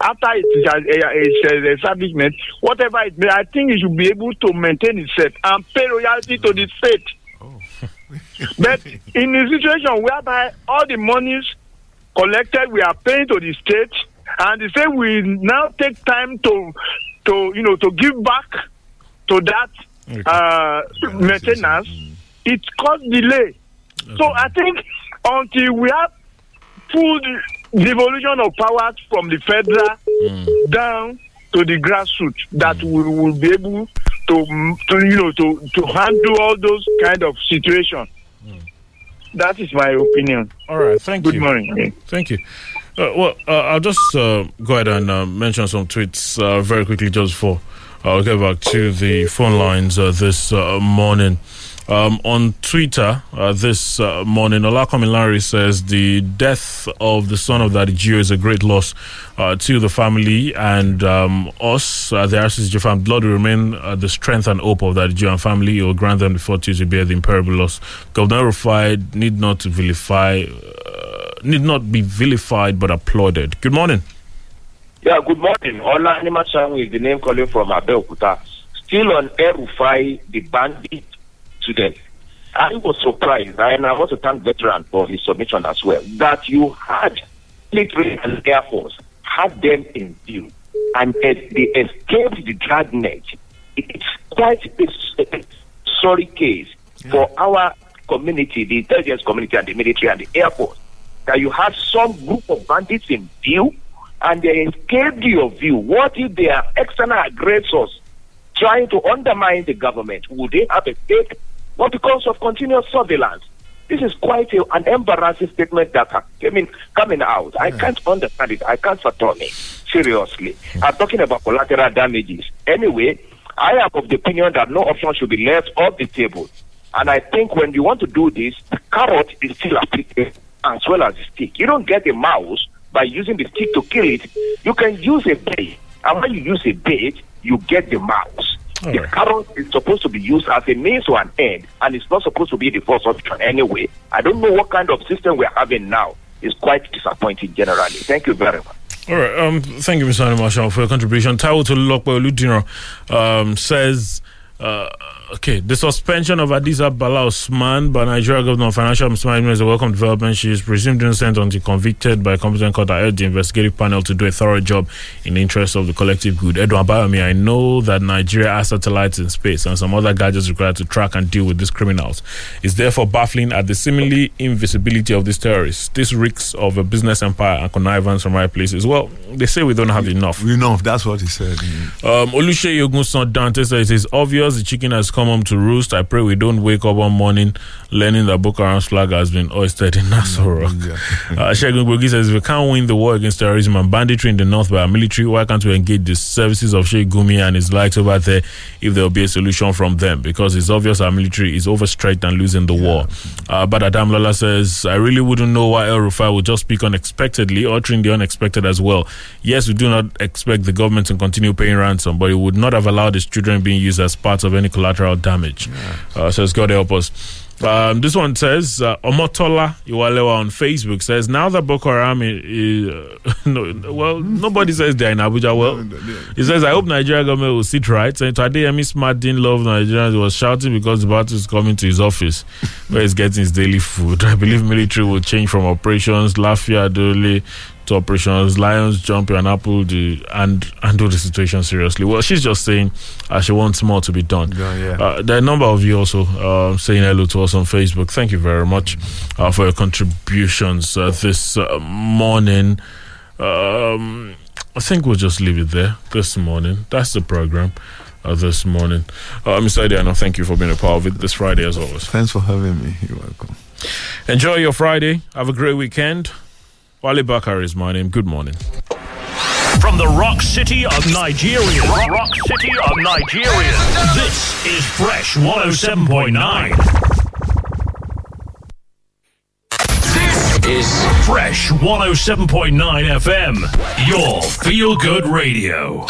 after 0.00 0.28
it 0.34 0.44
is 0.56 1.52
a, 1.52 1.72
establishment 1.74 2.34
whatever 2.60 2.98
it 3.00 3.16
may 3.18 3.28
i 3.28 3.44
think 3.52 3.70
it 3.70 3.78
should 3.80 3.96
be 3.96 4.08
able 4.08 4.32
to 4.34 4.52
maintain 4.52 4.98
itself 4.98 5.32
and 5.44 5.64
pay 5.74 5.86
royalty 5.88 6.38
to 6.38 6.52
the 6.52 6.66
state. 6.78 7.04
But 8.58 8.84
in 9.14 9.36
a 9.36 9.48
situation 9.48 10.02
whereby 10.02 10.52
all 10.66 10.86
the 10.86 10.96
monies 10.96 11.44
collected 12.16 12.70
we 12.72 12.80
are 12.82 12.94
paying 13.04 13.26
to 13.28 13.38
the 13.40 13.52
state 13.54 13.92
and 14.38 14.60
the 14.60 14.68
state 14.70 14.88
will 14.92 15.22
now 15.42 15.68
take 15.80 16.02
time 16.04 16.38
to 16.38 16.72
to 17.24 17.52
you 17.54 17.62
know 17.62 17.76
to 17.76 17.90
give 17.92 18.22
back 18.22 18.46
to 19.28 19.40
that 19.42 19.70
uh, 20.26 20.82
maintenance 21.14 21.88
it 22.44 22.60
cause 22.78 23.00
delay. 23.02 23.54
So 24.18 24.24
i 24.32 24.48
think 24.48 24.78
until 25.24 25.74
we 25.74 25.90
have 25.90 26.12
full 26.90 27.20
devolution 27.74 28.40
of 28.40 28.52
powers 28.56 28.96
from 29.08 29.28
the 29.28 29.38
federal 29.46 29.96
down 30.70 31.18
to 31.52 31.64
the 31.64 31.78
grassroots 31.80 32.46
that 32.52 32.82
we 32.82 33.02
will 33.02 33.32
be 33.34 33.52
able 33.52 33.86
to, 34.28 34.76
to 34.88 35.06
you 35.06 35.16
know 35.16 35.32
to 35.32 35.68
to 35.74 35.86
handle 35.86 36.40
all 36.40 36.56
those 36.58 36.84
kind 37.02 37.22
of 37.22 37.36
situations 37.48 38.08
that 39.34 39.58
is 39.58 39.72
my 39.72 39.90
opinion 39.90 40.50
All 40.68 40.78
right. 40.78 41.00
Thank 41.00 41.24
good 41.24 41.34
you. 41.34 41.40
Good 41.40 41.46
morning 41.46 41.92
Thank 42.06 42.30
you. 42.30 42.38
Uh, 42.98 43.12
well, 43.16 43.34
uh, 43.46 43.60
I'll 43.60 43.80
just 43.80 44.00
uh, 44.14 44.44
go 44.62 44.74
ahead 44.74 44.88
and 44.88 45.10
uh, 45.10 45.24
mention 45.24 45.66
some 45.68 45.86
tweets 45.86 46.42
uh, 46.42 46.60
very 46.60 46.84
quickly 46.84 47.08
just 47.08 47.32
before 47.32 47.60
I'll 48.02 48.22
get 48.22 48.40
back 48.40 48.60
to 48.72 48.92
the 48.92 49.26
phone 49.26 49.58
lines 49.58 49.98
uh, 49.98 50.10
this 50.10 50.52
uh, 50.52 50.80
morning. 50.80 51.38
Um, 51.90 52.20
on 52.22 52.54
Twitter 52.62 53.20
uh, 53.32 53.52
this 53.52 53.98
uh, 53.98 54.22
morning, 54.24 54.62
Olakomi 54.62 55.10
Larry 55.10 55.40
says 55.40 55.82
the 55.82 56.20
death 56.20 56.86
of 57.00 57.28
the 57.28 57.36
son 57.36 57.60
of 57.60 57.72
that 57.72 57.88
Jew 57.88 58.20
is 58.20 58.30
a 58.30 58.36
great 58.36 58.62
loss 58.62 58.94
uh, 59.36 59.56
to 59.56 59.80
the 59.80 59.88
family 59.88 60.54
and 60.54 61.02
um, 61.02 61.50
us, 61.60 62.12
uh, 62.12 62.28
the 62.28 62.36
RCCG. 62.36 63.02
Blood 63.02 63.24
will 63.24 63.32
remain 63.32 63.74
uh, 63.74 63.96
the 63.96 64.08
strength 64.08 64.46
and 64.46 64.60
hope 64.60 64.82
of 64.82 64.94
that 64.94 65.16
Jew 65.16 65.28
and 65.30 65.40
family. 65.40 65.80
It 65.80 65.82
will 65.82 65.94
grant 65.94 66.20
them 66.20 66.34
the 66.34 66.38
fortitude 66.38 66.76
to 66.76 66.86
bear 66.86 67.04
the 67.04 67.12
imperishable 67.14 67.54
loss. 67.54 67.80
Governor 68.12 68.44
Rufai 68.44 69.12
need 69.16 69.40
not 69.40 69.60
vilify, 69.64 70.42
uh, 70.44 71.30
need 71.42 71.62
not 71.62 71.90
be 71.90 72.02
vilified 72.02 72.78
but 72.78 72.92
applauded. 72.92 73.60
Good 73.62 73.72
morning. 73.72 74.04
Yeah, 75.02 75.18
good 75.26 75.38
morning. 75.38 75.80
Ola 75.80 76.20
Animashangu 76.22 76.86
is 76.86 76.92
the 76.92 77.00
name 77.00 77.18
calling 77.18 77.48
from 77.48 77.70
Abeokuta. 77.70 78.38
Still 78.84 79.10
on 79.12 79.28
El 79.40 79.54
Rufai, 79.54 80.20
the 80.28 80.40
bandit 80.40 81.04
I 82.54 82.74
was 82.76 83.00
surprised, 83.00 83.58
and 83.58 83.86
I 83.86 83.92
want 83.92 84.10
to 84.10 84.16
thank 84.16 84.42
veteran 84.42 84.84
for 84.84 85.06
his 85.06 85.22
submission 85.22 85.64
as 85.66 85.84
well, 85.84 86.02
that 86.16 86.48
you 86.48 86.70
had 86.70 87.20
military 87.72 88.18
and 88.22 88.46
air 88.46 88.62
force 88.68 88.98
had 89.22 89.62
them 89.62 89.86
in 89.94 90.14
view, 90.26 90.50
and 90.96 91.14
uh, 91.16 91.20
they 91.22 91.70
escaped 91.76 92.44
the 92.44 92.54
dragnet. 92.54 93.22
It's 93.76 94.04
quite 94.30 94.64
a, 94.66 95.36
a 95.36 95.42
sorry 96.00 96.26
case 96.26 96.68
for 97.10 97.30
our 97.38 97.74
community, 98.08 98.64
the 98.64 98.78
intelligence 98.78 99.22
community, 99.22 99.56
and 99.56 99.66
the 99.68 99.74
military 99.74 100.10
and 100.10 100.20
the 100.20 100.28
air 100.34 100.50
force, 100.50 100.78
that 101.26 101.38
you 101.38 101.50
had 101.50 101.74
some 101.76 102.12
group 102.26 102.50
of 102.50 102.66
bandits 102.66 103.06
in 103.08 103.28
view 103.42 103.74
and 104.22 104.42
they 104.42 104.66
escaped 104.66 105.22
your 105.22 105.50
view. 105.50 105.76
What 105.76 106.12
if 106.16 106.34
they 106.34 106.50
are 106.50 106.64
external 106.76 107.22
aggressors 107.24 108.00
trying 108.56 108.88
to 108.88 109.02
undermine 109.04 109.64
the 109.64 109.74
government? 109.74 110.30
Would 110.30 110.50
they 110.50 110.66
have 110.70 110.86
a 110.86 110.94
stake? 111.04 111.38
But 111.80 111.92
because 111.92 112.26
of 112.26 112.38
continuous 112.40 112.84
surveillance, 112.92 113.42
this 113.88 114.02
is 114.02 114.12
quite 114.12 114.52
a, 114.52 114.62
an 114.74 114.86
embarrassing 114.86 115.48
statement 115.48 115.94
that 115.94 116.12
ha- 116.12 116.24
I 116.42 116.50
mean, 116.50 116.68
coming 116.94 117.22
out. 117.22 117.58
I 117.58 117.70
hmm. 117.70 117.78
can't 117.78 118.06
understand 118.06 118.52
it. 118.52 118.62
I 118.68 118.76
can't 118.76 119.00
fathom 119.00 119.38
it. 119.40 119.50
Seriously. 119.90 120.58
I'm 120.82 120.92
talking 120.96 121.20
about 121.20 121.42
collateral 121.42 121.90
damages. 121.90 122.44
Anyway, 122.66 123.18
I 123.56 123.78
am 123.78 123.88
of 123.94 124.10
the 124.10 124.16
opinion 124.16 124.52
that 124.52 124.70
no 124.70 124.80
option 124.80 125.14
should 125.14 125.30
be 125.30 125.46
left 125.46 125.70
off 125.78 125.96
the 125.96 126.04
table. 126.04 126.50
And 126.92 127.08
I 127.08 127.18
think 127.18 127.56
when 127.56 127.72
you 127.72 127.82
want 127.82 128.00
to 128.00 128.06
do 128.06 128.30
this, 128.30 128.54
the 128.70 128.78
carrot 128.92 129.34
is 129.40 129.56
still 129.56 129.78
applicable 129.78 130.32
as 130.64 130.86
well 130.86 131.02
as 131.02 131.14
the 131.14 131.24
stick. 131.32 131.58
You 131.58 131.64
don't 131.64 131.86
get 131.86 132.06
a 132.06 132.12
mouse 132.12 132.68
by 132.92 133.04
using 133.04 133.38
the 133.38 133.46
stick 133.46 133.72
to 133.72 133.80
kill 133.84 134.04
it. 134.04 134.30
You 134.66 134.74
can 134.74 135.02
use 135.02 135.26
a 135.26 135.34
bait. 135.34 135.78
And 136.04 136.20
when 136.20 136.34
you 136.34 136.42
use 136.42 136.60
a 136.66 136.72
bait, 136.72 137.22
you 137.40 137.56
get 137.56 137.88
the 137.88 137.98
mouse. 138.00 138.58
All 138.84 138.92
the 138.92 139.00
right. 139.00 139.12
carrot 139.12 139.46
is 139.56 139.70
supposed 139.70 140.02
to 140.02 140.08
be 140.08 140.20
used 140.20 140.48
as 140.48 140.62
a 140.66 140.74
means 140.74 141.04
to 141.04 141.16
an 141.16 141.30
end, 141.38 141.66
and 141.82 141.94
it's 141.94 142.08
not 142.10 142.22
supposed 142.22 142.50
to 142.50 142.56
be 142.56 142.70
the 142.70 142.80
first 142.80 143.06
option 143.06 143.40
anyway. 143.40 143.88
I 144.12 144.20
don't 144.22 144.40
know 144.40 144.52
what 144.52 144.70
kind 144.70 144.90
of 144.90 145.06
system 145.06 145.36
we're 145.36 145.50
having 145.54 145.88
now. 145.88 146.16
It's 146.42 146.58
quite 146.58 146.90
disappointing 146.92 147.54
generally. 147.54 147.90
Thank 147.90 148.26
you 148.26 148.34
very 148.34 148.58
much. 148.58 148.76
All 149.08 149.16
right. 149.16 149.38
Um, 149.38 149.60
thank 149.60 150.00
you, 150.00 150.06
Mr. 150.06 150.38
Marshall, 150.38 150.70
for 150.70 150.80
your 150.80 150.88
contribution. 150.88 151.36
Taiwo 151.36 151.64
Tolulope 151.64 152.04
Oludino 152.04 152.64
um, 153.10 153.56
says, 153.56 154.22
uh, 154.60 154.88
okay, 155.34 155.60
the 155.60 155.76
suspension 155.76 156.40
of 156.40 156.50
Adiza 156.50 156.96
Bala 156.96 157.26
Usman 157.26 157.92
by 157.92 158.04
Nigeria 158.04 158.42
Government 158.42 158.68
of 158.68 158.74
Financial 158.74 159.08
Mismanagement 159.08 159.52
is 159.52 159.60
a 159.60 159.66
welcome 159.66 159.92
development. 159.92 160.36
She 160.36 160.50
is 160.50 160.62
presumed 160.62 161.02
innocent 161.02 161.38
until 161.38 161.60
convicted 161.60 162.22
by 162.22 162.34
a 162.34 162.38
competent 162.38 162.74
court. 162.74 162.90
I 162.90 163.02
urge 163.02 163.16
the 163.16 163.26
investigative 163.26 163.76
panel 163.76 164.02
to 164.02 164.14
do 164.14 164.26
a 164.26 164.32
thorough 164.32 164.60
job 164.60 164.88
in 165.24 165.34
the 165.34 165.42
interest 165.42 165.76
of 165.76 165.86
the 165.86 165.92
collective 165.92 166.36
good. 166.38 166.58
Edwin 166.58 166.84
Abayomi, 166.84 167.22
I 167.22 167.32
know 167.32 167.80
that 167.82 168.02
Nigeria 168.02 168.48
has 168.50 168.68
satellites 168.68 169.18
in 169.18 169.30
space 169.30 169.66
and 169.66 169.78
some 169.78 169.94
other 169.94 170.12
gadgets 170.14 170.48
required 170.48 170.76
to 170.76 170.84
track 170.84 171.14
and 171.14 171.30
deal 171.30 171.44
with 171.44 171.58
these 171.58 171.70
criminals. 171.70 172.22
It's 172.62 172.74
therefore 172.74 173.06
baffling 173.06 173.52
at 173.52 173.66
the 173.66 173.74
seemingly 173.74 174.32
invisibility 174.38 175.14
of 175.14 175.24
these 175.24 175.38
terrorists. 175.38 175.88
This 175.88 176.12
reeks 176.12 176.54
of 176.54 176.76
a 176.76 176.82
business 176.84 177.22
empire 177.22 177.58
and 177.58 177.72
connivance 177.72 178.22
from 178.22 178.34
right 178.34 178.52
places. 178.52 178.86
Well, 178.86 179.08
they 179.30 179.46
say 179.46 179.62
we 179.62 179.74
don't 179.74 179.88
have 179.90 180.08
enough. 180.08 180.42
Enough. 180.42 180.82
That's 180.82 181.06
what 181.06 181.20
he 181.20 181.26
said. 181.26 181.58
Um, 182.02 182.30
Yogunson 182.30 183.32
Dante 183.32 183.64
says 183.64 183.90
it 183.90 183.94
is 183.94 184.06
obvious 184.12 184.56
the 184.56 184.64
chicken 184.64 184.90
has 184.90 185.10
come 185.10 185.19
home 185.26 185.42
to 185.44 185.58
roost, 185.58 185.92
I 185.94 186.02
pray 186.02 186.22
we 186.22 186.34
don't 186.34 186.62
wake 186.62 186.84
up 186.84 186.96
one 186.96 187.12
morning 187.12 187.54
learning 187.92 188.26
that 188.26 188.38
Boko 188.38 188.62
Haram's 188.62 188.86
flag 188.86 189.10
has 189.10 189.30
been 189.30 189.48
hoisted 189.48 189.96
in 189.96 190.04
Aso 190.04 190.60
Rock. 190.60 190.72
Uh, 191.32 191.50
Shegun 191.50 191.84
Bogi 191.84 192.08
says, 192.08 192.28
if 192.28 192.34
we 192.34 192.40
can't 192.40 192.70
win 192.70 192.86
the 192.86 192.94
war 192.94 193.16
against 193.16 193.40
terrorism 193.40 193.76
and 193.76 193.90
banditry 193.90 194.30
in 194.30 194.36
the 194.36 194.44
north 194.44 194.70
by 194.70 194.82
our 194.82 194.88
military, 194.88 195.26
why 195.26 195.44
can't 195.44 195.64
we 195.64 195.74
engage 195.74 196.04
the 196.04 196.14
services 196.14 196.72
of 196.72 196.86
Sheikh 196.86 197.08
Gumi 197.08 197.38
and 197.40 197.56
his 197.56 197.72
likes 197.72 197.96
over 197.96 198.18
there 198.18 198.42
if 198.80 198.94
there 198.94 199.02
will 199.02 199.10
be 199.10 199.24
a 199.24 199.28
solution 199.28 199.72
from 199.72 199.96
them? 199.96 200.22
Because 200.22 200.54
it's 200.54 200.70
obvious 200.70 201.00
our 201.00 201.10
military 201.10 201.56
is 201.56 201.66
overstretched 201.66 202.22
and 202.24 202.38
losing 202.38 202.66
the 202.66 202.74
war. 202.74 203.06
Uh, 203.48 203.66
but 203.66 203.82
Adam 203.82 204.10
Lala 204.10 204.34
says, 204.34 204.86
I 204.86 204.94
really 204.94 205.20
wouldn't 205.20 205.52
know 205.52 205.68
why 205.68 205.88
El 205.88 205.98
Rufai 205.98 206.32
would 206.32 206.46
just 206.46 206.60
speak 206.62 206.84
unexpectedly, 206.84 207.66
uttering 207.66 208.02
the 208.02 208.12
unexpected 208.12 208.64
as 208.64 208.80
well. 208.80 209.08
Yes, 209.42 209.66
we 209.66 209.74
do 209.74 209.88
not 209.88 210.04
expect 210.20 210.64
the 210.64 210.72
government 210.72 211.08
to 211.08 211.16
continue 211.16 211.52
paying 211.52 211.76
ransom, 211.76 212.18
but 212.18 212.30
it 212.30 212.34
would 212.34 212.56
not 212.56 212.72
have 212.72 212.86
allowed 212.86 213.14
his 213.14 213.26
children 213.26 213.62
being 213.62 213.80
used 213.80 213.98
as 213.98 214.14
part 214.14 214.44
of 214.44 214.54
any 214.54 214.68
collateral 214.68 215.09
damage. 215.16 215.68
Uh, 216.14 216.30
says, 216.30 216.52
God 216.52 216.70
help 216.70 216.92
us. 216.92 217.10
Um, 217.62 218.00
this 218.00 218.16
one 218.16 218.34
says 218.36 218.80
uh, 218.80 218.96
Omotola 219.04 219.74
Iwalewa 219.84 220.36
on 220.36 220.48
Facebook 220.48 221.02
says 221.02 221.28
now 221.28 221.50
that 221.50 221.62
Boko 221.62 221.90
Haram 221.90 222.22
is, 222.22 222.42
is 222.42 222.88
uh, 222.88 223.34
no, 223.46 223.92
well 223.92 224.20
nobody 224.20 224.72
says 224.72 224.96
they're 224.96 225.10
in 225.10 225.18
Abuja. 225.18 225.56
Well, 225.56 225.82
he 226.36 226.42
says 226.42 226.64
I 226.64 226.70
hope 226.70 226.86
Nigeria 226.86 227.22
government 227.22 227.54
will 227.54 227.64
sit 227.64 227.86
right. 227.88 228.18
And 228.18 228.34
today, 228.34 228.62
Emi 228.62 228.86
Smart 228.86 229.20
didn't 229.20 229.42
love 229.42 229.60
Nigerians. 229.60 230.12
He 230.12 230.18
was 230.18 230.32
shouting 230.32 230.72
because 230.72 231.02
the 231.02 231.06
battle 231.06 231.36
is 231.36 231.46
coming 231.46 231.76
to 231.76 231.86
his 231.86 232.00
office 232.00 232.42
where 232.88 233.02
he's 233.02 233.12
getting 233.12 233.40
his 233.40 233.52
daily 233.52 233.78
food. 233.78 234.24
I 234.30 234.36
believe 234.36 234.64
military 234.64 235.06
will 235.06 235.20
change 235.20 235.50
from 235.50 235.66
operations 235.66 236.34
Lafiya 236.34 236.90
Dole 236.90 237.42
to 237.86 237.96
operations 237.96 238.58
Lions 238.58 239.00
jump 239.00 239.30
and 239.30 239.48
Apple 239.48 239.84
the, 239.84 240.24
and 240.32 240.64
handle 240.82 241.08
the 241.08 241.18
situation 241.18 241.62
seriously. 241.62 242.04
Well, 242.04 242.20
she's 242.20 242.42
just 242.42 242.64
saying 242.64 242.92
uh, 243.28 243.40
she 243.40 243.52
wants 243.52 243.82
more 243.82 244.00
to 244.02 244.12
be 244.12 244.22
done. 244.22 244.52
Uh, 245.00 245.22
there 245.22 245.36
are 245.36 245.38
a 245.38 245.42
number 245.42 245.64
of 245.64 245.82
you 245.82 245.98
also 245.98 246.22
uh, 246.24 246.76
saying 246.76 247.02
hello 247.02 247.26
to 247.26 247.42
us 247.42 247.54
on 247.54 247.64
Facebook. 247.64 248.10
Thank 248.10 248.32
you 248.32 248.38
very 248.38 248.66
much 248.66 248.96
uh, 249.38 249.50
for 249.50 249.64
your 249.64 249.72
contributions 249.72 250.96
uh, 250.96 251.10
this 251.10 251.56
uh, 251.56 251.78
morning. 251.80 252.78
Um, 253.38 254.36
I 254.76 254.80
think 254.80 255.06
we'll 255.06 255.16
just 255.16 255.40
leave 255.40 255.58
it 255.58 255.70
there 255.70 255.96
this 256.12 256.36
morning. 256.36 256.86
That's 256.90 257.12
the 257.12 257.20
program 257.20 257.72
this 258.24 258.64
morning. 258.64 259.04
Uh, 259.44 259.58
Mr. 259.60 259.88
Adiano, 259.88 260.16
thank 260.16 260.38
you 260.38 260.44
for 260.44 260.56
being 260.56 260.70
a 260.70 260.76
part 260.76 260.98
of 260.98 261.06
it 261.06 261.14
this 261.20 261.32
Friday 261.32 261.66
as 261.66 261.76
always. 261.78 262.04
Thanks 262.06 262.30
for 262.30 262.40
having 262.40 262.82
me. 262.82 262.94
You're 263.08 263.18
welcome. 263.18 263.56
Enjoy 264.28 264.56
your 264.56 264.72
Friday. 264.72 265.22
Have 265.34 265.48
a 265.48 265.52
great 265.52 265.74
weekend. 265.74 266.30
Wale 267.02 267.22
Bakar 267.22 267.62
is 267.62 267.74
my 267.74 267.92
name. 267.92 268.08
Good 268.10 268.26
morning. 268.26 268.52
From 269.80 269.96
the 269.96 270.06
rock 270.06 270.42
city 270.42 270.84
of 270.84 271.06
Nigeria. 271.10 271.80
Rock, 271.82 272.10
rock 272.10 272.34
city 272.46 272.70
of 272.84 272.92
Nigeria. 272.98 273.72
This 274.14 274.66
is 274.66 274.84
Fresh 274.84 275.36
107.9. 275.36 276.76
This 280.12 280.58
is 280.66 281.26
Fresh 281.26 281.70
107.9 281.70 283.18
FM. 283.18 284.06
Your 284.06 284.42
feel 284.42 284.94
good 284.96 285.26
radio. 285.26 286.04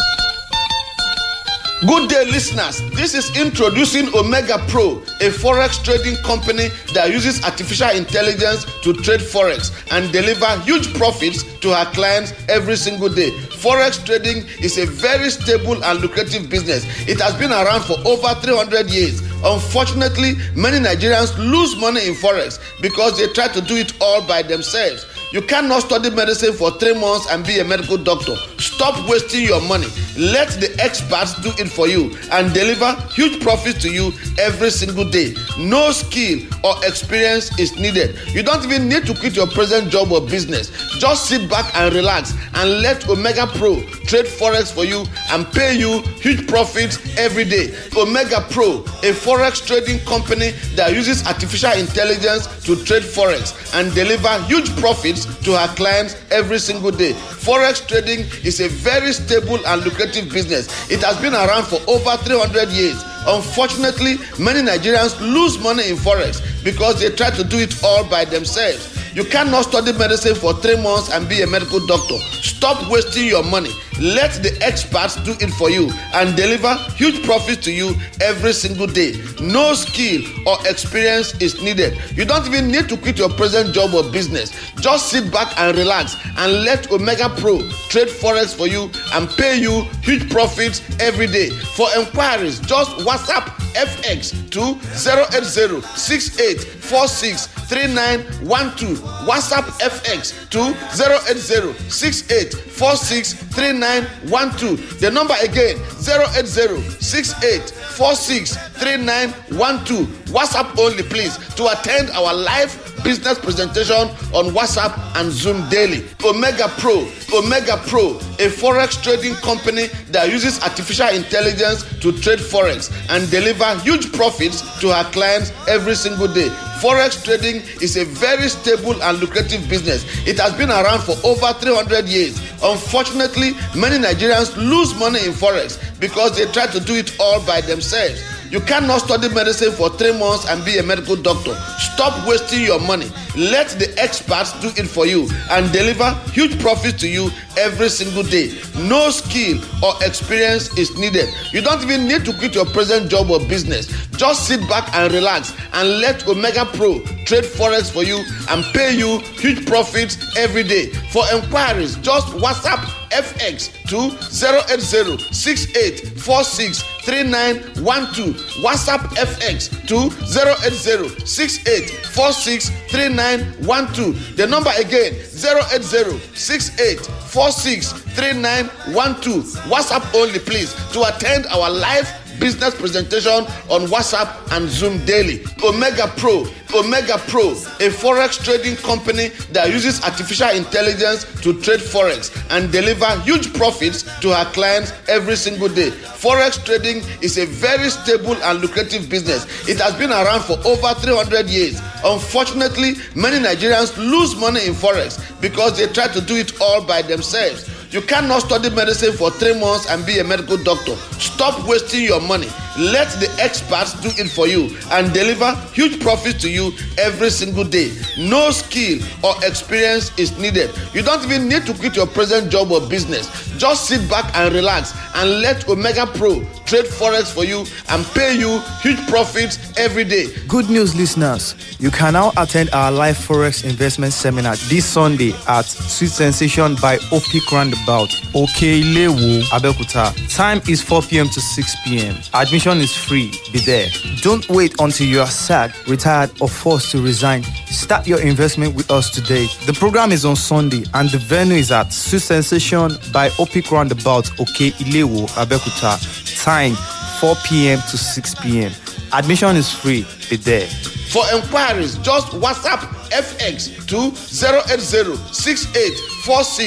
Good 1.87 2.09
day, 2.09 2.25
listeners. 2.25 2.79
This 2.91 3.15
is 3.15 3.35
introducing 3.35 4.13
Omega 4.13 4.59
Pro, 4.67 4.97
a 5.19 5.31
forex 5.33 5.83
trading 5.83 6.15
company 6.23 6.67
that 6.93 7.09
uses 7.09 7.43
artificial 7.43 7.89
intelligence 7.89 8.65
to 8.83 8.93
trade 8.93 9.19
forex 9.19 9.73
and 9.91 10.11
deliver 10.13 10.45
huge 10.59 10.93
profits 10.93 11.41
to 11.61 11.71
our 11.71 11.87
clients 11.87 12.33
every 12.49 12.75
single 12.75 13.09
day. 13.09 13.31
Forex 13.57 14.05
trading 14.05 14.45
is 14.61 14.77
a 14.77 14.85
very 14.85 15.31
stable 15.31 15.83
and 15.83 16.01
lucrative 16.01 16.51
business. 16.51 16.85
It 17.09 17.19
has 17.19 17.33
been 17.33 17.51
around 17.51 17.81
for 17.81 17.97
over 18.05 18.29
300 18.39 18.87
years. 18.91 19.21
Unfortunately, 19.43 20.35
many 20.55 20.77
Nigerians 20.77 21.35
lose 21.39 21.75
money 21.77 22.05
in 22.07 22.13
forex 22.13 22.59
because 22.79 23.17
they 23.17 23.25
try 23.33 23.47
to 23.47 23.59
do 23.61 23.75
it 23.75 23.93
all 23.99 24.21
by 24.27 24.43
themselves. 24.43 25.07
You 25.31 25.41
cannot 25.41 25.83
study 25.83 26.09
medicine 26.09 26.51
for 26.51 26.71
three 26.71 26.93
months 26.93 27.25
and 27.31 27.45
be 27.45 27.59
a 27.59 27.63
medical 27.63 27.95
doctor. 27.95 28.35
Stop 28.57 29.07
wasting 29.09 29.45
your 29.45 29.61
money. 29.61 29.87
Let 30.17 30.49
the 30.59 30.75
experts 30.77 31.35
do 31.41 31.51
it 31.57 31.69
for 31.69 31.87
you 31.87 32.13
and 32.33 32.53
deliver 32.53 32.93
huge 33.13 33.41
profits 33.41 33.81
to 33.83 33.89
you 33.89 34.11
every 34.37 34.69
single 34.71 35.09
day. 35.09 35.33
No 35.57 35.91
skill 35.91 36.41
or 36.65 36.75
experience 36.83 37.57
is 37.57 37.77
needed. 37.77 38.19
You 38.33 38.43
don't 38.43 38.65
even 38.65 38.89
need 38.89 39.05
to 39.05 39.13
quit 39.13 39.37
your 39.37 39.47
present 39.47 39.89
job 39.89 40.11
or 40.11 40.19
business. 40.19 40.69
Just 40.99 41.27
sit 41.29 41.49
back 41.49 41.73
and 41.75 41.95
relax 41.95 42.33
and 42.55 42.81
let 42.81 43.07
Omega 43.07 43.47
Pro 43.47 43.75
trade 44.11 44.25
forex 44.25 44.73
for 44.73 44.83
you 44.83 45.05
and 45.31 45.49
pay 45.53 45.73
you 45.73 46.01
huge 46.19 46.45
profits 46.45 46.99
every 47.17 47.45
day. 47.45 47.73
Omega 47.95 48.45
Pro, 48.51 48.79
a 49.07 49.15
forex 49.15 49.65
trading 49.65 49.99
company 49.99 50.51
that 50.75 50.91
uses 50.93 51.25
artificial 51.25 51.71
intelligence 51.79 52.45
to 52.65 52.75
trade 52.83 53.03
forex 53.03 53.55
and 53.73 53.95
deliver 53.95 54.27
huge 54.51 54.69
profits 54.81 55.23
to 55.45 55.51
her 55.57 55.73
clients 55.75 56.17
every 56.29 56.59
single 56.59 56.91
day. 56.91 57.13
Forex 57.13 57.87
trading 57.87 58.25
is 58.43 58.59
a 58.59 58.67
very 58.67 59.13
stable 59.13 59.65
and 59.65 59.81
lucrative 59.85 60.29
business. 60.29 60.67
It 60.91 61.01
has 61.03 61.15
been 61.21 61.33
around 61.33 61.63
for 61.63 61.79
over 61.87 62.17
300 62.17 62.67
years. 62.67 63.01
Unfortunately, 63.25 64.15
many 64.37 64.59
Nigerians 64.59 65.17
lose 65.21 65.57
money 65.57 65.87
in 65.89 65.95
forex 65.95 66.43
because 66.65 66.99
they 66.99 67.11
try 67.15 67.29
to 67.29 67.45
do 67.45 67.59
it 67.59 67.81
all 67.81 68.03
by 68.03 68.25
themselves. 68.25 69.00
You 69.13 69.25
cannot 69.25 69.63
study 69.63 69.91
medicine 69.91 70.35
for 70.35 70.53
three 70.53 70.77
months 70.81 71.11
and 71.11 71.27
be 71.27 71.41
a 71.41 71.47
medical 71.47 71.85
doctor. 71.85 72.17
Stop 72.17 72.89
wasting 72.89 73.25
your 73.27 73.43
money. 73.43 73.71
Let 73.99 74.41
the 74.41 74.57
experts 74.61 75.17
do 75.23 75.35
it 75.41 75.49
for 75.51 75.69
you 75.69 75.91
and 76.13 76.35
deliver 76.37 76.73
huge 76.95 77.21
profits 77.25 77.61
to 77.65 77.73
you 77.73 77.93
every 78.21 78.53
single 78.53 78.87
day. 78.87 79.21
No 79.41 79.73
skill 79.73 80.21
or 80.47 80.57
experience 80.65 81.33
is 81.41 81.61
needed. 81.61 81.97
You 82.15 82.23
don't 82.23 82.47
even 82.47 82.71
need 82.71 82.87
to 82.87 82.95
quit 82.97 83.17
your 83.17 83.29
present 83.29 83.73
job 83.73 83.93
or 83.93 84.09
business. 84.11 84.51
Just 84.79 85.09
sit 85.09 85.29
back 85.31 85.59
and 85.59 85.77
relax 85.77 86.15
and 86.37 86.63
let 86.63 86.89
Omega 86.91 87.27
Pro 87.37 87.59
trade 87.89 88.07
forex 88.07 88.55
for 88.55 88.67
you 88.67 88.89
and 89.13 89.27
pay 89.31 89.59
you 89.59 89.81
huge 90.03 90.29
profits 90.31 90.81
every 91.01 91.27
day. 91.27 91.49
For 91.49 91.87
inquiries, 91.97 92.59
just 92.61 92.91
WhatsApp 93.05 93.43
FX 93.75 94.31
to 94.51 94.75
080 94.95 95.81
6846 95.97 97.47
3912 97.69 99.00
whatsapp 99.25 99.65
fx 99.81 100.49
to 100.49 100.73
zero 100.95 101.17
eight 101.29 101.37
zero 101.37 101.73
six 101.89 102.29
eight 102.31 102.53
four 102.53 102.95
six 102.95 103.33
three 103.33 103.73
nine 103.73 104.03
one 104.29 104.51
two. 104.57 104.75
The 104.99 105.09
number 105.11 105.35
again 105.43 105.77
zero 105.99 106.25
eight 106.37 106.47
zero 106.47 106.79
six 106.99 107.33
eight 107.43 107.69
four 107.69 108.15
six 108.15 108.55
three 108.79 108.97
nine 108.97 109.29
one 109.57 109.83
two. 109.85 110.05
WhatsApp 110.31 110.77
only, 110.79 111.03
please, 111.03 111.37
to 111.55 111.67
attend 111.67 112.09
our 112.11 112.33
live 112.33 112.71
business 113.03 113.37
presentation 113.39 114.07
on 114.33 114.53
WhatsApp 114.55 114.95
and 115.19 115.31
Zoom 115.31 115.67
daily. 115.69 116.05
Omega 116.23 116.67
Pro, 116.77 117.07
Omega 117.33 117.77
Pro, 117.87 118.15
a 118.39 118.47
forex 118.47 119.01
trading 119.01 119.35
company 119.35 119.87
that 120.11 120.29
uses 120.29 120.61
artificial 120.63 121.09
intelligence 121.09 121.83
to 121.99 122.11
trade 122.21 122.39
forex 122.39 122.91
and 123.09 123.29
deliver 123.29 123.77
huge 123.79 124.11
profits 124.13 124.61
to 124.79 124.89
her 124.93 125.03
clients 125.11 125.51
every 125.67 125.95
single 125.95 126.27
day. 126.27 126.47
Forex 126.81 127.23
trading 127.23 127.61
is 127.81 127.97
a 127.97 128.05
very 128.05 128.47
stable 128.49 129.01
and 129.03 129.19
lucrative 129.19 129.67
business. 129.69 130.03
It 130.27 130.39
has 130.39 130.53
been 130.55 130.69
around 130.69 131.01
for 131.01 131.15
over 131.23 131.53
300 131.59 132.07
years. 132.07 132.39
Unfortunately, 132.63 133.51
many 133.75 133.97
Nigerians 133.97 134.55
lose 134.57 134.97
money 134.97 135.19
in 135.25 135.31
forex 135.33 135.77
because 135.99 136.37
they 136.37 136.45
try 136.51 136.67
to 136.67 136.79
do 136.79 136.95
it 136.95 137.15
all 137.19 137.39
by 137.45 137.61
themselves. 137.61 138.23
You 138.51 138.59
cannot 138.59 138.99
study 138.99 139.29
medicine 139.29 139.71
for 139.71 139.89
three 139.91 140.11
months 140.19 140.45
and 140.49 140.63
be 140.65 140.77
a 140.77 140.83
medical 140.83 141.15
doctor. 141.15 141.55
Stop 141.79 142.27
wasting 142.27 142.63
your 142.65 142.81
money. 142.81 143.09
Let 143.37 143.69
the 143.79 143.93
experts 143.97 144.51
do 144.59 144.67
it 144.75 144.87
for 144.89 145.05
you 145.05 145.29
and 145.51 145.71
deliver 145.71 146.11
huge 146.33 146.59
profits 146.59 146.99
to 146.99 147.07
you 147.07 147.29
every 147.57 147.87
single 147.87 148.23
day. 148.23 148.51
No 148.75 149.09
skill 149.09 149.57
or 149.81 149.93
experience 150.03 150.77
is 150.77 150.97
needed. 150.97 151.29
You 151.53 151.61
don't 151.61 151.81
even 151.81 152.09
need 152.09 152.25
to 152.25 152.33
quit 152.33 152.53
your 152.53 152.65
present 152.65 153.09
job 153.09 153.31
or 153.31 153.39
business. 153.39 153.87
Just 154.17 154.47
sit 154.47 154.59
back 154.67 154.93
and 154.93 155.13
relax 155.13 155.55
and 155.71 155.87
let 156.01 156.27
Omega 156.27 156.65
Pro 156.65 156.99
trade 157.23 157.45
forex 157.45 157.89
for 157.89 158.03
you 158.03 158.19
and 158.49 158.65
pay 158.73 158.93
you 158.93 159.19
huge 159.39 159.65
profits 159.65 160.17
every 160.37 160.63
day. 160.63 160.87
For 161.13 161.23
inquiries, 161.33 161.95
just 161.99 162.27
WhatsApp 162.35 162.83
FX 163.11 163.71
to 163.87 164.11
080 164.75 165.33
6846 165.33 166.90
3912. 167.03 168.35
WhatsApp 168.63 169.01
FX 169.17 169.69
to 169.87 170.09
080 170.27 171.25
6846 171.25 172.69
3912. 172.91 174.35
The 174.37 174.47
number 174.47 174.71
again 174.77 175.13
080 175.13 176.19
6846 176.35 177.91
3912. 178.15 179.45
WhatsApp 179.71 180.03
only, 180.15 180.39
please, 180.39 180.73
to 180.93 181.03
attend 181.03 181.45
our 181.47 181.69
live 181.69 182.07
business 182.41 182.73
presentation 182.75 183.45
on 183.69 183.85
WhatsApp 183.87 184.51
and 184.57 184.67
Zoom 184.67 184.97
daily. 185.05 185.45
Omega 185.63 186.07
Pro, 186.17 186.45
Omega 186.73 187.17
Pro, 187.29 187.51
a 187.51 187.87
forex 187.93 188.43
trading 188.43 188.75
company 188.77 189.27
that 189.53 189.69
uses 189.69 190.03
artificial 190.03 190.49
intelligence 190.49 191.23
to 191.41 191.53
trade 191.61 191.79
forex 191.79 192.35
and 192.49 192.71
deliver 192.71 193.07
huge 193.21 193.53
profits 193.53 194.03
to 194.21 194.33
her 194.33 194.45
clients 194.51 194.91
every 195.07 195.35
single 195.35 195.69
day. 195.69 195.91
Forex 195.91 196.63
trading 196.65 197.03
is 197.21 197.37
a 197.37 197.45
very 197.45 197.89
stable 197.89 198.35
and 198.43 198.59
lucrative 198.59 199.07
business. 199.09 199.45
It 199.69 199.79
has 199.79 199.93
been 199.95 200.11
around 200.11 200.41
for 200.41 200.57
over 200.65 200.93
300 200.99 201.47
years. 201.47 201.79
Unfortunately, 202.03 202.93
many 203.15 203.37
Nigerians 203.37 203.95
lose 203.97 204.35
money 204.35 204.65
in 204.65 204.73
forex 204.73 205.19
because 205.39 205.77
they 205.77 205.85
try 205.93 206.07
to 206.07 206.21
do 206.21 206.35
it 206.35 206.59
all 206.59 206.83
by 206.83 207.03
themselves. 207.03 207.69
You 207.91 208.01
cannot 208.01 208.43
study 208.43 208.69
medicine 208.69 209.11
for 209.11 209.31
three 209.31 209.59
months 209.59 209.85
and 209.89 210.05
be 210.05 210.19
a 210.19 210.23
medical 210.23 210.55
doctor. 210.55 210.95
Stop 211.19 211.67
wasting 211.67 212.03
your 212.05 212.21
money. 212.21 212.47
Let 212.77 213.09
the 213.19 213.29
experts 213.39 213.93
do 214.01 214.09
it 214.17 214.29
for 214.29 214.47
you 214.47 214.69
and 214.91 215.13
deliver 215.13 215.53
huge 215.73 215.99
profits 216.01 216.41
to 216.41 216.49
you 216.49 216.71
every 216.97 217.29
single 217.29 217.63
day. 217.65 217.91
No 218.17 218.51
skill 218.51 218.99
or 219.23 219.33
experience 219.43 220.17
is 220.17 220.37
needed. 220.39 220.71
You 220.93 221.01
don't 221.01 221.23
even 221.25 221.47
need 221.47 221.65
to 221.65 221.73
quit 221.73 221.95
your 221.95 222.07
present 222.07 222.49
job 222.51 222.71
or 222.71 222.81
business. 222.87 223.27
Just 223.57 223.87
sit 223.87 224.09
back 224.09 224.33
and 224.35 224.53
relax 224.53 224.93
and 225.15 225.41
let 225.41 225.67
Omega 225.67 226.05
Pro 226.07 226.41
trade 226.65 226.85
forex 226.85 227.33
for 227.33 227.43
you 227.43 227.65
and 227.89 228.05
pay 228.15 228.33
you 228.37 228.59
huge 228.81 229.05
profits 229.07 229.59
every 229.77 230.05
day. 230.05 230.27
Good 230.47 230.69
news, 230.69 230.95
listeners. 230.95 231.55
You 231.79 231.91
can 231.91 232.13
now 232.13 232.31
attend 232.37 232.69
our 232.71 232.91
live 232.91 233.17
Forex 233.17 233.65
investment 233.65 234.13
seminar 234.13 234.55
this 234.69 234.85
Sunday 234.85 235.33
at 235.47 235.65
Sweet 235.65 236.11
Sensation 236.11 236.75
by 236.75 236.97
Opik 237.11 237.51
Roundabout, 237.51 238.09
Okeilewo, 238.33 239.41
Abeokuta. 239.49 240.13
Time 240.33 240.61
is 240.69 240.81
4 240.81 241.01
p.m. 241.01 241.27
to 241.27 241.41
6 241.41 241.75
p.m. 241.83 242.15
Admission 242.33 242.60
is 242.69 242.95
free. 242.95 243.31
Be 243.51 243.59
there. 243.59 243.89
Don't 244.21 244.47
wait 244.47 244.75
until 244.79 245.07
you 245.07 245.19
are 245.19 245.25
sacked, 245.27 245.87
retired, 245.87 246.29
or 246.39 246.47
forced 246.47 246.91
to 246.91 247.01
resign. 247.01 247.41
Start 247.65 248.05
your 248.05 248.21
investment 248.21 248.75
with 248.75 248.91
us 248.91 249.09
today. 249.09 249.47
The 249.65 249.73
program 249.73 250.11
is 250.11 250.25
on 250.25 250.35
Sunday 250.35 250.83
and 250.93 251.09
the 251.09 251.17
venue 251.17 251.55
is 251.55 251.71
at 251.71 251.91
Sweet 251.91 252.21
Sensation 252.21 252.89
by 253.11 253.29
Opik 253.39 253.71
Roundabout, 253.71 254.25
Okeilewo, 254.37 255.27
Abeokuta. 255.29 255.97
Time 256.43 256.75
4 257.19 257.35
p.m. 257.47 257.79
to 257.89 257.97
6 257.97 258.35
p.m. 258.35 258.71
Admission 259.13 259.55
is 259.55 259.71
free. 259.73 260.05
Be 260.29 260.35
there. 260.35 260.67
For 260.67 261.23
inquiries, 261.35 261.97
just 261.97 262.27
WhatsApp 262.27 262.79
FX 263.09 263.85
to 263.87 264.13
080 264.71 265.17
6846 265.33 266.59